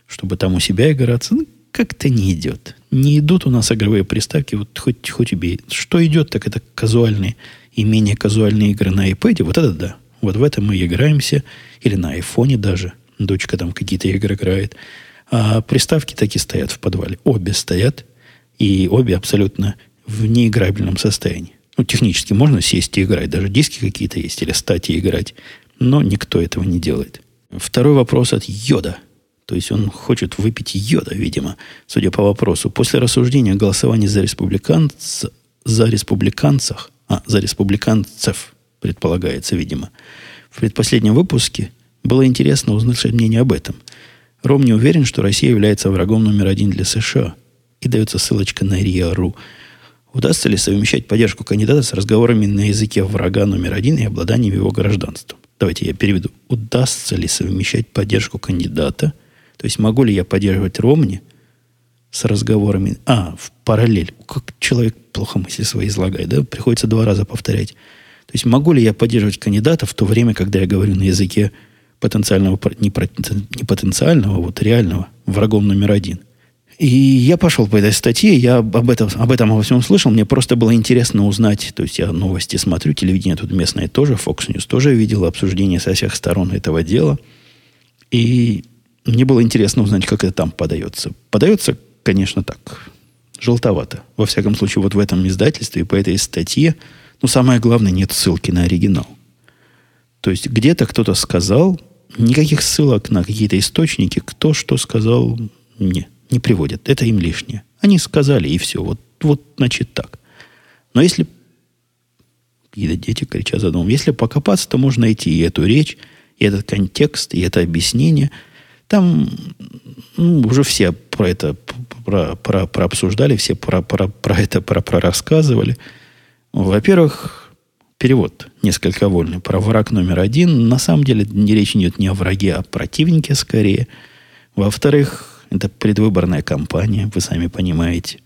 чтобы 0.06 0.36
там 0.36 0.54
у 0.54 0.60
себя 0.60 0.90
играться. 0.90 1.34
Ну, 1.34 1.46
как-то 1.70 2.08
не 2.08 2.32
идет. 2.32 2.76
Не 2.90 3.18
идут 3.18 3.46
у 3.46 3.50
нас 3.50 3.70
игровые 3.72 4.04
приставки, 4.04 4.54
вот 4.54 4.76
хоть, 4.78 5.08
хоть 5.08 5.32
убей. 5.32 5.60
Что 5.68 6.04
идет, 6.04 6.30
так 6.30 6.46
это 6.46 6.60
казуальные 6.74 7.36
и 7.72 7.84
менее 7.84 8.16
казуальные 8.16 8.72
игры 8.72 8.90
на 8.90 9.10
iPad, 9.10 9.44
вот 9.44 9.58
это 9.58 9.72
да. 9.72 9.96
Вот 10.20 10.36
в 10.36 10.42
этом 10.42 10.66
мы 10.66 10.76
играемся. 10.76 11.42
Или 11.80 11.96
на 11.96 12.10
айфоне 12.10 12.56
даже. 12.56 12.92
Дочка 13.18 13.56
там 13.56 13.72
какие-то 13.72 14.08
игры 14.08 14.34
играет. 14.34 14.76
А 15.30 15.60
приставки 15.62 16.14
такие 16.14 16.40
стоят 16.40 16.70
в 16.70 16.78
подвале. 16.78 17.18
Обе 17.24 17.52
стоят. 17.52 18.04
И 18.58 18.88
обе 18.90 19.16
абсолютно 19.16 19.74
в 20.06 20.26
неиграбельном 20.26 20.96
состоянии. 20.96 21.54
Ну, 21.76 21.84
технически 21.84 22.32
можно 22.32 22.60
сесть 22.60 22.96
и 22.98 23.02
играть. 23.02 23.30
Даже 23.30 23.48
диски 23.48 23.80
какие-то 23.80 24.20
есть. 24.20 24.40
Или 24.42 24.52
стати 24.52 24.98
играть. 24.98 25.34
Но 25.78 26.02
никто 26.02 26.40
этого 26.40 26.62
не 26.64 26.78
делает. 26.78 27.20
Второй 27.50 27.94
вопрос 27.94 28.32
от 28.32 28.44
Йода. 28.44 28.98
То 29.46 29.56
есть 29.56 29.72
он 29.72 29.90
хочет 29.90 30.38
выпить 30.38 30.74
йода, 30.74 31.14
видимо, 31.14 31.56
судя 31.86 32.10
по 32.10 32.22
вопросу. 32.22 32.70
После 32.70 33.00
рассуждения 33.00 33.54
голосования 33.54 34.08
за, 34.08 34.22
республиканц... 34.22 35.24
за 35.64 35.86
республиканцах 35.86 36.91
а, 37.12 37.22
за 37.26 37.40
республиканцев, 37.40 38.54
предполагается, 38.80 39.54
видимо. 39.54 39.90
В 40.50 40.60
предпоследнем 40.60 41.14
выпуске 41.14 41.70
было 42.02 42.24
интересно 42.24 42.72
узнать 42.72 43.04
мнение 43.04 43.42
об 43.42 43.52
этом. 43.52 43.74
Ром 44.42 44.62
не 44.62 44.72
уверен, 44.72 45.04
что 45.04 45.20
Россия 45.20 45.50
является 45.50 45.90
врагом 45.90 46.24
номер 46.24 46.46
один 46.46 46.70
для 46.70 46.86
США. 46.86 47.34
И 47.82 47.88
дается 47.88 48.18
ссылочка 48.18 48.64
на 48.64 48.80
РИА.ру. 48.80 49.36
Удастся 50.14 50.48
ли 50.48 50.56
совмещать 50.56 51.06
поддержку 51.06 51.44
кандидата 51.44 51.82
с 51.82 51.92
разговорами 51.92 52.46
на 52.46 52.68
языке 52.68 53.02
врага 53.02 53.44
номер 53.44 53.74
один 53.74 53.98
и 53.98 54.04
обладанием 54.04 54.54
его 54.54 54.70
гражданством? 54.70 55.38
Давайте 55.60 55.84
я 55.84 55.92
переведу. 55.92 56.30
Удастся 56.48 57.14
ли 57.16 57.28
совмещать 57.28 57.88
поддержку 57.88 58.38
кандидата? 58.38 59.12
То 59.58 59.64
есть 59.66 59.78
могу 59.78 60.04
ли 60.04 60.14
я 60.14 60.24
поддерживать 60.24 60.78
Ромни 60.80 61.20
с 62.12 62.24
разговорами. 62.26 62.98
А, 63.06 63.34
в 63.36 63.50
параллель. 63.64 64.12
Как 64.28 64.54
человек 64.60 64.94
плохо 65.12 65.38
мысли 65.38 65.64
свои 65.64 65.88
излагает, 65.88 66.28
да? 66.28 66.44
Приходится 66.44 66.86
два 66.86 67.04
раза 67.04 67.24
повторять. 67.24 67.70
То 68.26 68.34
есть 68.34 68.44
могу 68.44 68.72
ли 68.72 68.82
я 68.82 68.92
поддерживать 68.92 69.38
кандидата 69.38 69.86
в 69.86 69.94
то 69.94 70.04
время, 70.04 70.34
когда 70.34 70.60
я 70.60 70.66
говорю 70.66 70.94
на 70.94 71.02
языке 71.02 71.50
потенциального, 71.98 72.58
не, 72.78 72.92
не 73.56 73.64
потенциального, 73.64 74.40
вот 74.40 74.62
реального, 74.62 75.08
врагом 75.26 75.66
номер 75.66 75.92
один. 75.92 76.20
И 76.78 76.86
я 76.86 77.36
пошел 77.36 77.66
по 77.66 77.76
этой 77.76 77.92
статье, 77.92 78.34
я 78.34 78.58
об 78.58 78.90
этом, 78.90 79.08
об 79.14 79.30
этом 79.30 79.54
во 79.54 79.62
всем 79.62 79.82
слышал, 79.82 80.10
мне 80.10 80.24
просто 80.24 80.56
было 80.56 80.74
интересно 80.74 81.26
узнать, 81.26 81.72
то 81.74 81.82
есть 81.82 81.98
я 81.98 82.10
новости 82.10 82.56
смотрю, 82.56 82.92
телевидение 82.92 83.36
тут 83.36 83.52
местное 83.52 83.88
тоже, 83.88 84.14
Fox 84.14 84.48
News 84.48 84.66
тоже 84.66 84.94
видел 84.94 85.24
обсуждение 85.24 85.78
со 85.78 85.94
всех 85.94 86.16
сторон 86.16 86.50
этого 86.50 86.82
дела. 86.82 87.18
И 88.10 88.64
мне 89.04 89.24
было 89.24 89.42
интересно 89.42 89.82
узнать, 89.82 90.06
как 90.06 90.24
это 90.24 90.32
там 90.32 90.50
подается. 90.50 91.12
Подается 91.30 91.76
конечно, 92.02 92.42
так, 92.42 92.90
желтовато. 93.38 94.02
Во 94.16 94.26
всяком 94.26 94.54
случае, 94.54 94.82
вот 94.82 94.94
в 94.94 94.98
этом 94.98 95.26
издательстве 95.26 95.82
и 95.82 95.84
по 95.84 95.94
этой 95.94 96.16
статье, 96.18 96.76
ну, 97.20 97.28
самое 97.28 97.60
главное, 97.60 97.92
нет 97.92 98.12
ссылки 98.12 98.50
на 98.50 98.62
оригинал. 98.62 99.06
То 100.20 100.30
есть 100.30 100.46
где-то 100.48 100.86
кто-то 100.86 101.14
сказал, 101.14 101.80
никаких 102.16 102.62
ссылок 102.62 103.10
на 103.10 103.24
какие-то 103.24 103.58
источники, 103.58 104.20
кто 104.24 104.52
что 104.52 104.76
сказал, 104.76 105.38
не, 105.78 106.06
не 106.30 106.38
приводят. 106.38 106.88
Это 106.88 107.04
им 107.04 107.18
лишнее. 107.18 107.62
Они 107.80 107.98
сказали, 107.98 108.48
и 108.48 108.58
все. 108.58 108.82
Вот, 108.82 109.00
вот 109.20 109.42
значит, 109.56 109.92
так. 109.94 110.18
Но 110.94 111.02
если 111.02 111.26
какие-то 112.72 112.96
дети 112.96 113.24
кричат 113.24 113.60
за 113.60 113.70
домом. 113.70 113.88
Если 113.88 114.12
покопаться, 114.12 114.68
то 114.68 114.78
можно 114.78 115.02
найти 115.02 115.30
и 115.30 115.40
эту 115.40 115.64
речь, 115.64 115.98
и 116.38 116.44
этот 116.44 116.66
контекст, 116.66 117.34
и 117.34 117.40
это 117.40 117.60
объяснение. 117.60 118.30
Там 118.92 119.26
ну, 120.18 120.40
уже 120.40 120.64
все 120.64 120.92
про 120.92 121.30
это 121.30 121.56
про, 122.04 122.36
про, 122.36 122.66
про 122.66 122.84
обсуждали, 122.84 123.36
все 123.36 123.54
про, 123.54 123.80
про, 123.80 124.08
про 124.08 124.38
это 124.38 124.60
про, 124.60 124.82
про 124.82 125.00
рассказывали. 125.00 125.78
Во-первых, 126.52 127.54
перевод 127.96 128.48
несколько 128.62 129.08
вольный. 129.08 129.40
Про 129.40 129.60
враг 129.60 129.92
номер 129.92 130.20
один. 130.20 130.68
На 130.68 130.76
самом 130.76 131.04
деле 131.04 131.24
не 131.24 131.54
речь 131.54 131.74
идет 131.74 131.98
не 131.98 132.08
о 132.08 132.12
враге, 132.12 132.52
а 132.52 132.58
о 132.58 132.62
противнике 132.62 133.34
скорее. 133.34 133.88
Во-вторых, 134.56 135.42
это 135.48 135.70
предвыборная 135.70 136.42
кампания, 136.42 137.10
вы 137.14 137.22
сами 137.22 137.46
понимаете. 137.46 138.18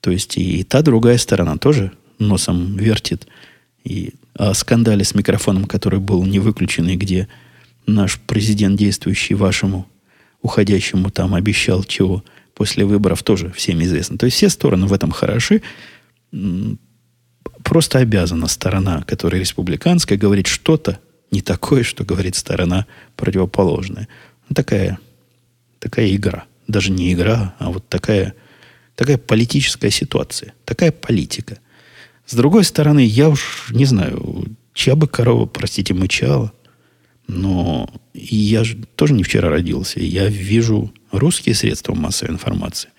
То 0.00 0.10
есть 0.10 0.38
и 0.38 0.64
та 0.64 0.80
другая 0.80 1.18
сторона 1.18 1.58
тоже 1.58 1.92
носом 2.18 2.78
вертит. 2.78 3.26
И 3.84 4.14
о 4.34 4.54
скандале 4.54 5.04
с 5.04 5.14
микрофоном, 5.14 5.66
который 5.66 6.00
был 6.00 6.24
не 6.24 6.38
выключен, 6.38 6.88
и 6.88 6.96
где 6.96 7.28
наш 7.86 8.18
президент, 8.18 8.78
действующий 8.78 9.34
вашему 9.34 9.86
уходящему 10.40 11.10
там 11.10 11.34
обещал 11.34 11.84
чего 11.84 12.22
после 12.54 12.84
выборов, 12.84 13.22
тоже 13.22 13.50
всем 13.50 13.82
известно. 13.82 14.18
То 14.18 14.26
есть 14.26 14.36
все 14.36 14.48
стороны 14.48 14.86
в 14.86 14.92
этом 14.92 15.10
хороши. 15.10 15.62
Просто 17.62 17.98
обязана 17.98 18.46
сторона, 18.46 19.02
которая 19.02 19.40
республиканская, 19.40 20.18
говорить 20.18 20.46
что-то 20.46 21.00
не 21.30 21.40
такое, 21.40 21.82
что 21.82 22.04
говорит 22.04 22.36
сторона 22.36 22.86
противоположная. 23.16 24.08
Ну, 24.48 24.54
такая, 24.54 24.98
такая 25.78 26.14
игра. 26.14 26.44
Даже 26.68 26.90
не 26.90 27.12
игра, 27.12 27.54
а 27.58 27.70
вот 27.70 27.88
такая, 27.88 28.34
такая 28.94 29.18
политическая 29.18 29.90
ситуация. 29.90 30.54
Такая 30.64 30.92
политика. 30.92 31.58
С 32.26 32.34
другой 32.34 32.64
стороны, 32.64 33.04
я 33.04 33.28
уж 33.28 33.68
не 33.70 33.84
знаю, 33.84 34.46
чья 34.72 34.94
бы 34.94 35.08
корова, 35.08 35.46
простите, 35.46 35.92
мычала. 35.94 36.52
Но 37.26 37.88
я 38.12 38.64
же 38.64 38.76
тоже 38.96 39.14
не 39.14 39.22
вчера 39.22 39.48
родился. 39.48 40.00
Я 40.00 40.28
вижу 40.28 40.92
русские 41.10 41.54
средства 41.54 41.94
массовой 41.94 42.32
информации. 42.32 42.90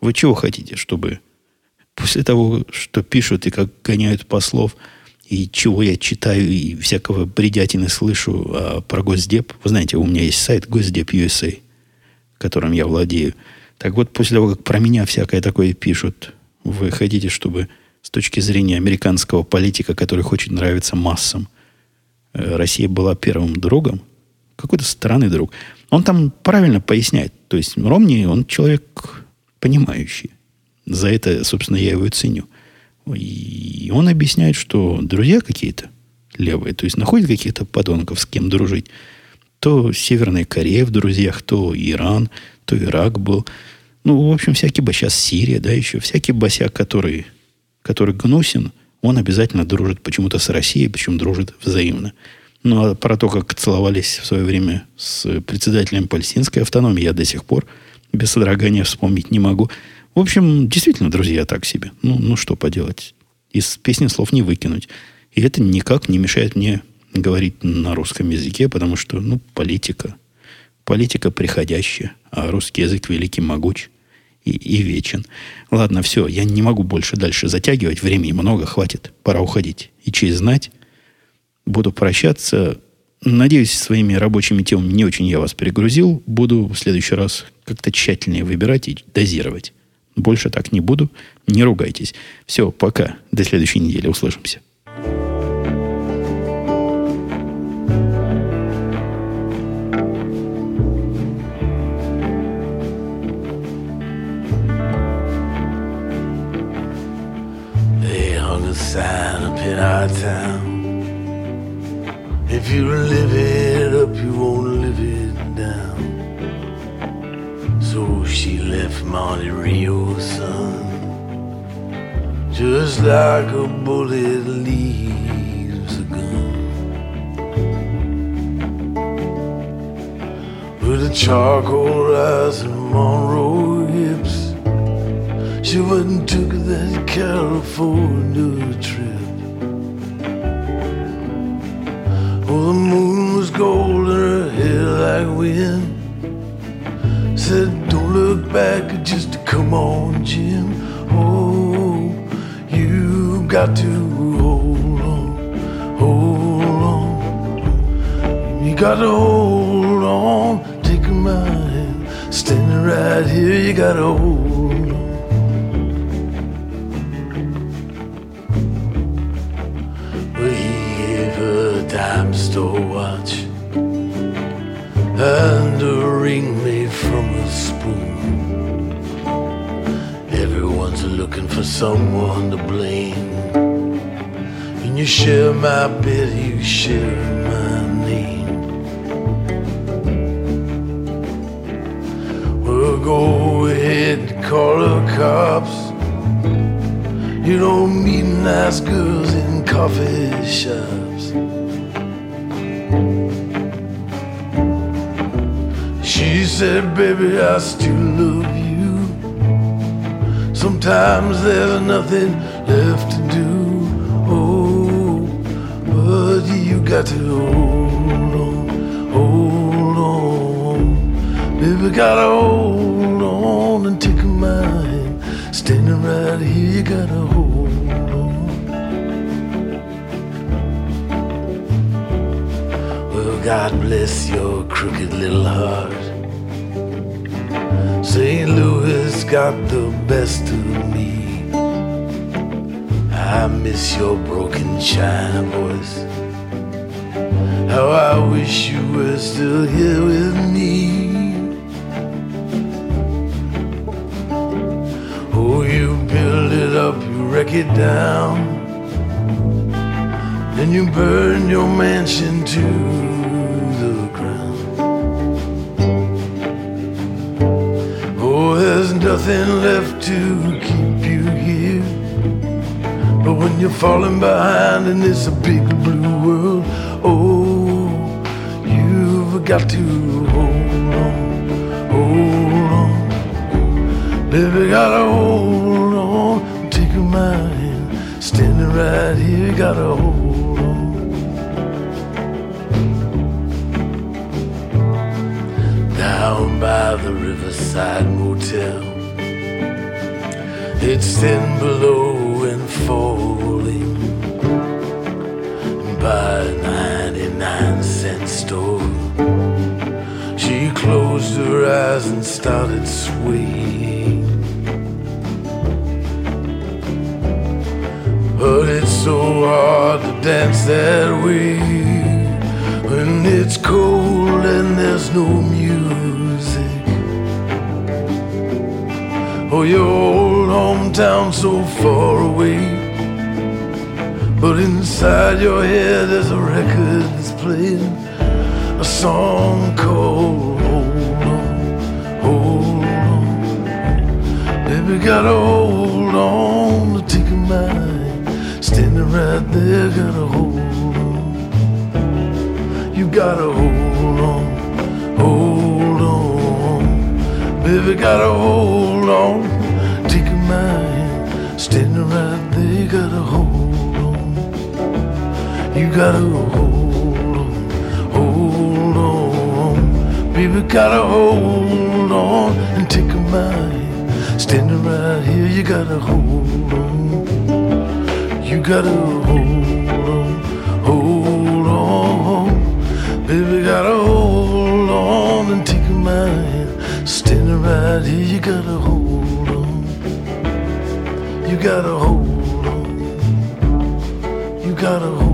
Вы 0.00 0.12
чего 0.12 0.34
хотите, 0.34 0.76
чтобы 0.76 1.20
после 1.94 2.22
того, 2.22 2.64
что 2.70 3.02
пишут 3.02 3.46
и 3.46 3.50
как 3.50 3.70
гоняют 3.82 4.26
послов, 4.26 4.76
и 5.26 5.48
чего 5.48 5.82
я 5.82 5.96
читаю, 5.96 6.46
и 6.48 6.74
всякого 6.76 7.24
бредятины 7.24 7.88
слышу 7.88 8.50
а, 8.54 8.80
про 8.80 9.02
Госдеп. 9.02 9.54
Вы 9.62 9.70
знаете, 9.70 9.96
у 9.96 10.04
меня 10.04 10.22
есть 10.22 10.40
сайт 10.40 10.68
Госдеп 10.68 11.12
USA, 11.12 11.58
которым 12.38 12.72
я 12.72 12.86
владею. 12.86 13.34
Так 13.78 13.94
вот, 13.94 14.12
после 14.12 14.36
того, 14.36 14.50
как 14.50 14.64
про 14.64 14.78
меня 14.78 15.06
всякое 15.06 15.40
такое 15.40 15.72
пишут, 15.72 16.34
вы 16.62 16.90
хотите, 16.90 17.28
чтобы 17.28 17.68
с 18.02 18.10
точки 18.10 18.40
зрения 18.40 18.76
американского 18.76 19.42
политика, 19.42 19.94
который 19.94 20.22
хочет 20.22 20.52
нравиться 20.52 20.94
массам, 20.94 21.48
Россия 22.34 22.88
была 22.88 23.14
первым 23.14 23.56
другом? 23.56 24.02
Какой-то 24.56 24.84
странный 24.84 25.30
друг. 25.30 25.52
Он 25.90 26.02
там 26.02 26.32
правильно 26.42 26.80
поясняет. 26.80 27.32
То 27.48 27.56
есть 27.56 27.76
Ромни, 27.76 28.24
он 28.24 28.44
человек 28.44 29.24
понимающий. 29.60 30.30
За 30.86 31.08
это, 31.08 31.44
собственно, 31.44 31.76
я 31.76 31.92
его 31.92 32.06
и 32.06 32.10
ценю. 32.10 32.48
И 33.14 33.90
он 33.92 34.08
объясняет, 34.08 34.56
что 34.56 34.98
друзья 35.02 35.40
какие-то 35.40 35.90
левые, 36.36 36.74
то 36.74 36.84
есть 36.84 36.96
находят 36.96 37.28
каких-то 37.28 37.64
подонков, 37.64 38.20
с 38.20 38.26
кем 38.26 38.48
дружить. 38.48 38.86
То 39.60 39.92
Северная 39.92 40.44
Корея 40.44 40.84
в 40.84 40.90
друзьях, 40.90 41.42
то 41.42 41.72
Иран, 41.74 42.28
то 42.64 42.76
Ирак 42.76 43.18
был. 43.18 43.46
Ну, 44.04 44.28
в 44.28 44.32
общем, 44.32 44.54
всякий 44.54 44.82
бы 44.82 44.92
сейчас 44.92 45.14
Сирия, 45.14 45.60
да, 45.60 45.70
еще 45.70 46.00
всякий 46.00 46.32
босяк, 46.32 46.72
который, 46.72 47.26
который 47.82 48.14
гнусен, 48.14 48.72
он 49.04 49.18
обязательно 49.18 49.66
дружит 49.66 50.00
почему-то 50.00 50.38
с 50.38 50.48
Россией, 50.48 50.88
причем 50.88 51.18
дружит 51.18 51.54
взаимно. 51.62 52.14
Ну, 52.62 52.86
а 52.86 52.94
про 52.94 53.18
то, 53.18 53.28
как 53.28 53.54
целовались 53.54 54.18
в 54.22 54.24
свое 54.24 54.44
время 54.44 54.86
с 54.96 55.42
председателем 55.42 56.08
палестинской 56.08 56.62
автономии, 56.62 57.02
я 57.02 57.12
до 57.12 57.22
сих 57.26 57.44
пор 57.44 57.66
без 58.14 58.30
содрогания 58.30 58.82
вспомнить 58.82 59.30
не 59.30 59.38
могу. 59.38 59.70
В 60.14 60.20
общем, 60.20 60.70
действительно, 60.70 61.10
друзья, 61.10 61.44
так 61.44 61.66
себе. 61.66 61.92
Ну, 62.00 62.18
ну 62.18 62.36
что 62.36 62.56
поделать. 62.56 63.14
Из 63.52 63.76
песни 63.76 64.06
слов 64.06 64.32
не 64.32 64.40
выкинуть. 64.40 64.88
И 65.32 65.42
это 65.42 65.60
никак 65.60 66.08
не 66.08 66.16
мешает 66.16 66.56
мне 66.56 66.80
говорить 67.12 67.62
на 67.62 67.94
русском 67.94 68.30
языке, 68.30 68.70
потому 68.70 68.96
что, 68.96 69.20
ну, 69.20 69.38
политика. 69.52 70.14
Политика 70.86 71.30
приходящая, 71.30 72.12
а 72.30 72.50
русский 72.50 72.80
язык 72.80 73.10
великий, 73.10 73.42
могуч 73.42 73.90
и, 74.44 74.50
и 74.50 74.82
вечен. 74.82 75.24
Ладно, 75.70 76.02
все, 76.02 76.26
я 76.26 76.44
не 76.44 76.62
могу 76.62 76.82
больше 76.82 77.16
дальше 77.16 77.48
затягивать. 77.48 78.02
Времени 78.02 78.32
много, 78.32 78.66
хватит. 78.66 79.12
Пора 79.22 79.40
уходить. 79.40 79.90
И 80.04 80.12
честь 80.12 80.36
знать. 80.36 80.70
Буду 81.66 81.92
прощаться. 81.92 82.78
Надеюсь, 83.22 83.72
своими 83.72 84.14
рабочими 84.14 84.62
темами 84.62 84.92
не 84.92 85.04
очень 85.04 85.26
я 85.26 85.40
вас 85.40 85.54
перегрузил. 85.54 86.22
Буду 86.26 86.66
в 86.66 86.76
следующий 86.76 87.14
раз 87.14 87.46
как-то 87.64 87.90
тщательнее 87.90 88.44
выбирать 88.44 88.88
и 88.88 88.98
дозировать. 89.14 89.72
Больше 90.14 90.50
так 90.50 90.72
не 90.72 90.80
буду. 90.80 91.10
Не 91.46 91.64
ругайтесь. 91.64 92.14
Все, 92.46 92.70
пока. 92.70 93.16
До 93.32 93.44
следующей 93.44 93.80
недели. 93.80 94.06
Услышимся. 94.06 94.60
Sign 108.74 109.42
up 109.42 109.58
in 109.58 109.78
our 109.78 110.08
town. 110.08 110.64
If 112.48 112.70
you 112.70 112.84
live 112.88 113.32
it 113.34 113.92
up, 114.02 114.14
you 114.22 114.32
won't 114.32 114.66
live 114.84 115.00
it 115.00 115.34
down. 115.56 115.98
So 117.80 118.24
she 118.24 118.58
left 118.58 119.02
Monte 119.04 119.50
Rio, 119.50 120.18
son, 120.18 120.74
just 122.52 123.00
like 123.02 123.48
a 123.62 123.66
bullet 123.86 124.46
leaves 124.68 125.98
a 125.98 126.02
gun. 126.02 126.54
With 130.86 131.10
a 131.10 131.12
charcoal 131.14 132.14
eyes 132.16 132.60
and 132.62 132.76
Monroe 132.92 133.86
hips, 133.86 134.33
she 135.74 135.80
went 135.80 136.06
and 136.06 136.28
took 136.28 136.50
that 136.70 137.04
California 137.04 138.74
trip. 138.80 139.26
Oh, 142.48 142.66
the 142.68 142.72
moon 142.72 143.36
was 143.36 143.50
gold 143.50 144.06
and 144.06 144.08
her 144.08 144.50
hair 144.50 144.84
like 145.04 145.30
wind. 145.36 145.86
Said, 147.36 147.88
don't 147.88 148.12
look 148.12 148.52
back, 148.52 149.02
just 149.02 149.44
come 149.44 149.74
on, 149.74 150.24
Jim. 150.24 150.66
Oh, 151.10 152.08
you 152.68 153.44
got 153.48 153.74
to 153.78 153.90
hold 154.10 155.00
on, 155.00 155.96
hold 155.98 156.82
on. 156.94 158.64
You 158.64 158.76
got 158.76 159.00
to 159.00 159.10
hold 159.10 160.04
on, 160.04 160.82
take 160.84 161.08
my 161.08 161.48
hand. 161.74 162.32
Standing 162.32 162.84
right 162.84 163.26
here, 163.26 163.58
you 163.58 163.72
got 163.72 163.94
to 163.94 164.12
hold 164.12 164.53
dime 172.54 172.88
watch 172.88 173.32
and 175.18 175.82
a 175.82 176.08
ring 176.22 176.62
made 176.62 176.92
from 176.92 177.24
a 177.34 177.50
spoon. 177.50 178.92
Everyone's 180.30 181.04
looking 181.04 181.48
for 181.48 181.64
someone 181.64 182.50
to 182.52 182.56
blame. 182.56 183.32
And 184.82 184.96
you 184.96 185.06
share 185.06 185.52
my 185.52 185.88
bed, 185.88 186.30
you 186.46 186.62
share 186.62 187.16
my 187.50 188.04
name. 188.06 188.46
Well, 192.64 192.98
go 192.98 193.66
ahead, 193.66 194.44
call 194.44 194.78
the 194.78 194.96
cops. 195.16 195.76
You 197.46 197.58
don't 197.58 198.04
meet 198.04 198.24
nice 198.24 198.78
girls 198.80 199.34
in 199.34 199.64
coffee 199.64 200.46
shops. 200.46 200.93
Said, 206.58 206.94
baby, 206.94 207.36
I 207.36 207.58
still 207.58 207.96
love 208.20 208.56
you. 208.56 208.94
Sometimes 210.54 211.42
there's 211.42 211.80
nothing 211.80 212.30
left 212.68 213.10
to 213.10 213.20
do. 213.38 213.50
Oh, 214.28 215.26
but 215.84 216.46
you 216.56 216.80
got 216.80 217.06
to 217.06 217.18
hold 217.40 218.34
on, 218.46 218.68
hold 219.10 219.96
on. 219.98 221.58
Baby, 221.58 221.90
gotta 221.92 222.28
hold 222.28 223.22
on 223.22 223.86
and 223.88 224.00
take 224.00 224.22
my 224.22 224.62
hand. 224.62 225.24
Standing 225.52 226.02
right 226.04 226.38
here, 226.38 226.70
you 226.76 226.82
gotta 226.84 227.22
hold 227.34 227.88
on. 227.90 228.46
Well, 233.12 233.36
God 233.42 233.72
bless 233.80 234.30
your 234.30 234.62
crooked 234.68 235.12
little 235.14 235.44
heart. 235.44 236.13
St. 238.14 238.48
Louis 238.48 239.24
got 239.24 239.54
the 239.68 239.90
best 240.06 240.42
of 240.42 240.94
me. 240.94 241.50
I 243.10 243.48
miss 243.48 243.96
your 243.96 244.16
broken 244.18 244.80
china 244.80 245.42
voice. 245.42 245.94
How 247.68 247.88
I 247.88 248.30
wish 248.30 248.70
you 248.70 248.82
were 248.92 249.18
still 249.18 249.66
here 249.66 250.04
with 250.04 250.36
me. 250.54 251.58
Oh, 255.32 255.62
you 255.62 255.96
build 256.06 256.52
it 256.52 256.76
up, 256.76 256.94
you 257.02 257.26
wreck 257.26 257.52
it 257.52 257.66
down. 257.74 258.36
Then 260.54 260.70
you 260.70 260.88
burn 260.88 261.50
your 261.50 261.66
mansion 261.66 262.44
to 262.44 263.23
nothing 269.02 269.48
left 269.62 270.02
to 270.02 270.60
keep 270.60 271.04
you 271.10 271.22
here. 271.30 271.82
But 273.24 273.34
when 273.34 273.58
you're 273.58 273.70
falling 273.70 274.20
behind 274.20 274.86
in 274.86 275.00
this 275.00 275.28
big 275.28 275.68
blue 275.82 276.18
world, 276.24 276.64
oh, 277.02 277.88
you've 278.64 279.44
got 279.44 279.68
to 279.70 279.82
hold 280.26 280.94
on, 281.02 281.48
hold 281.90 282.62
on. 282.80 284.30
Baby, 284.30 284.68
gotta 284.70 285.04
hold 285.10 285.94
on, 285.94 286.70
take 286.70 286.94
my 286.94 287.34
hand, 287.34 288.22
standing 288.22 288.72
right 288.72 289.16
here, 289.16 289.52
gotta 289.56 289.96
hold 289.96 290.58
on. 290.58 290.74
Down 295.96 296.60
by 296.60 296.96
the 296.96 297.12
Riverside 297.74 298.06
Motel, 298.06 298.82
it's 300.80 301.18
thin 301.18 301.58
below 301.58 302.44
and 302.44 302.70
falling 302.86 303.94
by 305.98 306.38
a 306.38 306.62
99 306.62 307.82
cent 307.82 308.28
store. 308.28 308.78
She 310.38 310.70
closed 310.70 311.36
her 311.36 311.66
eyes 311.66 312.06
and 312.06 312.24
started 312.24 312.86
swaying. 312.86 314.22
But 318.38 318.68
it's 318.68 319.02
so 319.02 319.46
hard 319.46 320.00
to 320.02 320.20
dance 320.22 320.64
that 320.66 321.24
way 321.24 321.58
when 322.88 323.26
it's 323.26 323.56
cold 323.56 324.46
and 324.46 324.78
there's 324.78 325.12
no 325.12 325.26
music. 325.42 326.03
Your 329.64 329.86
old 329.86 330.48
hometown 330.50 331.32
so 331.32 331.62
far 331.80 332.20
away. 332.20 332.58
But 334.38 334.58
inside 334.58 335.40
your 335.40 335.64
head 335.64 336.10
there's 336.10 336.30
a 336.30 336.38
record 336.38 337.02
that's 337.14 337.32
playing 337.40 337.80
a 338.78 338.84
song 338.84 339.74
called 339.74 340.60
Hold 340.60 341.22
On, 341.32 341.70
Hold 342.20 342.84
On. 342.84 343.24
Baby, 344.66 344.98
gotta 345.02 345.32
hold 345.32 346.14
on 346.14 347.00
to 347.00 347.02
take 347.08 347.28
a 347.28 347.34
mind. 347.34 348.28
Standing 348.62 349.10
right 349.10 349.50
there, 349.50 349.88
gotta 349.88 350.26
hold 350.26 350.58
on. 350.58 351.34
You 352.94 353.08
gotta 353.08 353.50
hold 353.50 354.20
on, 354.20 354.44
hold 355.16 356.02
on. 356.02 357.62
Baby, 357.62 357.94
gotta 357.94 358.30
hold 358.30 359.08
on. 359.08 359.53
Mind. 360.54 361.60
Standing 361.60 362.08
right 362.14 362.44
there, 362.54 362.86
gotta 362.94 363.22
hold 363.32 363.96
on. 364.08 364.28
You 365.78 365.86
gotta 366.00 366.24
hold 366.54 367.36
on, 367.42 367.52
hold 368.16 368.96
on. 369.10 370.32
Baby, 370.34 370.60
gotta 370.76 371.02
hold 371.12 372.12
on 372.12 372.52
and 372.76 372.86
take 372.94 373.12
a 373.18 373.20
mind. 373.34 374.40
Standing 374.40 374.82
right 374.84 375.22
here, 375.28 375.48
you 375.56 375.62
gotta 375.74 375.98
hold 376.08 376.72
on. 376.80 378.42
You 378.48 378.56
gotta 378.70 378.96
hold 379.28 379.88
on, 380.14 380.28
hold 380.88 381.66
on. 381.66 382.46
Baby, 383.26 383.56
gotta 383.70 383.96
hold 384.08 384.90
on 384.90 385.52
and 385.52 385.66
take 385.66 385.88
my 386.08 386.28
hand. 386.28 387.08
Standing 387.08 387.60
right 387.62 388.04
here, 388.04 388.26
you 388.32 388.40
gotta 388.40 388.76
hold. 388.86 389.03
You 391.54 391.62
gotta 391.62 391.94
hold 391.94 392.66
on. 392.66 392.84
You 394.66 394.74
gotta 394.74 395.06
hold 395.06 395.33